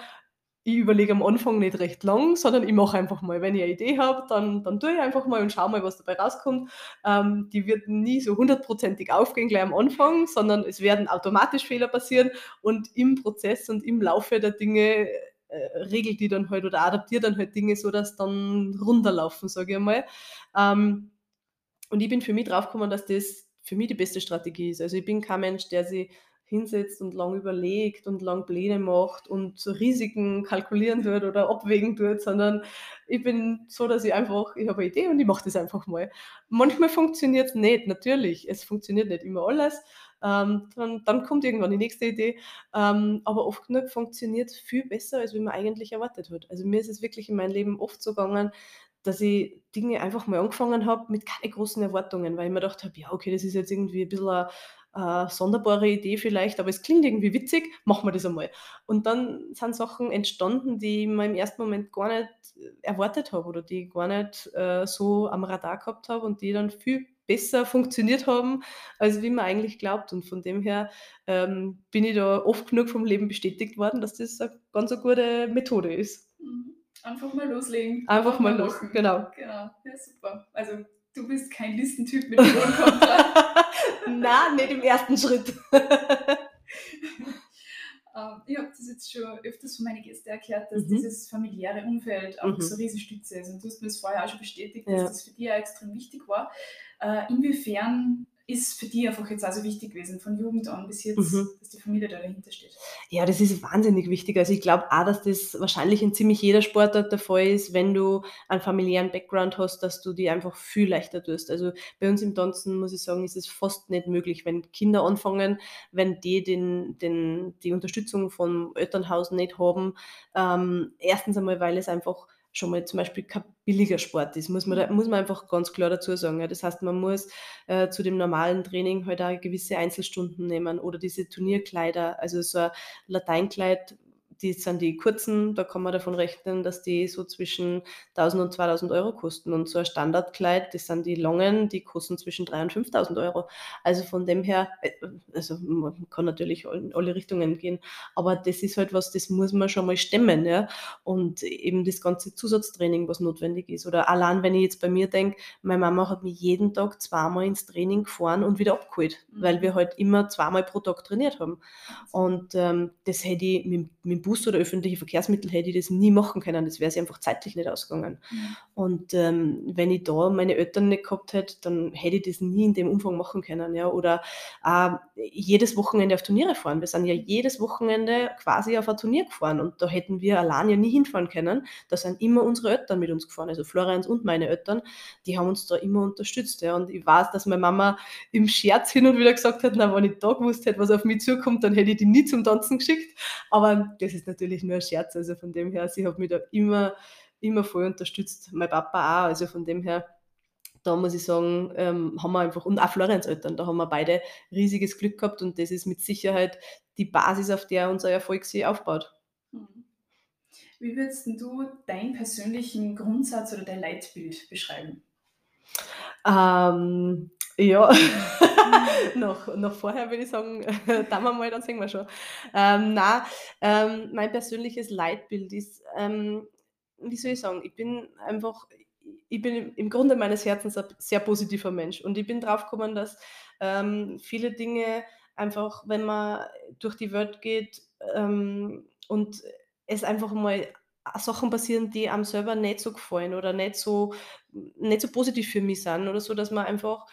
ich 0.73 0.79
überlege 0.79 1.11
am 1.11 1.23
Anfang 1.23 1.59
nicht 1.59 1.79
recht 1.79 2.03
lang, 2.03 2.35
sondern 2.35 2.67
ich 2.67 2.73
mache 2.73 2.97
einfach 2.97 3.21
mal. 3.21 3.41
Wenn 3.41 3.55
ich 3.55 3.63
eine 3.63 3.71
Idee 3.71 3.97
habe, 3.97 4.25
dann, 4.29 4.63
dann 4.63 4.79
tue 4.79 4.93
ich 4.93 4.99
einfach 4.99 5.25
mal 5.25 5.41
und 5.41 5.51
schaue 5.51 5.69
mal, 5.69 5.83
was 5.83 5.97
dabei 5.97 6.13
rauskommt. 6.13 6.69
Ähm, 7.05 7.49
die 7.51 7.65
wird 7.65 7.87
nie 7.87 8.21
so 8.21 8.35
hundertprozentig 8.37 9.11
aufgehen 9.11 9.47
gleich 9.47 9.63
am 9.63 9.73
Anfang, 9.73 10.27
sondern 10.27 10.63
es 10.63 10.81
werden 10.81 11.07
automatisch 11.07 11.65
Fehler 11.65 11.87
passieren 11.87 12.31
und 12.61 12.89
im 12.95 13.15
Prozess 13.15 13.69
und 13.69 13.83
im 13.83 14.01
Laufe 14.01 14.39
der 14.39 14.51
Dinge 14.51 15.07
äh, 15.49 15.77
regelt 15.77 16.19
die 16.19 16.27
dann 16.27 16.49
halt 16.49 16.65
oder 16.65 16.81
adaptiert 16.81 17.23
dann 17.23 17.37
halt 17.37 17.55
Dinge 17.55 17.75
so, 17.75 17.91
dass 17.91 18.15
dann 18.15 18.79
runterlaufen, 18.81 19.49
sage 19.49 19.73
ich 19.73 19.79
mal. 19.79 20.05
Ähm, 20.55 21.11
und 21.89 22.01
ich 22.01 22.09
bin 22.09 22.21
für 22.21 22.33
mich 22.33 22.47
draufgekommen, 22.47 22.89
dass 22.89 23.05
das 23.05 23.47
für 23.61 23.75
mich 23.75 23.87
die 23.87 23.95
beste 23.95 24.21
Strategie 24.21 24.69
ist. 24.69 24.81
Also 24.81 24.97
ich 24.97 25.05
bin 25.05 25.21
kein 25.21 25.41
Mensch, 25.41 25.67
der 25.69 25.83
sich 25.83 26.11
hinsetzt 26.49 27.01
und 27.01 27.13
lang 27.13 27.35
überlegt 27.35 28.07
und 28.07 28.21
lang 28.21 28.45
Pläne 28.45 28.79
macht 28.79 29.27
und 29.27 29.63
Risiken 29.79 30.43
kalkulieren 30.43 31.03
tut 31.03 31.23
oder 31.23 31.49
abwägen 31.49 31.95
tut, 31.95 32.21
sondern 32.21 32.63
ich 33.07 33.23
bin 33.23 33.61
so, 33.67 33.87
dass 33.87 34.03
ich 34.03 34.13
einfach, 34.13 34.55
ich 34.55 34.67
habe 34.67 34.81
eine 34.81 34.89
Idee 34.89 35.07
und 35.07 35.19
ich 35.19 35.27
mache 35.27 35.43
das 35.45 35.55
einfach 35.55 35.85
mal. 35.87 36.11
Manchmal 36.49 36.89
funktioniert 36.89 37.49
es 37.49 37.55
nicht, 37.55 37.87
natürlich. 37.87 38.49
Es 38.49 38.63
funktioniert 38.63 39.09
nicht 39.09 39.23
immer 39.23 39.47
alles. 39.47 39.79
Ähm, 40.21 40.69
dann, 40.75 41.03
dann, 41.05 41.23
kommt 41.23 41.45
irgendwann 41.45 41.71
die 41.71 41.77
nächste 41.77 42.05
Idee. 42.05 42.39
Ähm, 42.73 43.21
aber 43.25 43.45
oft 43.45 43.67
genug 43.67 43.89
funktioniert 43.89 44.49
es 44.49 44.57
viel 44.57 44.85
besser, 44.87 45.19
als 45.19 45.33
wie 45.33 45.39
man 45.39 45.53
eigentlich 45.53 45.91
erwartet 45.91 46.29
hat. 46.31 46.49
Also 46.49 46.65
mir 46.65 46.79
ist 46.79 46.89
es 46.89 47.01
wirklich 47.01 47.29
in 47.29 47.35
meinem 47.35 47.51
Leben 47.51 47.79
oft 47.79 48.01
so 48.01 48.15
gegangen, 48.15 48.51
dass 49.03 49.21
ich 49.21 49.61
Dinge 49.75 50.01
einfach 50.01 50.27
mal 50.27 50.39
angefangen 50.39 50.85
habe 50.85 51.11
mit 51.11 51.25
keine 51.25 51.53
großen 51.53 51.81
Erwartungen, 51.81 52.35
weil 52.35 52.47
ich 52.47 52.51
mir 52.51 52.59
gedacht 52.59 52.83
habe, 52.83 52.99
ja, 52.99 53.13
okay, 53.13 53.31
das 53.31 53.43
ist 53.43 53.53
jetzt 53.53 53.71
irgendwie 53.71 54.03
ein 54.03 54.09
bisschen 54.09 54.47
äh, 54.95 55.27
sonderbare 55.29 55.87
Idee 55.87 56.17
vielleicht, 56.17 56.59
aber 56.59 56.69
es 56.69 56.81
klingt 56.81 57.05
irgendwie 57.05 57.33
witzig, 57.33 57.69
machen 57.85 58.07
wir 58.07 58.11
das 58.11 58.25
einmal. 58.25 58.49
Und 58.85 59.05
dann 59.05 59.53
sind 59.53 59.75
Sachen 59.75 60.11
entstanden, 60.11 60.79
die 60.79 61.07
man 61.07 61.31
im 61.31 61.35
ersten 61.35 61.61
Moment 61.61 61.91
gar 61.91 62.09
nicht 62.09 62.29
erwartet 62.81 63.31
habe 63.31 63.47
oder 63.47 63.61
die 63.61 63.83
ich 63.83 63.89
gar 63.91 64.07
nicht 64.07 64.49
äh, 64.53 64.85
so 64.85 65.29
am 65.29 65.43
Radar 65.43 65.77
gehabt 65.77 66.09
habe 66.09 66.25
und 66.25 66.41
die 66.41 66.53
dann 66.53 66.69
viel 66.69 67.05
besser 67.27 67.65
funktioniert 67.65 68.25
haben, 68.25 68.63
als 68.97 69.21
wie 69.21 69.29
man 69.29 69.45
eigentlich 69.45 69.77
glaubt. 69.77 70.11
Und 70.13 70.25
von 70.25 70.41
dem 70.41 70.63
her 70.63 70.89
ähm, 71.27 71.83
bin 71.91 72.03
ich 72.03 72.15
da 72.15 72.39
oft 72.39 72.69
genug 72.69 72.89
vom 72.89 73.05
Leben 73.05 73.27
bestätigt 73.27 73.77
worden, 73.77 74.01
dass 74.01 74.15
das 74.15 74.41
eine 74.41 74.59
ganz 74.73 74.91
eine 74.91 75.01
gute 75.01 75.47
Methode 75.47 75.93
ist. 75.93 76.31
Mhm. 76.39 76.75
Einfach 77.03 77.33
mal 77.33 77.49
loslegen. 77.49 78.03
Einfach, 78.07 78.39
mal 78.39 78.57
los, 78.57 78.77
genau. 78.91 79.27
Genau, 79.35 79.69
ja, 79.85 79.97
super. 79.97 80.47
Also 80.51 80.83
du 81.15 81.27
bist 81.27 81.51
kein 81.51 81.75
Listentyp 81.75 82.29
mit 82.29 82.39
Wohnkontra. 82.39 83.65
Nein, 84.07 84.55
nicht 84.55 84.71
im 84.71 84.81
ersten 84.81 85.17
Schritt. 85.17 85.53
Ähm, 88.15 88.41
ich 88.47 88.57
habe 88.57 88.69
das 88.69 88.87
jetzt 88.87 89.11
schon 89.11 89.39
öfters 89.43 89.77
von 89.77 89.85
meinen 89.85 90.01
Gästen 90.01 90.29
erklärt, 90.29 90.71
dass 90.71 90.85
mhm. 90.85 90.95
dieses 90.95 91.29
familiäre 91.29 91.85
Umfeld 91.85 92.41
auch 92.41 92.57
mhm. 92.57 92.61
so 92.61 92.75
riesig 92.75 93.03
Stütze 93.03 93.39
ist. 93.39 93.49
Und 93.49 93.63
du 93.63 93.67
hast 93.67 93.81
mir 93.81 93.87
das 93.87 93.99
vorher 93.99 94.25
auch 94.25 94.29
schon 94.29 94.39
bestätigt, 94.39 94.87
dass 94.87 95.01
ja. 95.01 95.03
das 95.03 95.23
für 95.23 95.31
dich 95.31 95.51
auch 95.51 95.55
extrem 95.55 95.93
wichtig 95.93 96.27
war. 96.27 96.51
Äh, 96.99 97.29
inwiefern 97.29 98.25
ist 98.49 98.79
für 98.79 98.87
dich 98.87 99.07
einfach 99.07 99.29
jetzt 99.29 99.43
also 99.43 99.63
wichtig 99.63 99.93
gewesen, 99.93 100.19
von 100.19 100.37
Jugend 100.37 100.67
an 100.67 100.87
bis 100.87 101.03
jetzt, 101.03 101.33
mhm. 101.33 101.49
dass 101.59 101.69
die 101.69 101.79
Familie 101.79 102.07
da 102.07 102.17
dahinter 102.17 102.51
steht? 102.51 102.75
Ja, 103.09 103.25
das 103.25 103.39
ist 103.39 103.61
wahnsinnig 103.61 104.09
wichtig. 104.09 104.37
Also 104.37 104.53
ich 104.53 104.61
glaube 104.61 104.85
auch, 104.91 105.05
dass 105.05 105.21
das 105.21 105.59
wahrscheinlich 105.59 106.01
in 106.01 106.13
ziemlich 106.13 106.41
jeder 106.41 106.61
Sportart 106.61 107.11
der 107.11 107.19
Fall 107.19 107.47
ist, 107.47 107.73
wenn 107.73 107.93
du 107.93 108.23
einen 108.47 108.61
familiären 108.61 109.11
Background 109.11 109.57
hast, 109.59 109.81
dass 109.81 110.01
du 110.01 110.13
die 110.13 110.29
einfach 110.29 110.55
viel 110.55 110.89
leichter 110.89 111.23
tust. 111.23 111.51
Also 111.51 111.71
bei 111.99 112.09
uns 112.09 112.21
im 112.23 112.33
Tanzen, 112.33 112.79
muss 112.79 112.93
ich 112.93 113.03
sagen, 113.03 113.23
ist 113.23 113.37
es 113.37 113.47
fast 113.47 113.89
nicht 113.89 114.07
möglich, 114.07 114.45
wenn 114.45 114.71
Kinder 114.71 115.03
anfangen, 115.03 115.59
wenn 115.91 116.19
die 116.19 116.43
den, 116.43 116.97
den, 116.97 117.53
die 117.63 117.71
Unterstützung 117.71 118.31
vom 118.31 118.71
Elternhaus 118.75 119.29
nicht 119.31 119.59
haben. 119.59 119.93
Ähm, 120.33 120.93
erstens 120.97 121.37
einmal, 121.37 121.59
weil 121.59 121.77
es 121.77 121.87
einfach 121.87 122.27
schon 122.51 122.71
mal 122.71 122.85
zum 122.85 122.97
Beispiel 122.97 123.23
kein 123.23 123.43
billiger 123.65 123.97
Sport 123.97 124.35
ist, 124.37 124.49
muss 124.49 124.65
man, 124.65 124.77
da, 124.77 124.91
muss 124.91 125.07
man 125.07 125.19
einfach 125.19 125.47
ganz 125.47 125.71
klar 125.71 125.89
dazu 125.89 126.15
sagen. 126.15 126.39
Ja. 126.39 126.47
Das 126.47 126.63
heißt, 126.63 126.81
man 126.81 126.99
muss 126.99 127.29
äh, 127.67 127.89
zu 127.89 128.03
dem 128.03 128.17
normalen 128.17 128.63
Training 128.63 129.05
halt 129.05 129.21
auch 129.21 129.39
gewisse 129.39 129.77
Einzelstunden 129.77 130.47
nehmen 130.47 130.79
oder 130.79 130.97
diese 130.97 131.29
Turnierkleider, 131.29 132.19
also 132.19 132.41
so 132.41 132.59
ein 132.59 132.71
Lateinkleid, 133.07 133.97
die 134.41 134.53
sind 134.53 134.81
die 134.81 134.95
kurzen, 134.95 135.53
da 135.53 135.63
kann 135.63 135.81
man 135.81 135.91
davon 135.91 136.15
rechnen, 136.15 136.63
dass 136.63 136.81
die 136.81 137.07
so 137.07 137.23
zwischen 137.25 137.81
1000 138.15 138.43
und 138.43 138.53
2000 138.53 138.91
Euro 138.91 139.13
kosten. 139.13 139.51
Und 139.51 139.67
so 139.67 139.79
ein 139.79 139.85
Standardkleid, 139.85 140.73
das 140.73 140.87
sind 140.87 141.05
die 141.05 141.15
langen, 141.15 141.67
die 141.67 141.81
kosten 141.81 142.17
zwischen 142.17 142.45
3000 142.45 142.77
und 142.77 142.83
5000 142.83 143.19
Euro. 143.19 143.49
Also 143.83 144.03
von 144.03 144.25
dem 144.25 144.43
her, 144.43 144.69
äh, 144.81 144.91
also 145.33 145.57
man 145.59 146.07
kann 146.09 146.25
natürlich 146.25 146.65
in 146.65 146.93
alle 146.93 147.15
Richtungen 147.15 147.57
gehen, 147.57 147.79
aber 148.15 148.35
das 148.35 148.63
ist 148.63 148.77
halt 148.77 148.93
was, 148.93 149.11
das 149.11 149.29
muss 149.29 149.51
man 149.51 149.67
schon 149.67 149.85
mal 149.85 149.97
stemmen. 149.97 150.45
Ja? 150.45 150.69
Und 151.03 151.43
eben 151.43 151.83
das 151.83 151.99
ganze 151.99 152.33
Zusatztraining, 152.33 153.07
was 153.07 153.19
notwendig 153.19 153.69
ist. 153.69 153.85
Oder 153.85 154.09
allein, 154.09 154.41
wenn 154.41 154.55
ich 154.55 154.63
jetzt 154.63 154.81
bei 154.81 154.89
mir 154.89 155.07
denke, 155.07 155.37
meine 155.61 155.79
Mama 155.79 156.09
hat 156.09 156.23
mich 156.23 156.39
jeden 156.39 156.73
Tag 156.73 157.01
zweimal 157.01 157.45
ins 157.45 157.65
Training 157.65 158.03
gefahren 158.03 158.43
und 158.43 158.59
wieder 158.59 158.73
abgeholt, 158.73 159.17
mhm. 159.31 159.41
weil 159.41 159.61
wir 159.61 159.75
halt 159.75 159.95
immer 159.97 160.29
zweimal 160.29 160.63
pro 160.63 160.79
Tag 160.79 161.03
trainiert 161.03 161.39
haben. 161.39 161.59
Und 162.11 162.55
ähm, 162.55 162.91
das 163.05 163.25
hätte 163.25 163.43
ich 163.43 163.65
mit, 163.65 163.89
mit 164.03 164.28
Bus 164.29 164.47
oder 164.47 164.59
öffentliche 164.59 164.95
Verkehrsmittel 164.95 165.49
hätte 165.49 165.69
ich 165.69 165.75
das 165.75 165.89
nie 165.89 166.11
machen 166.11 166.39
können. 166.39 166.65
Das 166.65 166.79
wäre 166.79 166.91
sich 166.91 167.01
einfach 167.01 167.17
zeitlich 167.17 167.55
nicht 167.55 167.67
ausgegangen. 167.67 168.19
Mhm. 168.29 168.55
Und 168.75 169.13
ähm, 169.15 169.63
wenn 169.73 169.89
ich 169.89 170.03
da 170.03 170.29
meine 170.29 170.53
Eltern 170.53 170.87
nicht 170.87 171.03
gehabt 171.03 171.33
hätte, 171.33 171.55
dann 171.61 171.93
hätte 171.93 172.17
ich 172.17 172.21
das 172.21 172.41
nie 172.41 172.65
in 172.65 172.75
dem 172.75 172.87
Umfang 172.87 173.17
machen 173.17 173.41
können. 173.41 173.73
Ja? 173.73 173.87
Oder 173.87 174.21
äh, 174.63 174.89
jedes 175.15 175.75
Wochenende 175.75 176.13
auf 176.13 176.21
Turniere 176.21 176.53
fahren. 176.53 176.79
Wir 176.79 176.87
sind 176.87 177.05
ja 177.05 177.15
jedes 177.15 177.59
Wochenende 177.59 178.29
quasi 178.39 178.77
auf 178.77 178.87
ein 178.87 178.97
Turnier 178.97 179.25
gefahren 179.25 179.59
und 179.59 179.81
da 179.81 179.87
hätten 179.87 180.21
wir 180.21 180.39
allein 180.39 180.69
ja 180.69 180.77
nie 180.77 180.91
hinfahren 180.91 181.27
können. 181.27 181.65
Da 181.87 181.97
sind 181.97 182.21
immer 182.21 182.43
unsere 182.43 182.77
Eltern 182.77 182.99
mit 182.99 183.09
uns 183.09 183.27
gefahren, 183.27 183.49
also 183.49 183.63
Florenz 183.63 184.05
und 184.05 184.25
meine 184.25 184.47
Eltern, 184.47 184.83
die 185.25 185.39
haben 185.39 185.47
uns 185.47 185.65
da 185.65 185.75
immer 185.75 186.03
unterstützt. 186.03 186.61
Ja? 186.61 186.75
Und 186.75 186.91
ich 186.91 187.03
weiß, 187.03 187.31
dass 187.31 187.47
meine 187.47 187.61
Mama 187.61 187.97
im 188.31 188.47
Scherz 188.47 188.91
hin 188.91 189.07
und 189.07 189.17
wieder 189.17 189.33
gesagt 189.33 189.63
hat, 189.63 189.73
na, 189.75 189.93
wenn 189.95 190.03
ich 190.03 190.19
da 190.19 190.33
gewusst 190.33 190.67
hätte, 190.67 190.77
was 190.77 190.91
auf 190.91 191.03
mich 191.03 191.21
zukommt, 191.21 191.63
dann 191.63 191.73
hätte 191.73 191.89
ich 191.89 191.97
die 191.97 192.05
nie 192.05 192.25
zum 192.25 192.43
Tanzen 192.43 192.77
geschickt. 192.77 193.17
Aber 193.49 193.95
das 193.99 194.13
ist 194.13 194.18
ist 194.19 194.27
natürlich 194.27 194.63
nur 194.63 194.75
ein 194.75 194.81
Scherz. 194.81 195.15
Also 195.15 195.35
von 195.35 195.51
dem 195.51 195.71
her, 195.71 195.87
sie 195.89 196.05
hat 196.07 196.19
mich 196.19 196.29
da 196.29 196.39
immer, 196.51 196.95
immer 197.39 197.63
voll 197.63 197.85
unterstützt. 197.85 198.49
Mein 198.53 198.69
Papa 198.69 199.21
auch. 199.21 199.27
Also 199.27 199.47
von 199.47 199.65
dem 199.65 199.83
her, 199.83 200.05
da 200.83 200.95
muss 200.95 201.13
ich 201.13 201.23
sagen, 201.23 201.73
ähm, 201.75 202.21
haben 202.21 202.31
wir 202.31 202.39
einfach, 202.39 202.65
und 202.65 202.79
auch 202.79 202.89
Florenz 202.89 203.25
Eltern, 203.25 203.57
da 203.57 203.65
haben 203.65 203.77
wir 203.77 203.87
beide 203.87 204.21
riesiges 204.51 204.97
Glück 204.97 205.17
gehabt 205.17 205.41
und 205.41 205.59
das 205.59 205.71
ist 205.71 205.85
mit 205.85 206.01
Sicherheit 206.01 206.57
die 206.97 207.05
Basis, 207.05 207.49
auf 207.49 207.67
der 207.67 207.89
unser 207.89 208.11
Erfolg 208.11 208.45
sich 208.45 208.65
aufbaut. 208.65 209.13
Mhm. 209.51 209.85
Wie 210.79 210.95
würdest 210.95 211.27
du 211.27 211.65
deinen 211.87 212.13
persönlichen 212.13 212.95
Grundsatz 212.95 213.53
oder 213.53 213.63
dein 213.63 213.81
Leitbild 213.81 214.49
beschreiben? 214.49 215.03
Ähm, 216.25 217.31
ja, 217.59 217.91
noch, 219.15 219.55
noch 219.55 219.73
vorher 219.73 220.09
würde 220.09 220.23
ich 220.23 220.29
sagen, 220.29 220.65
da 221.09 221.19
wir 221.19 221.33
mal, 221.33 221.49
dann 221.51 221.61
singen 221.61 221.81
wir 221.81 221.89
schon. 221.89 222.07
Ähm, 222.53 222.93
na, 222.93 223.25
ähm, 223.61 224.09
mein 224.13 224.31
persönliches 224.31 224.89
Leitbild 224.89 225.51
ist, 225.51 225.83
ähm, 225.97 226.47
wie 226.97 227.17
soll 227.17 227.31
ich 227.31 227.41
sagen, 227.41 227.61
ich 227.63 227.75
bin 227.75 228.07
einfach, 228.25 228.67
ich 229.27 229.41
bin 229.41 229.73
im 229.75 229.89
Grunde 229.89 230.15
meines 230.15 230.45
Herzens 230.45 230.77
ein 230.77 230.85
sehr 230.97 231.19
positiver 231.19 231.71
Mensch 231.71 232.01
und 232.01 232.17
ich 232.17 232.25
bin 232.25 232.41
drauf 232.41 232.63
gekommen, 232.63 232.95
dass 232.95 233.17
ähm, 233.59 234.19
viele 234.19 234.53
Dinge 234.53 235.03
einfach, 235.35 235.83
wenn 235.85 236.03
man 236.03 236.45
durch 236.79 236.95
die 236.95 237.11
Welt 237.11 237.41
geht 237.41 237.81
ähm, 238.15 238.87
und 239.07 239.41
es 239.85 240.03
einfach 240.03 240.31
mal 240.33 240.67
Sachen 241.17 241.49
passieren, 241.49 241.91
die 241.91 242.09
einem 242.09 242.23
selber 242.23 242.55
nicht 242.55 242.79
so 242.79 242.93
gefallen 242.93 243.33
oder 243.33 243.53
nicht 243.53 243.75
so, 243.75 244.13
nicht 244.51 245.01
so 245.01 245.09
positiv 245.09 245.51
für 245.51 245.61
mich 245.61 245.83
sind 245.83 246.07
oder 246.07 246.19
so, 246.21 246.33
dass 246.33 246.51
man 246.51 246.65
einfach 246.65 247.05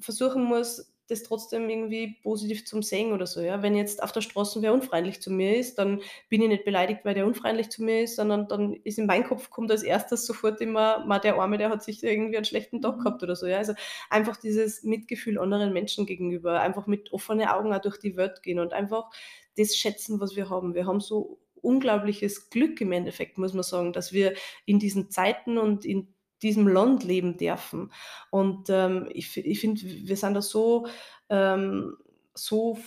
versuchen 0.00 0.44
muss, 0.44 0.92
das 1.08 1.22
trotzdem 1.22 1.68
irgendwie 1.70 2.18
positiv 2.22 2.66
zum 2.66 2.82
sehen 2.82 3.12
oder 3.12 3.26
so. 3.26 3.40
Ja? 3.40 3.62
Wenn 3.62 3.74
jetzt 3.74 4.02
auf 4.02 4.12
der 4.12 4.20
Straße 4.20 4.60
wer 4.60 4.74
unfreundlich 4.74 5.22
zu 5.22 5.30
mir 5.30 5.56
ist, 5.56 5.78
dann 5.78 6.02
bin 6.28 6.42
ich 6.42 6.48
nicht 6.48 6.64
beleidigt, 6.64 7.00
weil 7.04 7.14
der 7.14 7.26
unfreundlich 7.26 7.70
zu 7.70 7.82
mir 7.82 8.02
ist, 8.02 8.16
sondern 8.16 8.46
dann 8.46 8.74
ist 8.84 8.98
in 8.98 9.06
meinem 9.06 9.24
Kopf 9.24 9.48
kommt 9.50 9.70
als 9.70 9.82
erstes 9.82 10.26
sofort 10.26 10.60
immer, 10.60 11.04
mal 11.06 11.18
der 11.18 11.36
Arme, 11.36 11.56
der 11.56 11.70
hat 11.70 11.82
sich 11.82 12.02
irgendwie 12.02 12.36
einen 12.36 12.44
schlechten 12.44 12.82
Tag 12.82 12.98
mhm. 12.98 13.04
gehabt 13.04 13.22
oder 13.22 13.36
so. 13.36 13.46
Ja? 13.46 13.56
Also 13.58 13.72
einfach 14.10 14.36
dieses 14.36 14.82
Mitgefühl 14.82 15.38
anderen 15.38 15.72
Menschen 15.72 16.04
gegenüber, 16.04 16.60
einfach 16.60 16.86
mit 16.86 17.12
offenen 17.12 17.48
Augen 17.48 17.72
auch 17.72 17.80
durch 17.80 17.98
die 17.98 18.16
Welt 18.16 18.42
gehen 18.42 18.58
und 18.58 18.74
einfach 18.74 19.10
das 19.56 19.76
schätzen, 19.76 20.20
was 20.20 20.36
wir 20.36 20.50
haben. 20.50 20.74
Wir 20.74 20.86
haben 20.86 21.00
so 21.00 21.38
unglaubliches 21.58 22.50
Glück 22.50 22.80
im 22.80 22.92
Endeffekt, 22.92 23.38
muss 23.38 23.54
man 23.54 23.62
sagen, 23.62 23.92
dass 23.92 24.12
wir 24.12 24.34
in 24.64 24.78
diesen 24.78 25.10
Zeiten 25.10 25.58
und 25.58 25.84
in 25.84 26.08
diesem 26.42 26.68
Land 26.68 27.04
leben 27.04 27.36
dürfen. 27.36 27.92
Und 28.30 28.68
ähm, 28.70 29.08
ich, 29.12 29.36
ich 29.36 29.60
finde, 29.60 29.82
wir 29.82 30.16
sind 30.16 30.34
da 30.34 30.42
so, 30.42 30.86
ähm, 31.28 31.96
so 32.34 32.78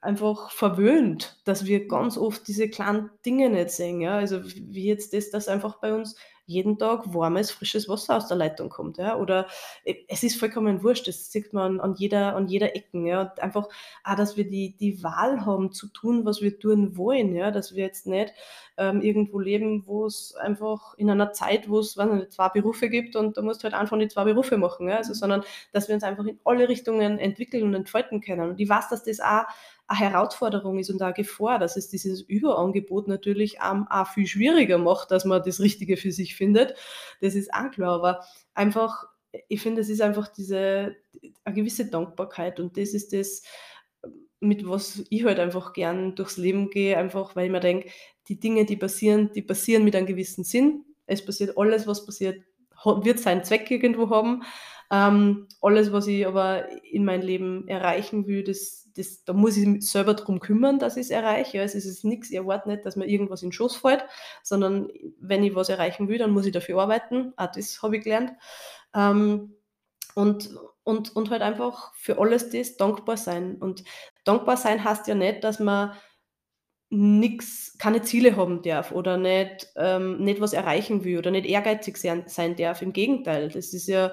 einfach 0.00 0.50
verwöhnt, 0.50 1.40
dass 1.44 1.66
wir 1.66 1.88
ganz 1.88 2.16
oft 2.16 2.46
diese 2.48 2.68
kleinen 2.68 3.10
Dinge 3.26 3.50
nicht 3.50 3.70
sehen. 3.70 4.00
Ja? 4.00 4.16
Also 4.16 4.42
wie 4.44 4.86
jetzt 4.86 5.12
das, 5.12 5.30
dass 5.30 5.48
einfach 5.48 5.80
bei 5.80 5.92
uns 5.92 6.16
jeden 6.48 6.78
Tag 6.78 7.12
warmes, 7.12 7.50
frisches 7.50 7.90
Wasser 7.90 8.16
aus 8.16 8.26
der 8.26 8.38
Leitung 8.38 8.70
kommt. 8.70 8.96
Ja? 8.96 9.16
Oder 9.16 9.46
äh, 9.84 9.94
es 10.08 10.22
ist 10.22 10.40
vollkommen 10.40 10.82
wurscht, 10.82 11.06
das 11.06 11.30
sieht 11.30 11.52
man 11.52 11.78
an 11.78 11.94
jeder, 11.94 12.34
an 12.34 12.48
jeder 12.48 12.74
Ecke. 12.74 13.06
Ja? 13.06 13.20
Und 13.20 13.38
einfach 13.38 13.68
auch, 14.02 14.14
dass 14.16 14.38
wir 14.38 14.48
die, 14.48 14.74
die 14.74 15.02
Wahl 15.02 15.44
haben 15.44 15.72
zu 15.72 15.88
tun, 15.88 16.24
was 16.24 16.40
wir 16.40 16.58
tun 16.58 16.96
wollen. 16.96 17.36
Ja? 17.36 17.50
Dass 17.50 17.74
wir 17.74 17.84
jetzt 17.84 18.06
nicht 18.06 18.32
ähm, 18.78 19.02
irgendwo 19.02 19.38
leben, 19.38 19.86
wo 19.86 20.06
es 20.06 20.34
einfach 20.36 20.94
in 20.94 21.10
einer 21.10 21.32
Zeit, 21.32 21.68
wo 21.68 21.80
es 21.80 21.92
zwei 21.92 22.48
Berufe 22.48 22.88
gibt 22.88 23.14
und 23.14 23.36
da 23.36 23.42
musst 23.42 23.62
du 23.62 23.64
halt 23.64 23.74
einfach 23.74 23.98
die 23.98 24.08
zwei 24.08 24.24
Berufe 24.24 24.56
machen. 24.56 24.88
Ja? 24.88 24.96
Also, 24.96 25.12
sondern 25.12 25.44
dass 25.72 25.88
wir 25.88 25.94
uns 25.94 26.02
einfach 26.04 26.24
in 26.24 26.40
alle 26.44 26.66
Richtungen 26.66 27.18
entwickeln 27.18 27.64
und 27.64 27.74
entfalten 27.74 28.22
können. 28.22 28.50
Und 28.50 28.60
ich 28.60 28.68
weiß, 28.68 28.88
dass 28.88 29.04
das 29.04 29.20
auch 29.20 29.44
eine 29.88 30.00
Herausforderung 30.00 30.78
ist 30.78 30.90
und 30.90 31.00
eine 31.02 31.14
Gefahr, 31.14 31.58
dass 31.58 31.76
es 31.76 31.88
dieses 31.88 32.20
Überangebot 32.20 33.08
natürlich 33.08 33.60
auch 33.60 34.06
viel 34.08 34.26
schwieriger 34.26 34.78
macht, 34.78 35.10
dass 35.10 35.24
man 35.24 35.42
das 35.42 35.60
Richtige 35.60 35.96
für 35.96 36.12
sich 36.12 36.36
findet. 36.36 36.74
Das 37.20 37.34
ist 37.34 37.52
auch 37.52 37.70
klar, 37.70 37.94
aber 37.94 38.24
einfach, 38.54 39.06
ich 39.48 39.62
finde, 39.62 39.80
es 39.80 39.88
ist 39.88 40.02
einfach 40.02 40.28
diese 40.28 40.94
eine 41.44 41.54
gewisse 41.54 41.86
Dankbarkeit 41.86 42.60
und 42.60 42.76
das 42.76 42.90
ist 42.90 43.12
das, 43.14 43.42
mit 44.40 44.68
was 44.68 45.02
ich 45.08 45.24
halt 45.24 45.40
einfach 45.40 45.72
gern 45.72 46.14
durchs 46.14 46.36
Leben 46.36 46.70
gehe, 46.70 46.96
einfach 46.96 47.34
weil 47.34 47.46
ich 47.46 47.50
mir 47.50 47.60
denke, 47.60 47.88
die 48.28 48.38
Dinge, 48.38 48.66
die 48.66 48.76
passieren, 48.76 49.32
die 49.34 49.42
passieren 49.42 49.84
mit 49.84 49.96
einem 49.96 50.06
gewissen 50.06 50.44
Sinn. 50.44 50.84
Es 51.06 51.24
passiert 51.24 51.56
alles, 51.56 51.86
was 51.86 52.04
passiert, 52.04 52.42
wird 52.84 53.18
seinen 53.18 53.42
Zweck 53.42 53.70
irgendwo 53.70 54.10
haben. 54.10 54.42
Ähm, 54.90 55.48
alles, 55.60 55.92
was 55.92 56.06
ich 56.06 56.26
aber 56.26 56.68
in 56.84 57.04
meinem 57.04 57.22
Leben 57.22 57.68
erreichen 57.68 58.26
will, 58.26 58.44
das, 58.44 58.87
das, 58.98 59.24
da 59.24 59.32
muss 59.32 59.56
ich 59.56 59.66
mich 59.66 59.90
selber 59.90 60.14
darum 60.14 60.40
kümmern, 60.40 60.78
dass 60.78 60.96
ich 60.96 61.02
es 61.06 61.10
erreiche. 61.10 61.58
Ja, 61.58 61.62
es 61.62 61.74
ist 61.74 62.04
nichts, 62.04 62.30
ich 62.30 62.36
erwarte 62.36 62.68
nicht, 62.68 62.84
dass 62.84 62.96
mir 62.96 63.06
irgendwas 63.06 63.42
in 63.42 63.48
den 63.48 63.52
Schoß 63.52 63.76
fällt, 63.76 64.04
sondern 64.42 64.88
wenn 65.20 65.44
ich 65.44 65.54
was 65.54 65.68
erreichen 65.68 66.08
will, 66.08 66.18
dann 66.18 66.32
muss 66.32 66.46
ich 66.46 66.52
dafür 66.52 66.80
arbeiten. 66.80 67.32
Auch 67.36 67.50
das 67.52 67.80
habe 67.82 67.96
ich 67.96 68.04
gelernt. 68.04 68.32
Ähm, 68.94 69.54
und, 70.14 70.50
und, 70.82 71.14
und 71.14 71.30
halt 71.30 71.42
einfach 71.42 71.94
für 71.94 72.18
alles 72.18 72.50
das 72.50 72.76
dankbar 72.76 73.16
sein. 73.16 73.56
Und 73.56 73.84
dankbar 74.24 74.56
sein 74.56 74.82
heißt 74.82 75.06
ja 75.06 75.14
nicht, 75.14 75.44
dass 75.44 75.60
man 75.60 75.92
nix, 76.90 77.76
keine 77.78 78.02
Ziele 78.02 78.36
haben 78.36 78.62
darf 78.62 78.92
oder 78.92 79.16
nicht, 79.16 79.68
ähm, 79.76 80.24
nicht 80.24 80.40
was 80.40 80.54
erreichen 80.54 81.04
will 81.04 81.18
oder 81.18 81.30
nicht 81.30 81.46
ehrgeizig 81.46 81.98
sein 81.98 82.56
darf. 82.56 82.82
Im 82.82 82.92
Gegenteil, 82.92 83.48
das 83.50 83.74
ist 83.74 83.86
ja 83.88 84.10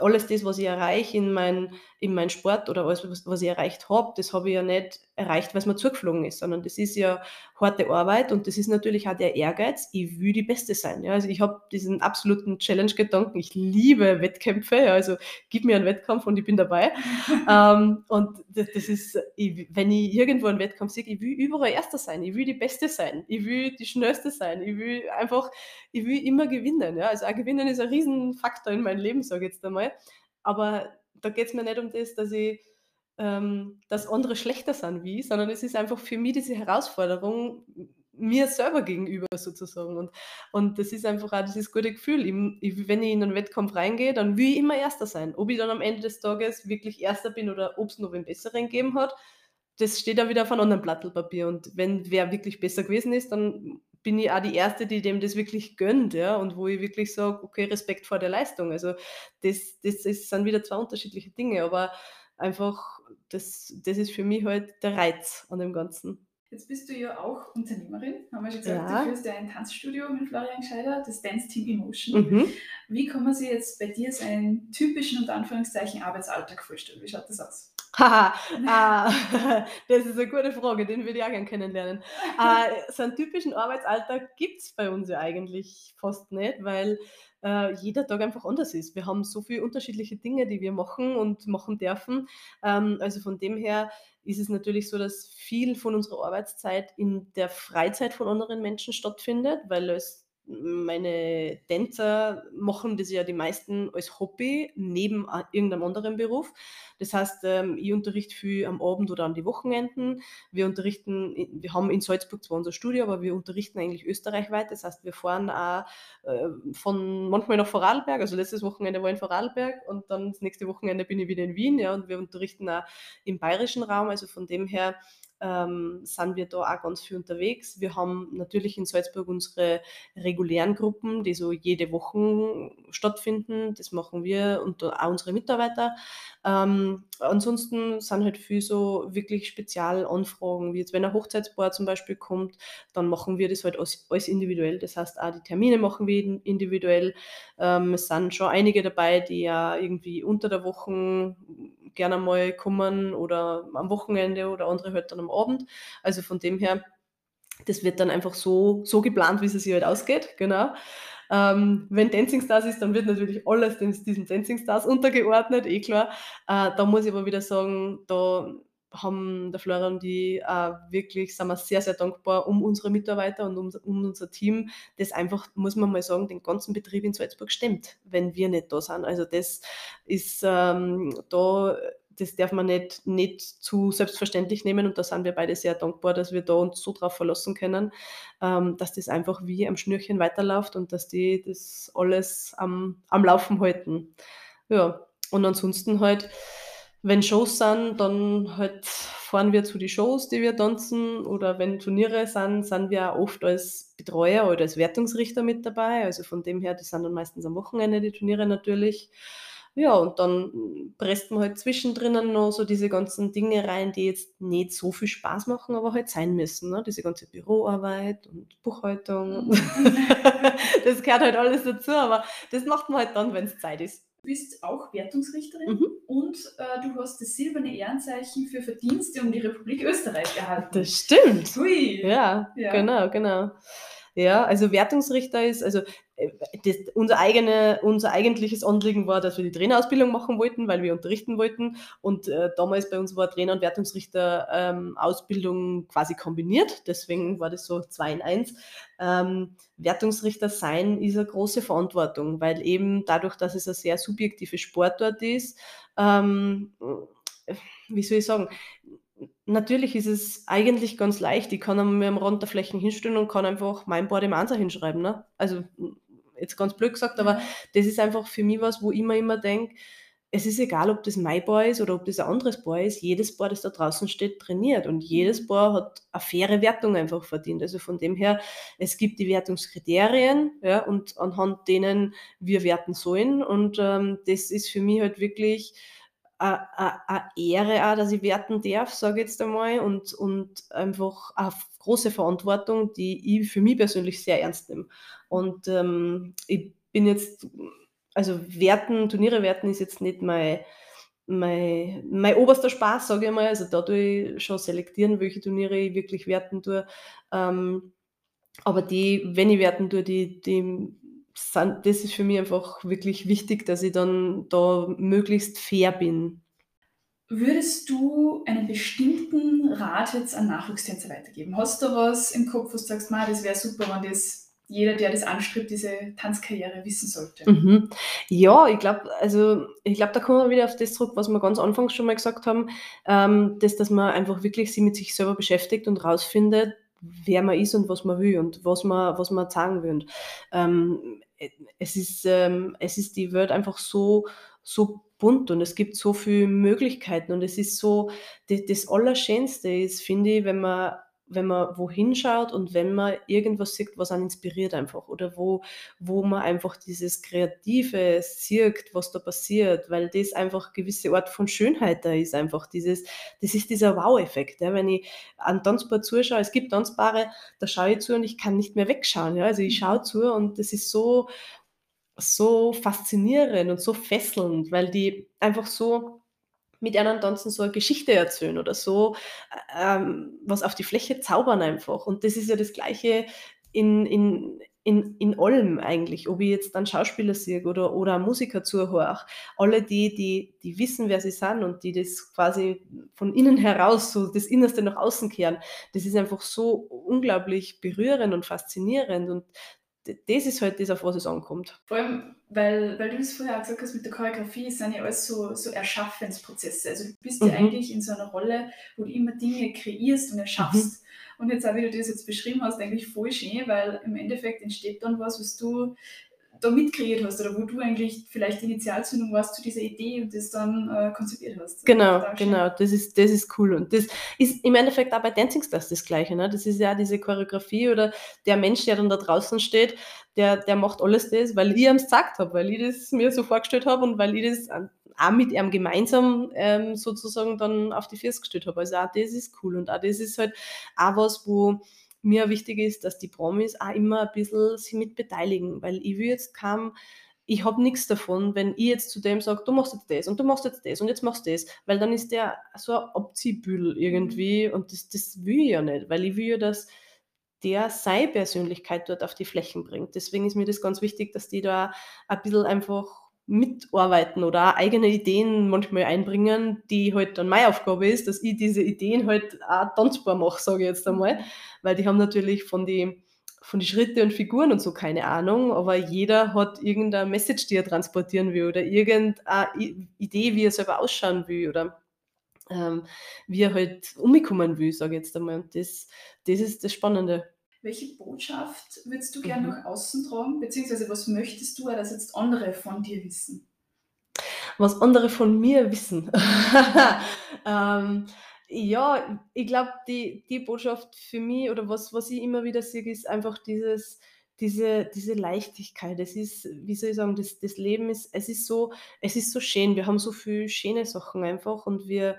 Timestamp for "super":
323.54-323.86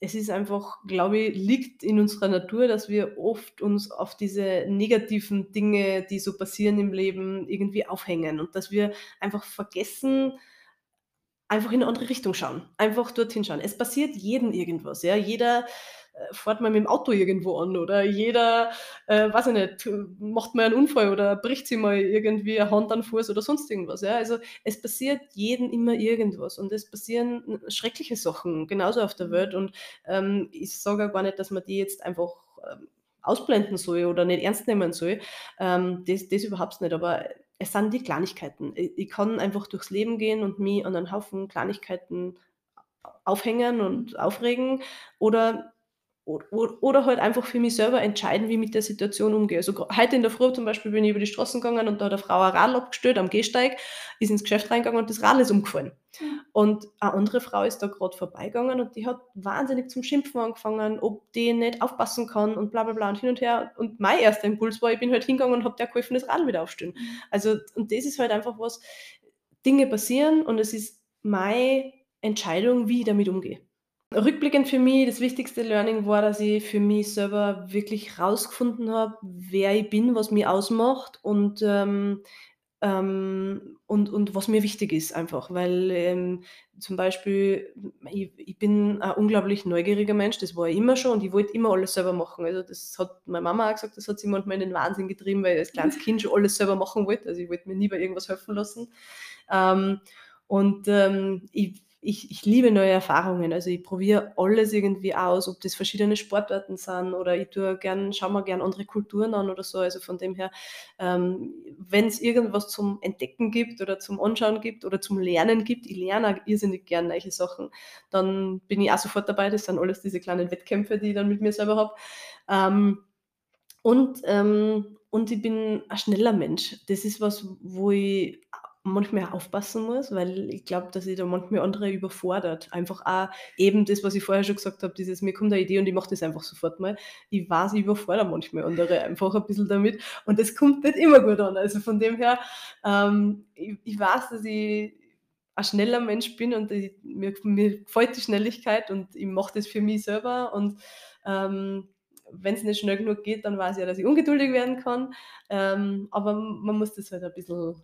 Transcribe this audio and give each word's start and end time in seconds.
es 0.00 0.14
ist 0.14 0.30
einfach, 0.30 0.78
glaube 0.86 1.18
ich, 1.18 1.36
liegt 1.36 1.82
in 1.82 1.98
unserer 1.98 2.28
Natur, 2.28 2.68
dass 2.68 2.88
wir 2.88 3.18
oft 3.18 3.60
uns 3.60 3.90
auf 3.90 4.16
diese 4.16 4.66
negativen 4.68 5.50
Dinge, 5.50 6.06
die 6.08 6.20
so 6.20 6.36
passieren 6.36 6.78
im 6.78 6.92
Leben, 6.92 7.48
irgendwie 7.48 7.86
aufhängen 7.86 8.38
und 8.38 8.54
dass 8.54 8.70
wir 8.70 8.92
einfach 9.20 9.44
vergessen, 9.44 10.38
einfach 11.48 11.72
in 11.72 11.82
eine 11.82 11.88
andere 11.88 12.08
Richtung 12.08 12.34
schauen, 12.34 12.62
einfach 12.76 13.10
dorthin 13.10 13.42
schauen. 13.42 13.60
Es 13.60 13.76
passiert 13.76 14.14
jedem 14.14 14.52
irgendwas, 14.52 15.02
ja. 15.02 15.16
Jeder 15.16 15.66
fährt 16.32 16.60
mal 16.60 16.70
mit 16.70 16.80
dem 16.80 16.86
Auto 16.86 17.12
irgendwo 17.12 17.58
an 17.58 17.76
oder 17.76 18.02
jeder, 18.02 18.70
äh, 19.06 19.32
weiß 19.32 19.48
ich 19.48 19.52
nicht, 19.54 19.88
macht 20.18 20.54
mal 20.54 20.66
einen 20.66 20.74
Unfall 20.74 21.12
oder 21.12 21.36
bricht 21.36 21.66
sich 21.66 21.78
mal 21.78 21.98
irgendwie 21.98 22.60
eine 22.60 22.70
Hand 22.70 22.92
an 22.92 23.02
Fuß 23.02 23.30
oder 23.30 23.42
sonst 23.42 23.70
irgendwas. 23.70 24.00
Ja? 24.00 24.16
Also 24.16 24.38
es 24.64 24.80
passiert 24.80 25.20
jedem 25.34 25.70
immer 25.70 25.94
irgendwas 25.94 26.58
und 26.58 26.72
es 26.72 26.90
passieren 26.90 27.60
schreckliche 27.68 28.16
Sachen 28.16 28.66
genauso 28.66 29.00
auf 29.00 29.14
der 29.14 29.30
Welt 29.30 29.54
und 29.54 29.72
ähm, 30.06 30.48
ich 30.52 30.78
sage 30.78 31.10
gar 31.10 31.22
nicht, 31.22 31.38
dass 31.38 31.50
man 31.50 31.62
die 31.66 31.78
jetzt 31.78 32.04
einfach 32.04 32.34
ähm, 32.70 32.88
ausblenden 33.22 33.76
soll 33.76 34.04
oder 34.04 34.24
nicht 34.24 34.42
ernst 34.42 34.66
nehmen 34.66 34.92
soll. 34.92 35.20
Ähm, 35.58 36.04
das, 36.06 36.28
das 36.28 36.44
überhaupt 36.44 36.80
nicht, 36.80 36.92
aber 36.92 37.24
es 37.58 37.72
sind 37.72 37.92
die 37.92 38.02
Kleinigkeiten. 38.02 38.72
Ich, 38.76 38.96
ich 38.96 39.08
kann 39.08 39.40
einfach 39.40 39.66
durchs 39.66 39.90
Leben 39.90 40.18
gehen 40.18 40.42
und 40.42 40.58
mich 40.58 40.86
an 40.86 40.96
einen 40.96 41.12
Haufen 41.12 41.48
Kleinigkeiten 41.48 42.38
aufhängen 43.24 43.80
und 43.80 44.18
aufregen 44.18 44.82
oder 45.18 45.72
oder 46.28 47.06
halt 47.06 47.18
einfach 47.18 47.46
für 47.46 47.58
mich 47.58 47.74
selber 47.74 48.02
entscheiden, 48.02 48.48
wie 48.48 48.52
ich 48.52 48.58
mit 48.58 48.74
der 48.74 48.82
Situation 48.82 49.32
umgehe. 49.32 49.58
Also 49.58 49.88
heute 49.96 50.14
in 50.14 50.22
der 50.22 50.30
Früh 50.30 50.52
zum 50.52 50.66
Beispiel 50.66 50.92
bin 50.92 51.02
ich 51.02 51.10
über 51.10 51.18
die 51.18 51.26
Straßen 51.26 51.60
gegangen 51.60 51.88
und 51.88 52.00
da 52.00 52.06
hat 52.06 52.12
eine 52.12 52.20
Frau 52.20 52.42
ein 52.42 52.52
Radl 52.52 52.76
abgestellt 52.76 53.16
am 53.16 53.30
Gehsteig, 53.30 53.78
ist 54.20 54.30
ins 54.30 54.42
Geschäft 54.42 54.70
reingegangen 54.70 55.00
und 55.00 55.08
das 55.08 55.22
Radl 55.22 55.40
ist 55.40 55.50
umgefallen. 55.50 55.92
Und 56.52 56.86
eine 57.00 57.14
andere 57.14 57.40
Frau 57.40 57.62
ist 57.62 57.78
da 57.78 57.86
gerade 57.86 58.16
vorbeigegangen 58.16 58.80
und 58.80 58.94
die 58.94 59.06
hat 59.06 59.20
wahnsinnig 59.34 59.88
zum 59.88 60.02
Schimpfen 60.02 60.40
angefangen, 60.40 60.98
ob 61.00 61.32
die 61.32 61.52
nicht 61.54 61.80
aufpassen 61.80 62.26
kann 62.26 62.56
und 62.56 62.72
bla 62.72 62.84
bla 62.84 62.92
bla 62.92 63.08
und 63.08 63.18
hin 63.18 63.30
und 63.30 63.40
her. 63.40 63.72
Und 63.78 63.98
mein 63.98 64.18
erster 64.18 64.44
Impuls 64.44 64.82
war, 64.82 64.92
ich 64.92 65.00
bin 65.00 65.10
halt 65.10 65.24
hingegangen 65.24 65.54
und 65.54 65.64
habe 65.64 65.76
der 65.76 65.86
geholfen, 65.86 66.14
das 66.14 66.28
Radl 66.28 66.46
wieder 66.46 66.62
aufstellen. 66.62 66.94
Mhm. 66.94 67.22
Also, 67.30 67.56
und 67.74 67.90
das 67.90 68.04
ist 68.04 68.18
halt 68.18 68.32
einfach 68.32 68.58
was, 68.58 68.80
Dinge 69.64 69.86
passieren 69.86 70.42
und 70.42 70.58
es 70.58 70.72
ist 70.74 71.02
meine 71.22 71.92
Entscheidung, 72.20 72.88
wie 72.88 73.00
ich 73.00 73.06
damit 73.06 73.28
umgehe. 73.28 73.60
Rückblickend 74.14 74.68
für 74.68 74.78
mich, 74.78 75.06
das 75.06 75.20
wichtigste 75.20 75.62
Learning 75.62 76.06
war, 76.06 76.22
dass 76.22 76.40
ich 76.40 76.64
für 76.64 76.80
mich 76.80 77.12
selber 77.12 77.66
wirklich 77.68 78.18
rausgefunden 78.18 78.90
habe, 78.90 79.16
wer 79.22 79.76
ich 79.76 79.90
bin, 79.90 80.14
was 80.14 80.30
mich 80.30 80.46
ausmacht 80.46 81.18
und, 81.22 81.60
ähm, 81.62 82.22
ähm, 82.80 83.76
und, 83.86 84.08
und 84.08 84.34
was 84.34 84.48
mir 84.48 84.62
wichtig 84.62 84.94
ist 84.94 85.14
einfach. 85.14 85.50
Weil 85.50 85.90
ähm, 85.90 86.44
zum 86.78 86.96
Beispiel, 86.96 87.74
ich, 88.10 88.32
ich 88.38 88.58
bin 88.58 89.02
ein 89.02 89.10
unglaublich 89.10 89.66
neugieriger 89.66 90.14
Mensch, 90.14 90.38
das 90.38 90.56
war 90.56 90.68
ich 90.68 90.78
immer 90.78 90.96
schon 90.96 91.12
und 91.12 91.22
ich 91.22 91.32
wollte 91.32 91.52
immer 91.52 91.70
alles 91.72 91.92
selber 91.92 92.14
machen. 92.14 92.46
Also 92.46 92.62
das 92.62 92.96
hat 92.98 93.10
meine 93.26 93.42
Mama 93.42 93.68
auch 93.68 93.74
gesagt, 93.74 93.98
das 93.98 94.08
hat 94.08 94.18
sie 94.20 94.28
manchmal 94.28 94.54
in 94.54 94.60
den 94.60 94.74
Wahnsinn 94.74 95.08
getrieben, 95.08 95.44
weil 95.44 95.54
ich 95.54 95.58
als 95.58 95.72
kleines 95.72 95.98
Kind 95.98 96.22
schon 96.22 96.32
alles 96.32 96.56
selber 96.56 96.76
machen 96.76 97.06
wollte. 97.06 97.28
Also 97.28 97.42
ich 97.42 97.50
wollte 97.50 97.68
mir 97.68 97.74
nie 97.76 97.88
bei 97.88 97.98
irgendwas 97.98 98.30
helfen 98.30 98.54
lassen. 98.54 98.90
Ähm, 99.50 100.00
und 100.46 100.88
ähm, 100.88 101.46
ich 101.52 101.82
ich, 102.00 102.30
ich 102.30 102.44
liebe 102.46 102.70
neue 102.70 102.90
Erfahrungen. 102.90 103.52
Also 103.52 103.70
ich 103.70 103.82
probiere 103.82 104.32
alles 104.36 104.72
irgendwie 104.72 105.14
aus, 105.16 105.48
ob 105.48 105.60
das 105.60 105.74
verschiedene 105.74 106.16
Sportarten 106.16 106.76
sind 106.76 107.12
oder 107.12 107.36
ich 107.36 107.50
tue 107.50 107.76
gern, 107.76 108.12
schaue 108.12 108.32
mir 108.32 108.44
gern 108.44 108.62
andere 108.62 108.84
Kulturen 108.84 109.34
an 109.34 109.50
oder 109.50 109.64
so. 109.64 109.78
Also 109.80 109.98
von 109.98 110.16
dem 110.16 110.34
her, 110.36 110.50
ähm, 111.00 111.54
wenn 111.76 112.06
es 112.06 112.20
irgendwas 112.20 112.68
zum 112.68 112.98
Entdecken 113.02 113.50
gibt 113.50 113.80
oder 113.80 113.98
zum 113.98 114.20
Anschauen 114.20 114.60
gibt 114.60 114.84
oder 114.84 115.00
zum 115.00 115.18
Lernen 115.18 115.64
gibt, 115.64 115.86
ich 115.86 115.96
lerne 115.96 116.28
auch 116.28 116.46
irrsinnig 116.46 116.86
gern 116.86 117.08
neue 117.08 117.30
Sachen, 117.32 117.70
dann 118.10 118.60
bin 118.68 118.80
ich 118.80 118.92
auch 118.92 118.98
sofort 118.98 119.28
dabei. 119.28 119.50
Das 119.50 119.64
sind 119.64 119.78
alles 119.78 120.00
diese 120.00 120.20
kleinen 120.20 120.50
Wettkämpfe, 120.52 120.98
die 120.98 121.08
ich 121.08 121.14
dann 121.16 121.28
mit 121.28 121.40
mir 121.40 121.52
selber 121.52 121.76
habe. 121.76 121.94
Ähm, 122.48 122.98
und, 123.82 124.20
ähm, 124.24 124.98
und 125.10 125.30
ich 125.32 125.42
bin 125.42 125.82
ein 125.88 125.98
schneller 125.98 126.32
Mensch. 126.32 126.76
Das 126.86 127.04
ist 127.04 127.20
was, 127.20 127.44
wo 127.60 127.90
ich 127.90 128.40
manchmal 128.88 129.30
aufpassen 129.32 129.84
muss, 129.84 130.12
weil 130.12 130.50
ich 130.50 130.64
glaube, 130.64 130.88
dass 130.92 131.06
ich 131.06 131.16
da 131.16 131.24
manchmal 131.24 131.60
andere 131.60 131.90
überfordert. 131.90 132.68
Einfach 132.72 133.04
auch 133.04 133.28
eben 133.56 133.84
das, 133.84 134.02
was 134.04 134.14
ich 134.14 134.24
vorher 134.24 134.44
schon 134.44 134.56
gesagt 134.56 134.82
habe, 134.82 134.94
dieses, 134.94 135.22
mir 135.22 135.32
kommt 135.32 135.52
eine 135.52 135.62
Idee 135.62 135.78
und 135.78 135.86
ich 135.86 135.94
mache 135.94 136.10
das 136.10 136.22
einfach 136.22 136.42
sofort 136.42 136.80
mal. 136.80 136.96
Ich 137.30 137.48
weiß, 137.48 137.74
ich 137.74 137.84
überfordere 137.84 138.26
manchmal 138.26 138.64
andere 138.64 139.00
einfach 139.02 139.34
ein 139.34 139.46
bisschen 139.46 139.68
damit 139.68 140.00
und 140.26 140.38
das 140.38 140.54
kommt 140.54 140.84
nicht 140.84 140.96
immer 140.96 141.20
gut 141.20 141.40
an. 141.40 141.56
Also 141.56 141.80
von 141.80 141.98
dem 141.98 142.16
her, 142.16 142.38
ähm, 142.84 143.46
ich, 143.54 143.76
ich 143.84 143.98
weiß, 143.98 144.30
dass 144.30 144.44
ich 144.44 144.94
ein 145.54 145.64
schneller 145.64 146.00
Mensch 146.00 146.36
bin 146.36 146.54
und 146.54 146.70
ich, 146.70 146.92
mir, 147.02 147.34
mir 147.42 147.80
gefällt 147.80 148.16
die 148.16 148.20
Schnelligkeit 148.20 148.90
und 148.90 149.14
ich 149.16 149.26
mache 149.26 149.54
das 149.54 149.66
für 149.66 149.80
mich 149.80 150.04
selber 150.04 150.54
und 150.54 150.78
ähm, 151.26 151.88
wenn 152.32 152.54
es 152.54 152.62
nicht 152.62 152.80
schnell 152.80 152.96
genug 152.96 153.22
geht, 153.24 153.44
dann 153.44 153.58
weiß 153.58 153.76
ich 153.76 153.80
ja, 153.80 153.86
dass 153.86 153.98
ich 153.98 154.06
ungeduldig 154.06 154.52
werden 154.52 154.78
kann. 154.78 155.14
Ähm, 155.48 156.08
aber 156.10 156.34
man 156.34 156.76
muss 156.76 156.94
das 156.94 157.10
halt 157.10 157.24
ein 157.24 157.32
bisschen 157.34 157.76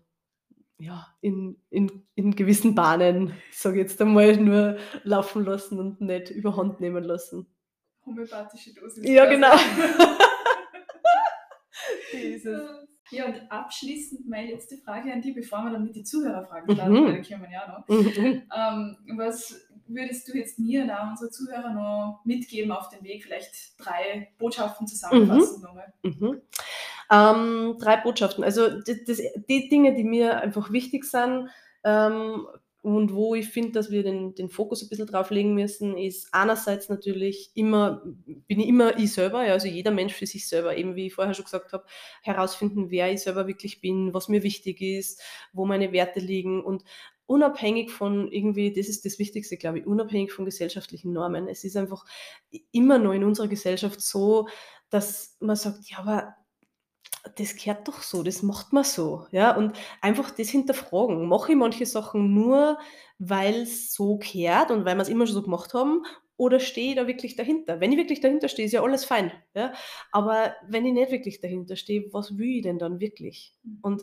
ja, 0.84 1.06
in, 1.20 1.56
in, 1.70 2.06
in 2.14 2.36
gewissen 2.36 2.74
Bahnen, 2.74 3.32
sage 3.50 3.76
ich 3.76 3.82
jetzt 3.82 4.00
einmal, 4.02 4.36
nur 4.36 4.76
laufen 5.02 5.44
lassen 5.44 5.78
und 5.78 6.00
nicht 6.00 6.30
überhand 6.30 6.80
nehmen 6.80 7.02
lassen. 7.02 7.46
Homöopathische 8.04 8.74
Dosis. 8.74 9.08
Ja, 9.08 9.24
genau. 9.26 9.52
Ja, 13.10 13.26
und 13.26 13.40
abschließend 13.50 14.26
meine 14.28 14.52
letzte 14.52 14.78
Frage 14.78 15.12
an 15.12 15.20
dich, 15.20 15.34
bevor 15.34 15.62
wir 15.64 15.70
dann 15.70 15.84
mit 15.84 15.94
den 15.94 16.04
Zuhörerfragen 16.04 16.74
starten, 16.74 16.94
mhm. 16.94 17.06
weil 17.06 17.20
die 17.20 17.32
kommen 17.32 17.50
ja 17.52 17.68
noch. 17.68 17.88
Mhm. 17.88 18.42
Ähm, 18.54 18.96
was 19.16 19.68
würdest 19.86 20.26
du 20.28 20.36
jetzt 20.36 20.58
mir 20.58 20.82
und 20.82 20.90
auch 20.90 21.10
unsere 21.10 21.30
Zuhörer 21.30 21.72
noch 21.72 22.22
mitgeben 22.24 22.72
auf 22.72 22.88
den 22.88 23.04
Weg? 23.04 23.24
Vielleicht 23.24 23.78
drei 23.78 24.32
Botschaften 24.38 24.86
zusammenfassen 24.86 25.58
mhm. 25.58 25.62
nochmal. 25.62 25.92
Mhm. 26.02 26.40
Ähm, 27.10 27.76
drei 27.80 27.96
Botschaften. 27.98 28.44
Also 28.44 28.68
das, 28.68 29.04
das, 29.06 29.18
die 29.48 29.68
Dinge, 29.68 29.94
die 29.94 30.04
mir 30.04 30.40
einfach 30.40 30.72
wichtig 30.72 31.04
sind 31.04 31.48
ähm, 31.84 32.46
und 32.82 33.14
wo 33.14 33.34
ich 33.34 33.48
finde, 33.48 33.72
dass 33.72 33.90
wir 33.90 34.02
den, 34.02 34.34
den 34.34 34.50
Fokus 34.50 34.82
ein 34.82 34.88
bisschen 34.88 35.06
drauf 35.06 35.30
legen 35.30 35.54
müssen, 35.54 35.96
ist 35.96 36.28
einerseits 36.32 36.88
natürlich 36.88 37.50
immer, 37.54 38.02
bin 38.04 38.60
ich 38.60 38.68
immer 38.68 38.98
ich 38.98 39.12
selber, 39.12 39.44
ja, 39.46 39.54
also 39.54 39.68
jeder 39.68 39.90
Mensch 39.90 40.12
für 40.12 40.26
sich 40.26 40.48
selber, 40.48 40.76
eben 40.76 40.94
wie 40.94 41.06
ich 41.06 41.14
vorher 41.14 41.34
schon 41.34 41.46
gesagt 41.46 41.72
habe, 41.72 41.84
herausfinden, 42.22 42.90
wer 42.90 43.10
ich 43.10 43.22
selber 43.22 43.46
wirklich 43.46 43.80
bin, 43.80 44.12
was 44.12 44.28
mir 44.28 44.42
wichtig 44.42 44.80
ist, 44.82 45.22
wo 45.52 45.64
meine 45.64 45.92
Werte 45.92 46.20
liegen 46.20 46.62
und 46.62 46.84
unabhängig 47.26 47.90
von 47.90 48.30
irgendwie, 48.30 48.72
das 48.72 48.88
ist 48.88 49.04
das 49.04 49.18
Wichtigste, 49.18 49.56
glaube 49.56 49.78
ich, 49.78 49.86
unabhängig 49.86 50.32
von 50.32 50.44
gesellschaftlichen 50.44 51.12
Normen. 51.12 51.48
Es 51.48 51.64
ist 51.64 51.76
einfach 51.76 52.04
immer 52.70 52.98
noch 52.98 53.12
in 53.12 53.24
unserer 53.24 53.48
Gesellschaft 53.48 54.00
so, 54.00 54.48
dass 54.90 55.36
man 55.40 55.56
sagt, 55.56 55.88
ja, 55.88 55.98
aber 56.00 56.34
das 57.36 57.56
gehört 57.56 57.88
doch 57.88 58.02
so, 58.02 58.22
das 58.22 58.42
macht 58.42 58.72
man 58.72 58.84
so, 58.84 59.26
ja, 59.30 59.56
und 59.56 59.76
einfach 60.00 60.30
das 60.30 60.48
hinterfragen. 60.48 61.26
Mache 61.26 61.52
ich 61.52 61.58
manche 61.58 61.86
Sachen 61.86 62.34
nur, 62.34 62.78
weil 63.18 63.62
es 63.62 63.94
so 63.94 64.18
gehört 64.18 64.70
und 64.70 64.84
weil 64.84 64.96
wir 64.96 65.02
es 65.02 65.08
immer 65.08 65.26
schon 65.26 65.34
so 65.34 65.42
gemacht 65.42 65.74
haben 65.74 66.04
oder 66.36 66.60
stehe 66.60 66.90
ich 66.90 66.96
da 66.96 67.06
wirklich 67.06 67.36
dahinter? 67.36 67.80
Wenn 67.80 67.92
ich 67.92 67.98
wirklich 67.98 68.20
dahinter 68.20 68.48
stehe, 68.48 68.66
ist 68.66 68.72
ja 68.72 68.82
alles 68.82 69.04
fein, 69.04 69.32
ja, 69.54 69.72
aber 70.12 70.54
wenn 70.68 70.86
ich 70.86 70.92
nicht 70.92 71.12
wirklich 71.12 71.40
dahinter 71.40 71.76
stehe, 71.76 72.12
was 72.12 72.36
will 72.36 72.56
ich 72.56 72.62
denn 72.62 72.78
dann 72.78 73.00
wirklich? 73.00 73.54
Mhm. 73.62 73.78
Und 73.82 74.02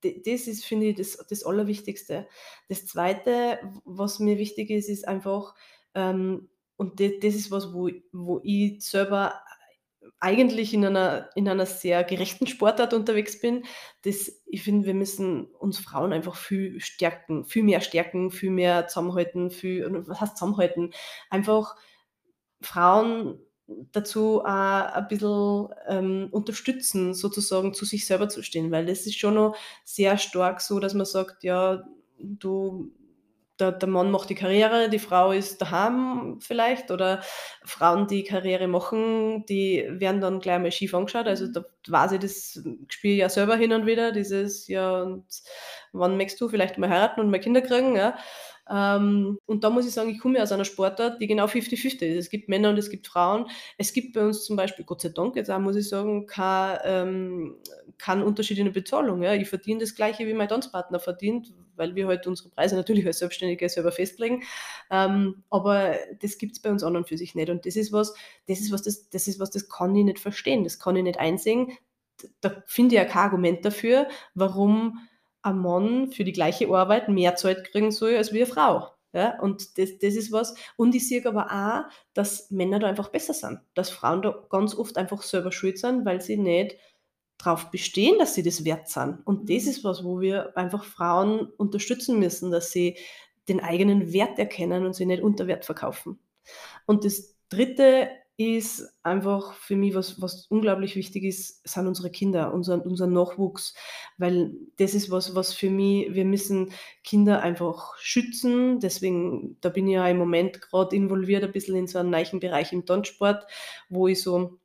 das 0.00 0.46
ist, 0.46 0.64
finde 0.64 0.86
ich, 0.86 0.96
das, 0.96 1.16
das 1.28 1.44
Allerwichtigste. 1.44 2.28
Das 2.68 2.86
Zweite, 2.86 3.58
was 3.84 4.20
mir 4.20 4.38
wichtig 4.38 4.70
ist, 4.70 4.88
ist 4.88 5.08
einfach, 5.08 5.54
ähm, 5.94 6.48
und 6.76 7.00
das, 7.00 7.12
das 7.20 7.34
ist 7.34 7.50
was, 7.50 7.74
wo, 7.74 7.90
wo 8.12 8.40
ich 8.44 8.80
selber 8.80 9.34
eigentlich 10.20 10.74
in 10.74 10.84
einer, 10.84 11.30
in 11.34 11.48
einer 11.48 11.66
sehr 11.66 12.02
gerechten 12.04 12.46
Sportart 12.46 12.92
unterwegs 12.92 13.40
bin. 13.40 13.64
Das, 14.02 14.42
ich 14.46 14.62
finde, 14.62 14.86
wir 14.86 14.94
müssen 14.94 15.46
uns 15.46 15.78
Frauen 15.78 16.12
einfach 16.12 16.36
viel 16.36 16.80
stärken, 16.80 17.44
viel 17.44 17.62
mehr 17.62 17.80
stärken, 17.80 18.30
viel 18.30 18.50
mehr 18.50 18.88
zusammenhalten, 18.88 19.50
viel, 19.50 20.04
was 20.06 20.20
heißt 20.20 20.36
zusammenhalten? 20.36 20.92
Einfach 21.30 21.76
Frauen 22.60 23.38
dazu 23.92 24.40
auch 24.40 24.46
ein 24.46 25.08
bisschen 25.08 25.68
ähm, 25.86 26.28
unterstützen, 26.32 27.14
sozusagen 27.14 27.74
zu 27.74 27.84
sich 27.84 28.06
selber 28.06 28.28
zu 28.28 28.42
stehen, 28.42 28.70
weil 28.70 28.86
das 28.86 29.06
ist 29.06 29.18
schon 29.18 29.34
noch 29.34 29.56
sehr 29.84 30.16
stark 30.18 30.60
so, 30.60 30.80
dass 30.80 30.94
man 30.94 31.06
sagt, 31.06 31.44
ja, 31.44 31.84
du 32.18 32.90
der, 33.58 33.72
der 33.72 33.88
Mann 33.88 34.10
macht 34.10 34.30
die 34.30 34.34
Karriere, 34.34 34.88
die 34.88 34.98
Frau 34.98 35.32
ist 35.32 35.60
daheim 35.60 36.38
vielleicht 36.40 36.90
oder 36.90 37.22
Frauen, 37.64 38.06
die 38.06 38.24
Karriere 38.24 38.68
machen, 38.68 39.44
die 39.46 39.84
werden 39.88 40.20
dann 40.20 40.40
gleich 40.40 40.60
mal 40.60 40.72
schief 40.72 40.94
angeschaut. 40.94 41.26
Also 41.26 41.46
mhm. 41.46 41.52
da 41.52 41.64
weiß 41.88 42.12
ich, 42.12 42.20
das 42.20 42.62
spiele 42.88 43.14
ich 43.14 43.20
ja 43.20 43.28
selber 43.28 43.56
hin 43.56 43.72
und 43.72 43.86
wieder, 43.86 44.12
dieses, 44.12 44.68
ja, 44.68 45.02
und 45.02 45.24
wann 45.92 46.16
möchtest 46.16 46.40
du 46.40 46.48
vielleicht 46.48 46.78
mal 46.78 46.88
heiraten 46.88 47.20
und 47.20 47.30
mal 47.30 47.40
Kinder 47.40 47.62
kriegen, 47.62 47.96
ja. 47.96 48.16
Ähm, 48.70 49.38
und 49.46 49.64
da 49.64 49.70
muss 49.70 49.86
ich 49.86 49.92
sagen, 49.92 50.10
ich 50.10 50.20
komme 50.20 50.42
aus 50.42 50.52
einer 50.52 50.64
Sportart, 50.64 51.20
die 51.20 51.26
genau 51.26 51.46
50-50 51.46 52.02
ist. 52.02 52.26
Es 52.26 52.30
gibt 52.30 52.48
Männer 52.48 52.70
und 52.70 52.78
es 52.78 52.90
gibt 52.90 53.06
Frauen. 53.06 53.46
Es 53.78 53.92
gibt 53.92 54.12
bei 54.12 54.26
uns 54.26 54.44
zum 54.44 54.56
Beispiel, 54.56 54.84
Gott 54.84 55.00
sei 55.00 55.08
Dank, 55.08 55.36
jetzt 55.36 55.50
auch 55.50 55.58
muss 55.58 55.76
ich 55.76 55.88
sagen, 55.88 56.26
kein, 56.26 56.78
ähm, 56.84 57.56
kein 57.96 58.22
Unterschied 58.22 58.58
in 58.58 58.66
der 58.66 58.72
Bezahlung. 58.72 59.22
Ja. 59.22 59.34
Ich 59.34 59.48
verdiene 59.48 59.80
das 59.80 59.94
Gleiche, 59.94 60.26
wie 60.26 60.34
mein 60.34 60.48
Tanzpartner 60.48 61.00
verdient, 61.00 61.52
weil 61.78 61.94
wir 61.94 62.06
halt 62.06 62.26
unsere 62.26 62.50
Preise 62.50 62.76
natürlich 62.76 63.06
als 63.06 63.18
Selbstständige 63.18 63.68
selber 63.68 63.92
festlegen. 63.92 64.42
Ähm, 64.90 65.42
aber 65.50 65.94
das 66.20 66.38
gibt 66.38 66.52
es 66.52 66.62
bei 66.62 66.70
uns 66.70 66.82
anderen 66.82 67.06
für 67.06 67.16
sich 67.16 67.34
nicht. 67.34 67.50
Und 67.50 67.64
das 67.66 67.76
ist 67.76 67.92
was, 67.92 68.14
das 68.46 68.60
ist 68.60 68.72
was, 68.72 68.82
das, 68.82 69.08
das 69.10 69.28
ist 69.28 69.40
was, 69.40 69.50
das 69.50 69.68
kann 69.68 69.94
ich 69.96 70.04
nicht 70.04 70.18
verstehen, 70.18 70.64
das 70.64 70.78
kann 70.78 70.96
ich 70.96 71.04
nicht 71.04 71.18
einsehen. 71.18 71.72
Da 72.40 72.62
finde 72.66 72.94
ich 72.94 73.00
ja 73.00 73.04
kein 73.04 73.22
Argument 73.22 73.64
dafür, 73.64 74.08
warum 74.34 74.98
ein 75.42 75.58
Mann 75.58 76.10
für 76.10 76.24
die 76.24 76.32
gleiche 76.32 76.68
Arbeit 76.68 77.08
mehr 77.08 77.36
Zeit 77.36 77.70
kriegen 77.70 77.92
soll 77.92 78.16
als 78.16 78.32
wie 78.32 78.38
eine 78.42 78.46
Frau. 78.46 78.88
Ja, 79.14 79.40
und 79.40 79.78
das, 79.78 79.98
das 79.98 80.14
ist 80.14 80.32
was. 80.32 80.54
Und 80.76 80.94
ich 80.94 81.08
sehe 81.08 81.24
aber 81.26 81.46
auch, 81.50 81.90
dass 82.12 82.50
Männer 82.50 82.78
da 82.78 82.88
einfach 82.88 83.08
besser 83.08 83.32
sind. 83.32 83.60
Dass 83.74 83.88
Frauen 83.88 84.20
da 84.20 84.46
ganz 84.50 84.74
oft 84.74 84.98
einfach 84.98 85.22
selber 85.22 85.50
schuld 85.50 85.78
sind, 85.78 86.04
weil 86.04 86.20
sie 86.20 86.36
nicht 86.36 86.76
darauf 87.38 87.70
bestehen, 87.70 88.18
dass 88.18 88.34
sie 88.34 88.42
das 88.42 88.64
wert 88.64 88.88
sind. 88.88 89.20
Und 89.24 89.48
das 89.48 89.64
mhm. 89.64 89.70
ist 89.70 89.84
was, 89.84 90.04
wo 90.04 90.20
wir 90.20 90.56
einfach 90.56 90.84
Frauen 90.84 91.48
unterstützen 91.56 92.18
müssen, 92.18 92.50
dass 92.50 92.72
sie 92.72 92.96
den 93.48 93.60
eigenen 93.60 94.12
Wert 94.12 94.38
erkennen 94.38 94.84
und 94.84 94.94
sie 94.94 95.06
nicht 95.06 95.22
unter 95.22 95.46
Wert 95.46 95.64
verkaufen. 95.64 96.18
Und 96.86 97.04
das 97.04 97.36
Dritte 97.48 98.10
ist 98.36 98.88
einfach 99.02 99.54
für 99.54 99.74
mich, 99.74 99.96
was, 99.96 100.22
was 100.22 100.46
unglaublich 100.46 100.94
wichtig 100.94 101.24
ist, 101.24 101.66
sind 101.68 101.88
unsere 101.88 102.08
Kinder, 102.08 102.54
unser, 102.54 102.84
unser 102.86 103.08
Nachwuchs. 103.08 103.74
Weil 104.16 104.54
das 104.76 104.94
ist 104.94 105.10
was, 105.10 105.34
was 105.34 105.52
für 105.52 105.70
mich, 105.70 106.14
wir 106.14 106.24
müssen 106.24 106.72
Kinder 107.02 107.42
einfach 107.42 107.96
schützen. 107.98 108.78
Deswegen, 108.78 109.56
da 109.60 109.70
bin 109.70 109.88
ich 109.88 109.94
ja 109.94 110.06
im 110.06 110.18
Moment 110.18 110.60
gerade 110.60 110.94
involviert, 110.94 111.42
ein 111.42 111.50
bisschen 111.50 111.74
in 111.74 111.88
so 111.88 111.98
einem 111.98 112.10
neuen 112.10 112.38
Bereich 112.38 112.72
im 112.72 112.86
Tanzsport, 112.86 113.44
wo 113.88 114.06
ich 114.06 114.22
so 114.22 114.60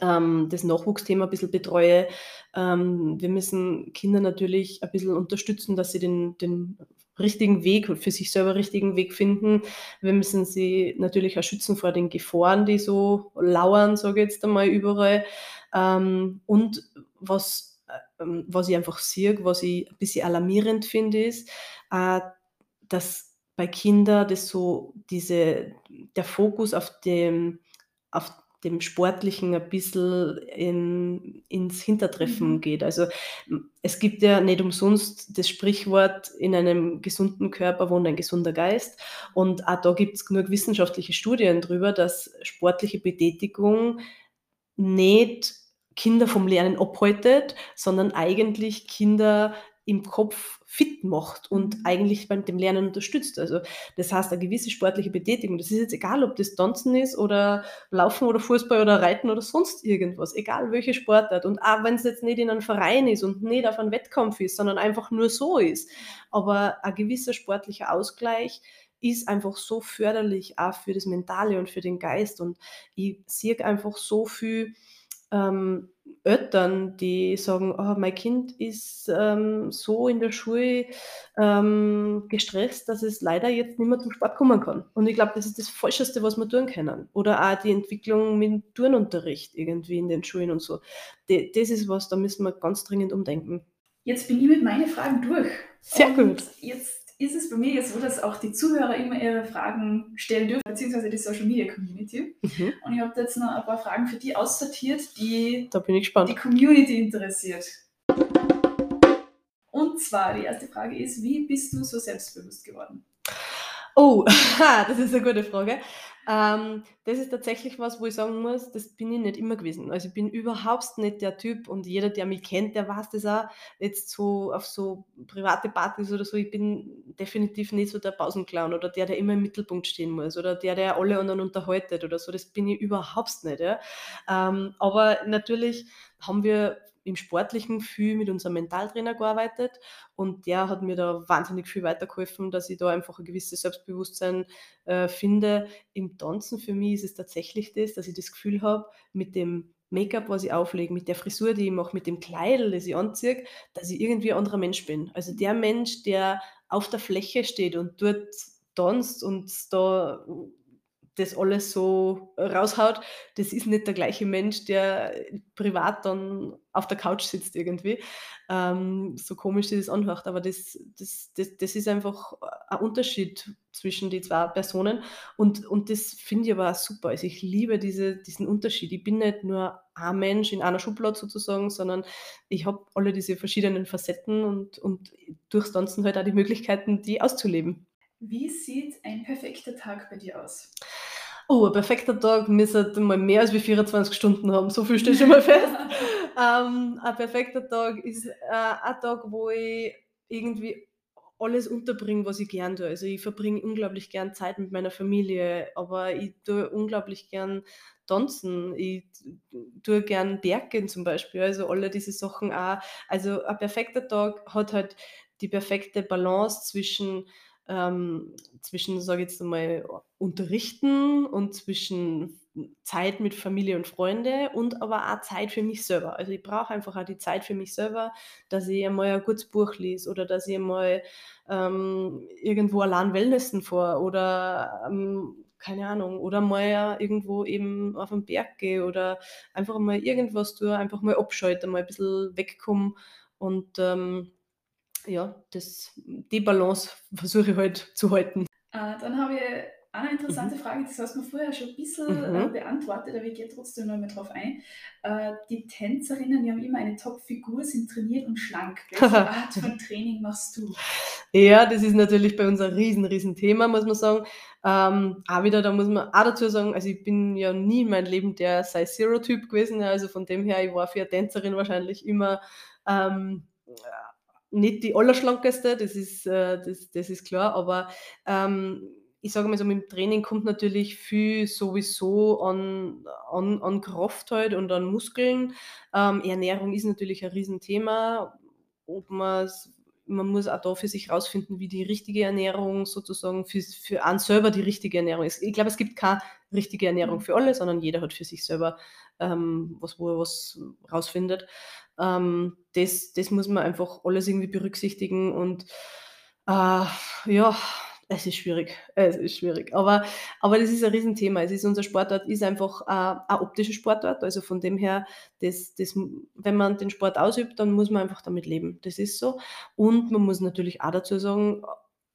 ähm, 0.00 0.48
das 0.50 0.64
Nachwuchsthema 0.64 1.24
ein 1.24 1.30
bisschen 1.30 1.50
betreue. 1.50 2.08
Ähm, 2.54 3.20
wir 3.20 3.28
müssen 3.28 3.92
Kinder 3.92 4.20
natürlich 4.20 4.82
ein 4.82 4.90
bisschen 4.90 5.16
unterstützen, 5.16 5.76
dass 5.76 5.92
sie 5.92 5.98
den, 5.98 6.36
den 6.38 6.78
richtigen 7.18 7.64
Weg, 7.64 7.86
für 7.98 8.10
sich 8.10 8.30
selber 8.30 8.54
richtigen 8.54 8.96
Weg 8.96 9.12
finden. 9.12 9.62
Wir 10.00 10.12
müssen 10.12 10.44
sie 10.44 10.94
natürlich 10.98 11.38
auch 11.38 11.42
schützen 11.42 11.76
vor 11.76 11.92
den 11.92 12.10
Gefahren, 12.10 12.66
die 12.66 12.78
so 12.78 13.32
lauern, 13.34 13.96
sage 13.96 14.22
ich 14.22 14.30
jetzt 14.30 14.44
einmal 14.44 14.68
überall. 14.68 15.24
Ähm, 15.74 16.40
und 16.46 16.82
was, 17.20 17.80
äh, 17.88 18.24
was 18.46 18.68
ich 18.68 18.76
einfach 18.76 18.98
sehe, 18.98 19.42
was 19.44 19.62
ich 19.62 19.90
ein 19.90 19.96
bisschen 19.98 20.26
alarmierend 20.26 20.84
finde, 20.84 21.24
ist, 21.24 21.50
äh, 21.90 22.20
dass 22.88 23.36
bei 23.56 23.66
Kindern 23.66 24.28
das 24.28 24.48
so 24.48 24.94
diese, 25.10 25.72
der 26.14 26.24
Fokus 26.24 26.74
auf 26.74 27.00
dem, 27.00 27.58
auf 28.12 28.30
dem 28.64 28.80
Sportlichen 28.80 29.54
ein 29.54 29.68
bisschen 29.68 30.38
in, 30.48 31.44
ins 31.48 31.82
Hintertreffen 31.82 32.54
mhm. 32.54 32.60
geht. 32.60 32.82
Also 32.82 33.06
es 33.82 33.98
gibt 34.00 34.22
ja 34.22 34.40
nicht 34.40 34.60
umsonst 34.60 35.38
das 35.38 35.48
Sprichwort, 35.48 36.30
in 36.38 36.54
einem 36.54 37.00
gesunden 37.00 37.50
Körper 37.50 37.88
wohnt 37.90 38.06
ein 38.06 38.16
gesunder 38.16 38.52
Geist. 38.52 39.00
Und 39.34 39.66
auch 39.68 39.80
da 39.80 39.92
gibt 39.92 40.16
es 40.16 40.26
genug 40.26 40.50
wissenschaftliche 40.50 41.12
Studien 41.12 41.60
darüber, 41.60 41.92
dass 41.92 42.32
sportliche 42.42 42.98
Betätigung 42.98 44.00
nicht 44.76 45.54
Kinder 45.94 46.26
vom 46.28 46.46
Lernen 46.46 46.78
abhaltet, 46.78 47.54
sondern 47.74 48.12
eigentlich 48.12 48.86
Kinder 48.86 49.54
im 49.88 50.02
Kopf 50.02 50.60
fit 50.66 51.02
macht 51.02 51.50
und 51.50 51.78
mhm. 51.78 51.86
eigentlich 51.86 52.28
beim 52.28 52.44
dem 52.44 52.58
Lernen 52.58 52.88
unterstützt. 52.88 53.38
Also 53.38 53.60
das 53.96 54.12
heißt, 54.12 54.30
eine 54.30 54.40
gewisse 54.40 54.70
sportliche 54.70 55.10
Betätigung, 55.10 55.56
das 55.56 55.70
ist 55.70 55.78
jetzt 55.78 55.94
egal, 55.94 56.22
ob 56.22 56.36
das 56.36 56.54
Tanzen 56.54 56.94
ist 56.94 57.16
oder 57.16 57.64
Laufen 57.90 58.28
oder 58.28 58.38
Fußball 58.38 58.82
oder 58.82 59.00
Reiten 59.00 59.30
oder 59.30 59.40
sonst 59.40 59.86
irgendwas, 59.86 60.34
egal 60.36 60.70
welche 60.72 60.92
Sportart. 60.92 61.46
Und 61.46 61.58
auch 61.60 61.84
wenn 61.84 61.94
es 61.94 62.04
jetzt 62.04 62.22
nicht 62.22 62.38
in 62.38 62.50
einem 62.50 62.60
Verein 62.60 63.08
ist 63.08 63.24
und 63.24 63.42
nicht 63.42 63.66
auf 63.66 63.78
einem 63.78 63.90
Wettkampf 63.90 64.40
ist, 64.40 64.58
sondern 64.58 64.76
einfach 64.76 65.10
nur 65.10 65.30
so 65.30 65.56
ist. 65.56 65.88
Aber 66.30 66.84
ein 66.84 66.94
gewisser 66.94 67.32
sportlicher 67.32 67.90
Ausgleich 67.90 68.60
ist 69.00 69.26
einfach 69.26 69.56
so 69.56 69.80
förderlich 69.80 70.58
auch 70.58 70.74
für 70.74 70.92
das 70.92 71.06
Mentale 71.06 71.58
und 71.58 71.70
für 71.70 71.80
den 71.80 71.98
Geist. 71.98 72.42
Und 72.42 72.58
ich 72.94 73.20
sehe 73.26 73.64
einfach 73.64 73.96
so 73.96 74.26
viel 74.26 74.74
ähm, 75.30 75.88
Eltern, 76.24 76.96
die 76.96 77.36
sagen, 77.36 77.74
oh, 77.78 77.94
mein 77.98 78.14
Kind 78.14 78.52
ist 78.60 79.08
ähm, 79.08 79.72
so 79.72 80.08
in 80.08 80.20
der 80.20 80.32
Schule 80.32 80.86
ähm, 81.38 82.24
gestresst, 82.28 82.88
dass 82.88 83.02
es 83.02 83.20
leider 83.20 83.48
jetzt 83.48 83.78
nicht 83.78 83.88
mehr 83.88 83.98
zum 83.98 84.12
Sport 84.12 84.36
kommen 84.36 84.60
kann. 84.60 84.84
Und 84.94 85.06
ich 85.06 85.14
glaube, 85.14 85.32
das 85.34 85.46
ist 85.46 85.58
das 85.58 85.68
Falscheste, 85.68 86.22
was 86.22 86.36
wir 86.36 86.48
tun 86.48 86.66
können. 86.66 87.08
Oder 87.12 87.42
auch 87.50 87.60
die 87.60 87.70
Entwicklung 87.70 88.38
mit 88.38 88.50
dem 88.50 88.74
Turnunterricht 88.74 89.54
irgendwie 89.54 89.98
in 89.98 90.08
den 90.08 90.22
Schulen 90.22 90.50
und 90.50 90.60
so. 90.60 90.80
De, 91.28 91.50
das 91.52 91.70
ist 91.70 91.88
was, 91.88 92.08
da 92.08 92.16
müssen 92.16 92.44
wir 92.44 92.52
ganz 92.52 92.84
dringend 92.84 93.12
umdenken. 93.12 93.62
Jetzt 94.04 94.28
bin 94.28 94.40
ich 94.42 94.48
mit 94.48 94.62
meinen 94.62 94.86
Fragen 94.86 95.22
durch. 95.22 95.50
Sehr 95.80 96.08
und 96.08 96.16
gut. 96.16 96.42
Jetzt 96.60 97.07
ist 97.18 97.34
es 97.34 97.50
bei 97.50 97.56
mir 97.56 97.74
jetzt 97.74 97.92
so, 97.92 98.00
dass 98.00 98.22
auch 98.22 98.36
die 98.36 98.52
Zuhörer 98.52 98.94
immer 98.94 99.20
ihre 99.20 99.44
Fragen 99.44 100.12
stellen 100.14 100.46
dürfen, 100.46 100.62
beziehungsweise 100.64 101.10
die 101.10 101.18
Social 101.18 101.46
Media 101.46 101.72
Community. 101.72 102.36
Mhm. 102.42 102.72
Und 102.84 102.94
ich 102.94 103.00
habe 103.00 103.20
jetzt 103.20 103.36
noch 103.36 103.50
ein 103.50 103.64
paar 103.64 103.78
Fragen 103.78 104.06
für 104.06 104.16
die 104.16 104.36
aussortiert, 104.36 105.00
die 105.18 105.68
die 105.72 106.34
Community 106.36 107.00
interessiert. 107.00 107.66
Und 109.72 110.00
zwar, 110.00 110.34
die 110.34 110.44
erste 110.44 110.68
Frage 110.68 110.96
ist, 110.96 111.22
wie 111.22 111.44
bist 111.46 111.72
du 111.72 111.82
so 111.82 111.98
selbstbewusst 111.98 112.64
geworden? 112.64 113.04
Oh, 113.96 114.24
das 114.88 114.98
ist 114.98 115.12
eine 115.12 115.24
gute 115.24 115.42
Frage. 115.42 115.80
Ähm, 116.30 116.82
das 117.04 117.18
ist 117.18 117.30
tatsächlich 117.30 117.78
was, 117.78 118.00
wo 118.02 118.06
ich 118.06 118.14
sagen 118.14 118.42
muss, 118.42 118.70
das 118.70 118.94
bin 118.94 119.10
ich 119.10 119.18
nicht 119.18 119.38
immer 119.38 119.56
gewesen. 119.56 119.90
Also 119.90 120.08
ich 120.08 120.14
bin 120.14 120.28
überhaupt 120.28 120.98
nicht 120.98 121.22
der 121.22 121.38
Typ 121.38 121.68
und 121.68 121.86
jeder, 121.86 122.10
der 122.10 122.26
mich 122.26 122.42
kennt, 122.42 122.76
der 122.76 122.86
weiß 122.86 123.08
das 123.08 123.24
auch. 123.24 123.44
Jetzt 123.78 124.10
so 124.10 124.52
auf 124.52 124.66
so 124.66 125.06
private 125.26 125.70
Partys 125.70 126.12
oder 126.12 126.26
so, 126.26 126.36
ich 126.36 126.50
bin 126.50 127.02
definitiv 127.18 127.72
nicht 127.72 127.90
so 127.90 127.98
der 127.98 128.10
Pausenclown 128.10 128.74
oder 128.74 128.90
der, 128.90 129.06
der 129.06 129.16
immer 129.16 129.32
im 129.32 129.40
Mittelpunkt 129.42 129.86
stehen 129.86 130.10
muss 130.10 130.36
oder 130.36 130.54
der, 130.54 130.74
der 130.74 130.96
alle 130.98 131.18
anderen 131.18 131.40
unterhaltet 131.40 132.04
oder 132.04 132.18
so. 132.18 132.30
Das 132.30 132.44
bin 132.44 132.68
ich 132.68 132.78
überhaupt 132.78 133.44
nicht. 133.44 133.60
Ja. 133.60 133.80
Ähm, 134.28 134.74
aber 134.78 135.20
natürlich 135.26 135.86
haben 136.20 136.42
wir 136.42 136.76
im 137.08 137.16
Sportlichen 137.16 137.80
viel 137.80 138.16
mit 138.16 138.28
unserem 138.28 138.54
Mentaltrainer 138.54 139.14
gearbeitet 139.14 139.80
und 140.14 140.46
der 140.46 140.68
hat 140.68 140.82
mir 140.82 140.94
da 140.94 141.28
wahnsinnig 141.28 141.66
viel 141.66 141.82
weitergeholfen, 141.82 142.50
dass 142.50 142.68
ich 142.70 142.76
da 142.76 142.88
einfach 142.88 143.18
ein 143.18 143.24
gewisses 143.24 143.62
Selbstbewusstsein 143.62 144.46
äh, 144.84 145.08
finde. 145.08 145.68
Im 145.94 146.18
Tanzen 146.18 146.58
für 146.58 146.74
mich 146.74 146.94
ist 146.94 147.04
es 147.04 147.14
tatsächlich 147.14 147.72
das, 147.72 147.94
dass 147.94 148.06
ich 148.06 148.14
das 148.14 148.30
Gefühl 148.30 148.62
habe, 148.62 148.86
mit 149.12 149.34
dem 149.34 149.74
Make-up, 149.90 150.28
was 150.28 150.44
ich 150.44 150.52
auflege, 150.52 150.92
mit 150.92 151.08
der 151.08 151.14
Frisur, 151.14 151.54
die 151.54 151.66
ich 151.66 151.72
mache, 151.72 151.96
mit 151.96 152.06
dem 152.06 152.20
Kleidel, 152.20 152.72
das 152.72 152.86
ich 152.86 152.94
anziehe, 152.94 153.44
dass 153.72 153.90
ich 153.90 154.00
irgendwie 154.00 154.32
ein 154.32 154.38
anderer 154.38 154.58
Mensch 154.58 154.84
bin. 154.84 155.10
Also 155.14 155.34
der 155.34 155.54
Mensch, 155.54 156.02
der 156.02 156.42
auf 156.68 156.90
der 156.90 157.00
Fläche 157.00 157.44
steht 157.44 157.74
und 157.74 158.02
dort 158.02 158.28
tanzt 158.74 159.24
und 159.24 159.50
da 159.72 160.26
das 161.18 161.36
alles 161.36 161.72
so 161.72 162.34
raushaut, 162.38 163.00
das 163.36 163.52
ist 163.52 163.66
nicht 163.66 163.86
der 163.86 163.94
gleiche 163.94 164.26
Mensch, 164.26 164.64
der 164.64 165.14
privat 165.54 166.04
dann 166.04 166.56
auf 166.72 166.86
der 166.86 166.96
Couch 166.96 167.22
sitzt 167.22 167.56
irgendwie. 167.56 168.02
Ähm, 168.48 169.16
so 169.16 169.34
komisch 169.34 169.68
das 169.70 169.88
anhört, 169.88 170.26
aber 170.26 170.40
das, 170.40 170.78
das, 170.98 171.32
das, 171.36 171.56
das 171.58 171.76
ist 171.76 171.88
einfach 171.88 172.32
ein 172.68 172.78
Unterschied 172.78 173.50
zwischen 173.72 174.10
die 174.10 174.20
zwei 174.20 174.46
Personen 174.48 175.02
und, 175.36 175.66
und 175.66 175.90
das 175.90 176.14
finde 176.14 176.46
ich 176.46 176.52
aber 176.52 176.70
auch 176.70 176.74
super. 176.74 177.10
Also 177.10 177.26
ich 177.26 177.42
liebe 177.42 177.78
diese, 177.78 178.16
diesen 178.16 178.46
Unterschied. 178.46 178.92
Ich 178.92 179.04
bin 179.04 179.18
nicht 179.18 179.44
nur 179.44 179.80
ein 179.94 180.18
Mensch 180.18 180.52
in 180.52 180.62
einer 180.62 180.78
Schublade 180.78 181.18
sozusagen, 181.18 181.70
sondern 181.70 182.04
ich 182.48 182.66
habe 182.66 182.86
alle 182.94 183.12
diese 183.12 183.36
verschiedenen 183.36 183.86
Facetten 183.86 184.44
und, 184.44 184.78
und 184.78 185.12
durchs 185.50 185.72
Tanzen 185.72 186.04
halt 186.04 186.16
auch 186.16 186.24
die 186.24 186.32
Möglichkeiten, 186.32 187.02
die 187.02 187.20
auszuleben. 187.20 187.86
Wie 188.20 188.48
sieht 188.48 188.96
ein 189.04 189.22
perfekter 189.22 189.76
Tag 189.76 190.10
bei 190.10 190.16
dir 190.16 190.42
aus? 190.42 190.72
Oh, 191.50 191.66
ein 191.66 191.72
perfekter 191.72 192.18
Tag 192.20 192.48
müsste 192.48 192.92
mal 193.00 193.16
mehr 193.16 193.40
als 193.40 193.50
24 193.52 194.14
Stunden 194.14 194.52
haben. 194.52 194.68
So 194.70 194.84
viel 194.84 194.98
steht 194.98 195.16
schon 195.16 195.28
mal 195.30 195.40
fest. 195.40 195.66
ähm, 196.38 197.00
ein 197.02 197.16
perfekter 197.16 197.66
Tag 197.68 198.04
ist 198.04 198.26
äh, 198.26 198.32
ein 198.50 199.00
Tag, 199.00 199.22
wo 199.28 199.48
ich 199.48 199.94
irgendwie 200.28 200.86
alles 201.38 201.66
unterbringe, 201.68 202.26
was 202.26 202.40
ich 202.40 202.48
gern 202.48 202.76
tue. 202.76 202.86
Also 202.88 203.06
ich 203.06 203.22
verbringe 203.22 203.62
unglaublich 203.62 204.10
gern 204.10 204.34
Zeit 204.34 204.58
mit 204.58 204.72
meiner 204.72 204.90
Familie, 204.90 205.68
aber 205.74 206.14
ich 206.14 206.34
tue 206.44 206.68
unglaublich 206.68 207.30
gern 207.30 207.62
tanzen. 208.06 208.74
Ich 208.76 209.04
tue 209.82 210.02
gern 210.02 210.40
Berggehen 210.42 210.88
zum 210.88 211.04
Beispiel. 211.04 211.40
Also 211.42 211.68
alle 211.68 211.88
diese 211.88 212.12
Sachen 212.12 212.52
auch. 212.52 212.78
Also 213.08 213.42
ein 213.44 213.56
perfekter 213.56 214.06
Tag 214.06 214.42
hat 214.52 214.72
halt 214.74 214.96
die 215.40 215.48
perfekte 215.48 216.02
Balance 216.02 216.66
zwischen 216.66 217.24
ähm, 217.68 218.34
zwischen, 218.62 219.00
sage 219.00 219.22
ich 219.22 219.30
jetzt 219.30 219.42
einmal, 219.42 219.84
Unterrichten 220.18 221.26
und 221.26 221.54
zwischen 221.54 222.40
Zeit 222.82 223.20
mit 223.20 223.34
Familie 223.34 223.76
und 223.76 223.86
Freunde 223.86 224.50
und 224.54 224.82
aber 224.82 225.12
auch 225.12 225.20
Zeit 225.20 225.52
für 225.52 225.62
mich 225.62 225.84
selber. 225.86 226.18
Also 226.18 226.32
ich 226.32 226.42
brauche 226.42 226.74
einfach 226.74 226.96
auch 226.96 227.04
die 227.04 227.18
Zeit 227.18 227.44
für 227.44 227.54
mich 227.54 227.74
selber, 227.74 228.12
dass 228.48 228.66
ich 228.68 228.84
einmal 228.84 229.08
ein 229.08 229.22
gutes 229.24 229.44
Buch 229.46 229.76
lese 229.76 230.10
oder 230.10 230.26
dass 230.26 230.48
ich 230.48 230.56
einmal 230.56 231.02
ähm, 231.48 232.26
irgendwo 232.42 232.80
allein 232.80 233.12
Wellnessen 233.14 233.62
vor 233.62 234.00
oder 234.00 234.82
ähm, 234.88 235.44
keine 235.58 235.88
Ahnung, 235.88 236.20
oder 236.20 236.40
mal 236.40 236.96
irgendwo 237.00 237.44
eben 237.44 237.96
auf 237.96 238.10
den 238.10 238.24
Berg 238.24 238.58
gehe 238.58 238.84
oder 238.84 239.18
einfach 239.54 239.78
mal 239.78 239.98
irgendwas 239.98 240.54
tue, 240.54 240.76
einfach 240.76 241.02
mal 241.02 241.16
abschalte, 241.16 241.66
mal 241.66 241.80
ein 241.80 241.86
bisschen 241.86 242.36
wegkomme 242.36 242.94
und 243.38 243.76
ähm, 243.78 244.32
ja, 245.08 245.34
das, 245.50 245.92
die 245.96 246.40
Balance 246.40 246.90
versuche 247.14 247.52
ich 247.52 247.56
halt 247.56 247.92
zu 247.94 248.10
halten. 248.10 248.46
Äh, 248.72 248.98
dann 249.00 249.18
habe 249.18 249.34
ich 249.34 249.40
eine 249.90 250.10
interessante 250.10 250.54
mhm. 250.54 250.60
Frage, 250.60 250.84
das 250.84 250.98
hast 250.98 251.16
du 251.16 251.20
mir 251.20 251.26
vorher 251.26 251.52
schon 251.52 251.68
ein 251.68 251.76
bisschen 251.76 252.06
mhm. 252.06 252.36
äh, 252.36 252.48
beantwortet, 252.48 253.14
aber 253.16 253.24
ich 253.24 253.34
gehe 253.34 253.48
trotzdem 253.48 253.86
noch 253.86 253.96
mal 253.96 254.06
drauf 254.06 254.30
ein. 254.30 254.62
Äh, 255.02 255.32
die 255.48 255.66
Tänzerinnen, 255.66 256.44
die 256.44 256.50
haben 256.50 256.62
immer 256.62 256.78
eine 256.78 256.96
Top-Figur, 256.96 257.64
sind 257.64 257.90
trainiert 257.90 258.26
und 258.28 258.36
schlank. 258.36 258.80
Welche 258.90 259.16
Art 259.28 259.54
von 259.54 259.78
Training 259.78 260.20
machst 260.20 260.56
du? 260.58 260.74
Ja, 261.32 261.64
das 261.66 261.82
ist 261.82 261.94
natürlich 261.94 262.36
bei 262.36 262.46
uns 262.46 262.60
ein 262.60 262.72
riesen, 262.72 263.06
riesen 263.06 263.34
Thema, 263.34 263.66
muss 263.66 263.84
man 263.84 263.94
sagen. 263.94 264.26
Ähm, 264.64 265.24
auch 265.26 265.42
wieder, 265.42 265.62
da 265.62 265.72
muss 265.72 265.88
man 265.88 266.08
auch 266.08 266.24
dazu 266.24 266.48
sagen, 266.48 266.74
also 266.74 266.88
ich 266.88 267.02
bin 267.02 267.36
ja 267.36 267.52
nie 267.52 267.82
in 267.82 267.90
meinem 267.90 268.06
Leben 268.06 268.34
der 268.34 268.64
Size 268.64 268.84
Zero-Typ 268.84 269.48
gewesen, 269.48 269.82
also 269.82 270.08
von 270.08 270.26
dem 270.26 270.44
her, 270.44 270.62
ich 270.62 270.74
war 270.74 270.86
für 270.86 271.00
eine 271.00 271.08
Tänzerin 271.08 271.56
wahrscheinlich 271.56 272.06
immer 272.06 272.40
ähm, 272.86 273.44
nicht 274.50 274.82
die 274.82 274.94
allerschlankeste, 274.94 275.76
das 275.76 275.94
ist, 275.94 276.26
äh, 276.26 276.60
das, 276.64 276.90
das 276.90 277.10
ist 277.10 277.26
klar, 277.26 277.54
aber 277.54 277.88
ähm, 278.26 278.88
ich 279.20 279.32
sage 279.32 279.48
mal 279.48 279.58
so, 279.58 279.64
mit 279.64 279.82
dem 279.82 279.88
Training 279.88 280.22
kommt 280.22 280.44
natürlich 280.44 280.96
viel 280.96 281.46
sowieso 281.46 282.40
an, 282.40 283.04
an, 283.32 283.60
an 283.62 283.80
Kraft 283.80 284.30
halt 284.30 284.54
und 284.54 284.70
an 284.70 284.84
Muskeln. 284.84 285.54
Ähm, 285.92 286.22
Ernährung 286.22 286.72
ist 286.72 286.84
natürlich 286.84 287.24
ein 287.24 287.32
Riesenthema. 287.32 288.38
Ob 288.86 289.10
man 289.10 289.48
muss 290.06 290.48
auch 290.48 290.60
da 290.60 290.74
für 290.74 290.88
sich 290.88 291.10
rausfinden, 291.10 291.58
wie 291.58 291.68
die 291.68 291.82
richtige 291.82 292.22
Ernährung 292.22 292.86
sozusagen 292.86 293.44
für, 293.44 293.60
für 293.60 294.04
einen 294.04 294.18
selber 294.18 294.50
die 294.50 294.62
richtige 294.62 294.98
Ernährung 294.98 295.26
ist. 295.26 295.42
Ich 295.42 295.52
glaube, 295.52 295.68
es 295.68 295.76
gibt 295.76 295.96
keine 295.96 296.22
richtige 296.52 296.86
Ernährung 296.86 297.16
mhm. 297.16 297.22
für 297.22 297.36
alle, 297.36 297.54
sondern 297.54 297.80
jeder 297.80 298.00
hat 298.00 298.12
für 298.12 298.24
sich 298.24 298.44
selber 298.44 298.78
ähm, 299.20 299.76
was, 299.80 299.98
wo 299.98 300.10
er 300.10 300.18
was 300.18 300.58
rausfindet. 300.90 301.46
Ähm, 301.98 302.56
das, 302.74 303.12
das 303.12 303.30
muss 303.30 303.48
man 303.48 303.64
einfach 303.64 304.00
alles 304.04 304.28
irgendwie 304.28 304.46
berücksichtigen 304.46 305.32
und 305.32 305.64
äh, 306.46 306.84
ja, 307.26 307.56
es 308.10 308.26
ist 308.26 308.36
schwierig. 308.36 308.74
Es 308.94 309.16
ist 309.16 309.36
schwierig. 309.36 309.74
Aber, 309.74 310.02
aber 310.40 310.58
das 310.58 310.70
ist 310.70 310.82
ein 310.82 310.92
Riesenthema. 310.92 311.42
Es 311.42 311.50
ist 311.50 311.66
unser 311.66 311.82
Sportart 311.82 312.26
ist 312.26 312.42
einfach 312.42 312.80
äh, 312.86 313.20
ein 313.28 313.40
optischer 313.40 313.74
Sportart. 313.74 314.24
Also 314.24 314.40
von 314.40 314.60
dem 314.60 314.78
her, 314.78 315.06
das, 315.42 315.74
das, 315.74 315.94
wenn 316.34 316.56
man 316.56 316.78
den 316.78 316.88
Sport 316.88 317.18
ausübt, 317.18 317.60
dann 317.60 317.70
muss 317.70 317.90
man 317.90 318.02
einfach 318.02 318.22
damit 318.22 318.46
leben. 318.46 318.78
Das 318.82 318.98
ist 318.98 319.18
so. 319.18 319.38
Und 319.76 320.10
man 320.10 320.22
muss 320.22 320.40
natürlich 320.40 320.80
auch 320.80 320.90
dazu 320.90 321.18
sagen, 321.18 321.62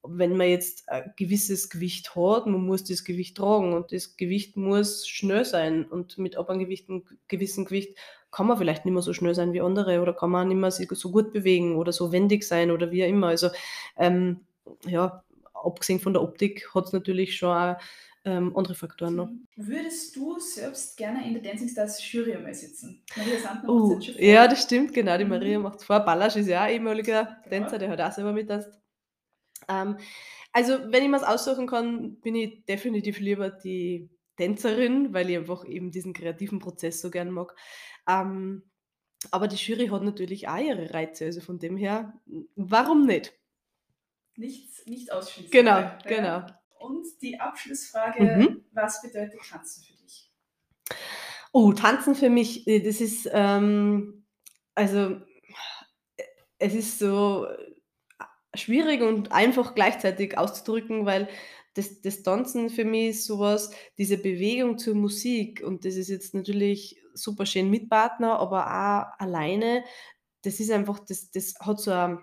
wenn 0.06 0.36
man 0.36 0.48
jetzt 0.48 0.88
ein 0.88 1.12
gewisses 1.16 1.70
Gewicht 1.70 2.14
hat, 2.14 2.46
man 2.46 2.64
muss 2.64 2.84
das 2.84 3.04
Gewicht 3.04 3.36
tragen 3.36 3.72
und 3.72 3.92
das 3.92 4.16
Gewicht 4.16 4.56
muss 4.56 5.06
schnell 5.08 5.44
sein. 5.44 5.84
Und 5.84 6.18
mit 6.18 6.36
ab 6.36 6.50
einem 6.50 6.60
gewissen, 6.60 7.04
gewissen 7.28 7.64
Gewicht 7.64 7.96
kann 8.30 8.46
man 8.46 8.58
vielleicht 8.58 8.84
nicht 8.84 8.92
mehr 8.92 9.02
so 9.02 9.12
schnell 9.12 9.34
sein 9.34 9.52
wie 9.52 9.60
andere 9.60 10.00
oder 10.00 10.12
kann 10.12 10.30
man 10.30 10.48
nicht 10.48 10.56
mehr 10.56 10.70
so 10.70 11.10
gut 11.10 11.32
bewegen 11.32 11.76
oder 11.76 11.92
so 11.92 12.12
wendig 12.12 12.44
sein 12.44 12.70
oder 12.70 12.90
wie 12.90 13.04
auch 13.04 13.08
immer. 13.08 13.28
Also 13.28 13.48
ähm, 13.96 14.40
ja, 14.86 15.24
abgesehen 15.52 16.00
von 16.00 16.12
der 16.12 16.22
Optik 16.22 16.74
hat 16.74 16.86
es 16.86 16.92
natürlich 16.92 17.36
schon 17.36 17.56
auch 17.56 17.76
ähm, 18.26 18.56
andere 18.56 18.74
Faktoren 18.74 19.16
noch. 19.16 19.28
Würdest 19.56 20.16
du 20.16 20.38
selbst 20.38 20.96
gerne 20.96 21.26
in 21.26 21.34
der 21.34 21.42
Dancing 21.42 21.68
Stars 21.68 22.00
Jury 22.10 22.34
einmal 22.34 22.54
sitzen? 22.54 23.02
Maria 23.16 23.38
Sandner 23.38 23.68
uh, 23.68 23.94
macht 23.94 24.18
Ja, 24.18 24.48
das 24.48 24.62
stimmt, 24.62 24.94
genau. 24.94 25.16
Die 25.18 25.24
Maria 25.24 25.58
mhm. 25.58 25.64
macht 25.64 25.80
es 25.80 25.84
vor. 25.84 26.00
Ballasch 26.00 26.36
ist 26.36 26.48
ja 26.48 26.64
auch 26.64 26.68
ehemaliger 26.68 27.24
genau. 27.24 27.48
Tänzer, 27.48 27.78
der 27.78 27.90
hat 27.90 28.00
auch 28.00 28.12
selber 28.12 28.32
mittanzt. 28.32 28.70
Ähm, 29.68 29.98
also, 30.52 30.78
wenn 30.90 31.02
ich 31.02 31.08
mir 31.08 31.16
es 31.16 31.22
aussuchen 31.22 31.66
kann, 31.66 32.20
bin 32.20 32.34
ich 32.34 32.64
definitiv 32.64 33.18
lieber 33.20 33.50
die 33.50 34.10
Tänzerin, 34.36 35.12
weil 35.12 35.30
ich 35.30 35.36
einfach 35.36 35.64
eben 35.64 35.90
diesen 35.90 36.12
kreativen 36.12 36.58
Prozess 36.58 37.00
so 37.00 37.10
gern 37.10 37.30
mag. 37.30 37.54
Ähm, 38.08 38.62
aber 39.30 39.48
die 39.48 39.56
Jury 39.56 39.88
hat 39.88 40.02
natürlich 40.02 40.48
auch 40.48 40.58
ihre 40.58 40.92
Reize, 40.92 41.24
also 41.24 41.40
von 41.40 41.58
dem 41.58 41.76
her, 41.76 42.20
warum 42.56 43.06
nicht? 43.06 43.32
nichts 44.36 44.86
nicht 44.86 45.12
ausschließen. 45.12 45.50
Genau, 45.50 45.78
ja. 45.78 45.98
genau. 46.06 46.46
Und 46.78 47.06
die 47.22 47.40
Abschlussfrage, 47.40 48.22
mhm. 48.22 48.64
was 48.72 49.00
bedeutet 49.02 49.40
Tanzen 49.48 49.84
für 49.84 49.94
dich? 50.02 50.30
Oh, 51.52 51.72
Tanzen 51.72 52.14
für 52.14 52.30
mich, 52.30 52.66
äh, 52.66 52.80
das 52.80 53.00
ist, 53.00 53.28
ähm, 53.32 54.26
also 54.74 55.20
es 56.58 56.74
ist 56.74 56.98
so 56.98 57.46
äh, 57.46 57.73
schwierig 58.56 59.02
und 59.02 59.32
einfach 59.32 59.74
gleichzeitig 59.74 60.38
auszudrücken, 60.38 61.06
weil 61.06 61.28
das, 61.74 62.00
das 62.00 62.22
Tanzen 62.22 62.70
für 62.70 62.84
mich 62.84 63.10
ist 63.10 63.26
sowas, 63.26 63.70
diese 63.98 64.16
Bewegung 64.16 64.78
zur 64.78 64.94
Musik 64.94 65.62
und 65.64 65.84
das 65.84 65.96
ist 65.96 66.08
jetzt 66.08 66.34
natürlich 66.34 67.00
super 67.14 67.46
schön 67.46 67.70
mit 67.70 67.90
Partner, 67.90 68.38
aber 68.38 68.66
auch 68.66 69.20
alleine, 69.20 69.84
das 70.42 70.60
ist 70.60 70.70
einfach, 70.70 71.00
das, 71.00 71.30
das 71.30 71.54
hat 71.60 71.80
so 71.80 71.90
ein 71.90 72.18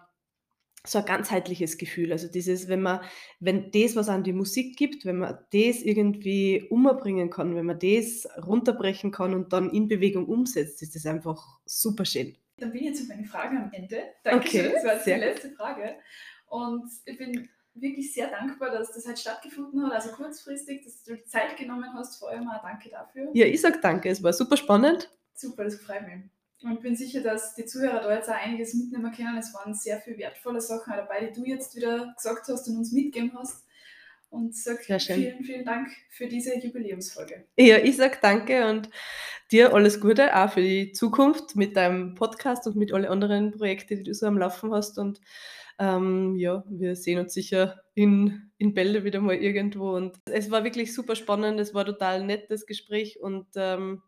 so 0.86 1.00
ein 1.00 1.06
ganzheitliches 1.06 1.78
Gefühl. 1.78 2.12
Also 2.12 2.28
dieses, 2.28 2.68
wenn 2.68 2.82
man, 2.82 3.02
wenn 3.40 3.72
das, 3.72 3.96
was 3.96 4.10
an 4.10 4.24
die 4.24 4.34
Musik 4.34 4.78
gibt, 4.78 5.06
wenn 5.06 5.20
man 5.20 5.38
das 5.54 5.82
irgendwie 5.84 6.66
umbringen 6.70 7.30
kann, 7.30 7.56
wenn 7.56 7.68
man 7.68 7.80
das 7.80 8.28
runterbrechen 8.44 9.12
kann 9.12 9.34
und 9.34 9.54
dann 9.54 9.70
in 9.70 9.88
Bewegung 9.88 10.26
umsetzt, 10.26 10.82
ist 10.82 10.96
das 10.96 11.06
einfach 11.06 11.60
super 11.66 12.06
schön. 12.06 12.36
Dann 12.62 12.72
bin 12.72 12.82
ich 12.82 12.88
jetzt 12.90 13.00
mit 13.02 13.10
meinen 13.10 13.26
Fragen 13.26 13.58
am 13.58 13.72
Ende. 13.74 14.04
Dankeschön, 14.24 14.68
okay, 14.68 14.76
das 14.76 14.86
war 14.86 14.96
die 15.04 15.20
letzte. 15.20 15.50
Frage. 15.52 15.96
Und 16.48 16.90
ich 17.06 17.18
bin 17.18 17.50
wirklich 17.74 18.14
sehr 18.14 18.30
dankbar, 18.30 18.72
dass 18.72 18.92
das 18.94 19.08
halt 19.08 19.18
stattgefunden 19.18 19.84
hat, 19.86 19.94
also 19.94 20.12
kurzfristig, 20.12 20.84
dass 20.84 21.04
du 21.04 21.16
die 21.16 21.26
Zeit 21.26 21.58
genommen 21.58 21.92
hast. 21.94 22.18
Vor 22.20 22.30
allem 22.30 22.48
auch 22.50 22.62
danke 22.62 22.90
dafür. 22.90 23.30
Ja, 23.34 23.46
ich 23.46 23.62
sag 23.62 23.82
danke, 23.82 24.10
es 24.10 24.22
war 24.22 24.34
super 24.34 24.58
spannend. 24.58 25.10
Super, 25.34 25.64
das 25.64 25.76
freut 25.76 26.06
mich. 26.06 26.24
Und 26.64 26.82
bin 26.82 26.96
sicher, 26.96 27.22
dass 27.22 27.56
die 27.56 27.66
Zuhörer 27.66 28.02
da 28.02 28.14
jetzt 28.14 28.30
auch 28.30 28.36
einiges 28.36 28.76
mitnehmen 28.76 29.12
können. 29.12 29.38
Es 29.38 29.54
waren 29.54 29.74
sehr 29.74 30.00
viele 30.00 30.20
wertvolle 30.20 30.62
Sachen 30.62 30.94
dabei, 30.96 31.26
die 31.26 31.42
du 31.42 31.48
jetzt 31.48 31.76
wieder 31.76 32.14
gesagt 32.16 32.48
hast 32.48 32.68
und 32.68 32.78
uns 32.78 32.92
mitgegeben 32.92 33.32
hast. 33.36 33.66
Und 34.30 34.56
sag 34.56 34.84
vielen, 34.84 35.44
vielen 35.44 35.66
Dank 35.66 35.90
für 36.10 36.28
diese 36.28 36.58
Jubiläumsfolge. 36.58 37.46
Ja, 37.58 37.78
ich 37.80 37.98
sag 37.98 38.22
danke 38.22 38.70
und 38.70 38.90
dir 39.52 39.74
alles 39.74 40.00
Gute 40.00 40.36
auch 40.36 40.52
für 40.52 40.62
die 40.62 40.92
Zukunft 40.94 41.56
mit 41.56 41.76
deinem 41.76 42.16
Podcast 42.16 42.68
und 42.68 42.76
mit 42.76 42.94
allen 42.94 43.06
anderen 43.06 43.52
Projekten, 43.52 43.98
die 43.98 44.04
du 44.04 44.14
so 44.14 44.26
am 44.28 44.38
Laufen 44.38 44.74
hast. 44.74 44.98
Und 44.98 45.20
ähm, 45.80 46.36
ja, 46.38 46.64
wir 46.70 46.96
sehen 46.96 47.20
uns 47.20 47.34
sicher 47.34 47.82
in, 47.96 48.52
in 48.58 48.74
Bälde 48.74 49.04
wieder 49.04 49.22
mal 49.22 49.36
irgendwo. 49.36 49.92
Und 49.96 50.18
es 50.26 50.52
war 50.52 50.64
wirklich 50.64 50.94
super 50.94 51.16
spannend, 51.16 51.60
es 51.60 51.74
war 51.74 51.86
total 51.86 52.26
nettes 52.26 52.66
Gespräch 52.66 53.20
und 53.22 53.48
ähm, 53.56 54.02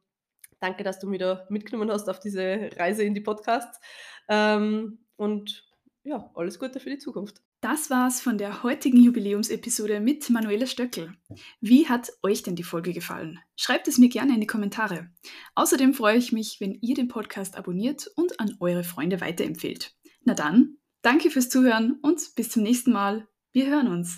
Danke, 0.64 0.86
dass 0.86 0.98
du 0.98 1.10
mich 1.10 1.20
da 1.20 1.46
mitgenommen 1.50 1.92
hast 1.92 2.08
auf 2.08 2.22
diese 2.22 2.70
Reise 2.78 3.04
in 3.04 3.14
die 3.14 3.20
Podcasts. 3.20 3.82
Ähm, 4.30 5.00
und 5.18 5.70
ja, 6.06 6.32
alles 6.36 6.58
Gute 6.58 6.80
für 6.80 6.90
die 6.90 7.00
Zukunft. 7.00 7.43
Das 7.64 7.90
war's 7.90 8.20
von 8.20 8.38
der 8.38 8.62
heutigen 8.64 8.98
Jubiläumsepisode 8.98 10.02
mit 10.02 10.30
Manuela 10.30 10.68
Stöckel. 10.68 11.14
Wie 11.62 11.88
hat 11.88 12.12
euch 12.22 12.44
denn 12.44 12.58
die 12.58 12.64
Folge 12.64 12.92
gefallen? 12.92 13.40
Schreibt 13.56 13.88
es 13.88 13.98
mir 13.98 14.10
gerne 14.10 14.34
in 14.34 14.42
die 14.42 14.48
Kommentare. 14.48 15.10
Außerdem 15.56 15.94
freue 15.94 16.18
ich 16.18 16.34
mich, 16.34 16.60
wenn 16.60 16.78
ihr 16.82 16.94
den 16.94 17.08
Podcast 17.08 17.56
abonniert 17.56 18.12
und 18.18 18.42
an 18.42 18.58
eure 18.60 18.84
Freunde 18.84 19.22
weiterempfehlt. 19.22 19.96
Na 20.26 20.34
dann, 20.34 20.76
danke 21.04 21.32
fürs 21.32 21.48
Zuhören 21.48 22.00
und 22.02 22.36
bis 22.36 22.50
zum 22.50 22.64
nächsten 22.64 22.92
Mal. 22.92 23.30
Wir 23.54 23.68
hören 23.68 23.88
uns. 23.88 24.12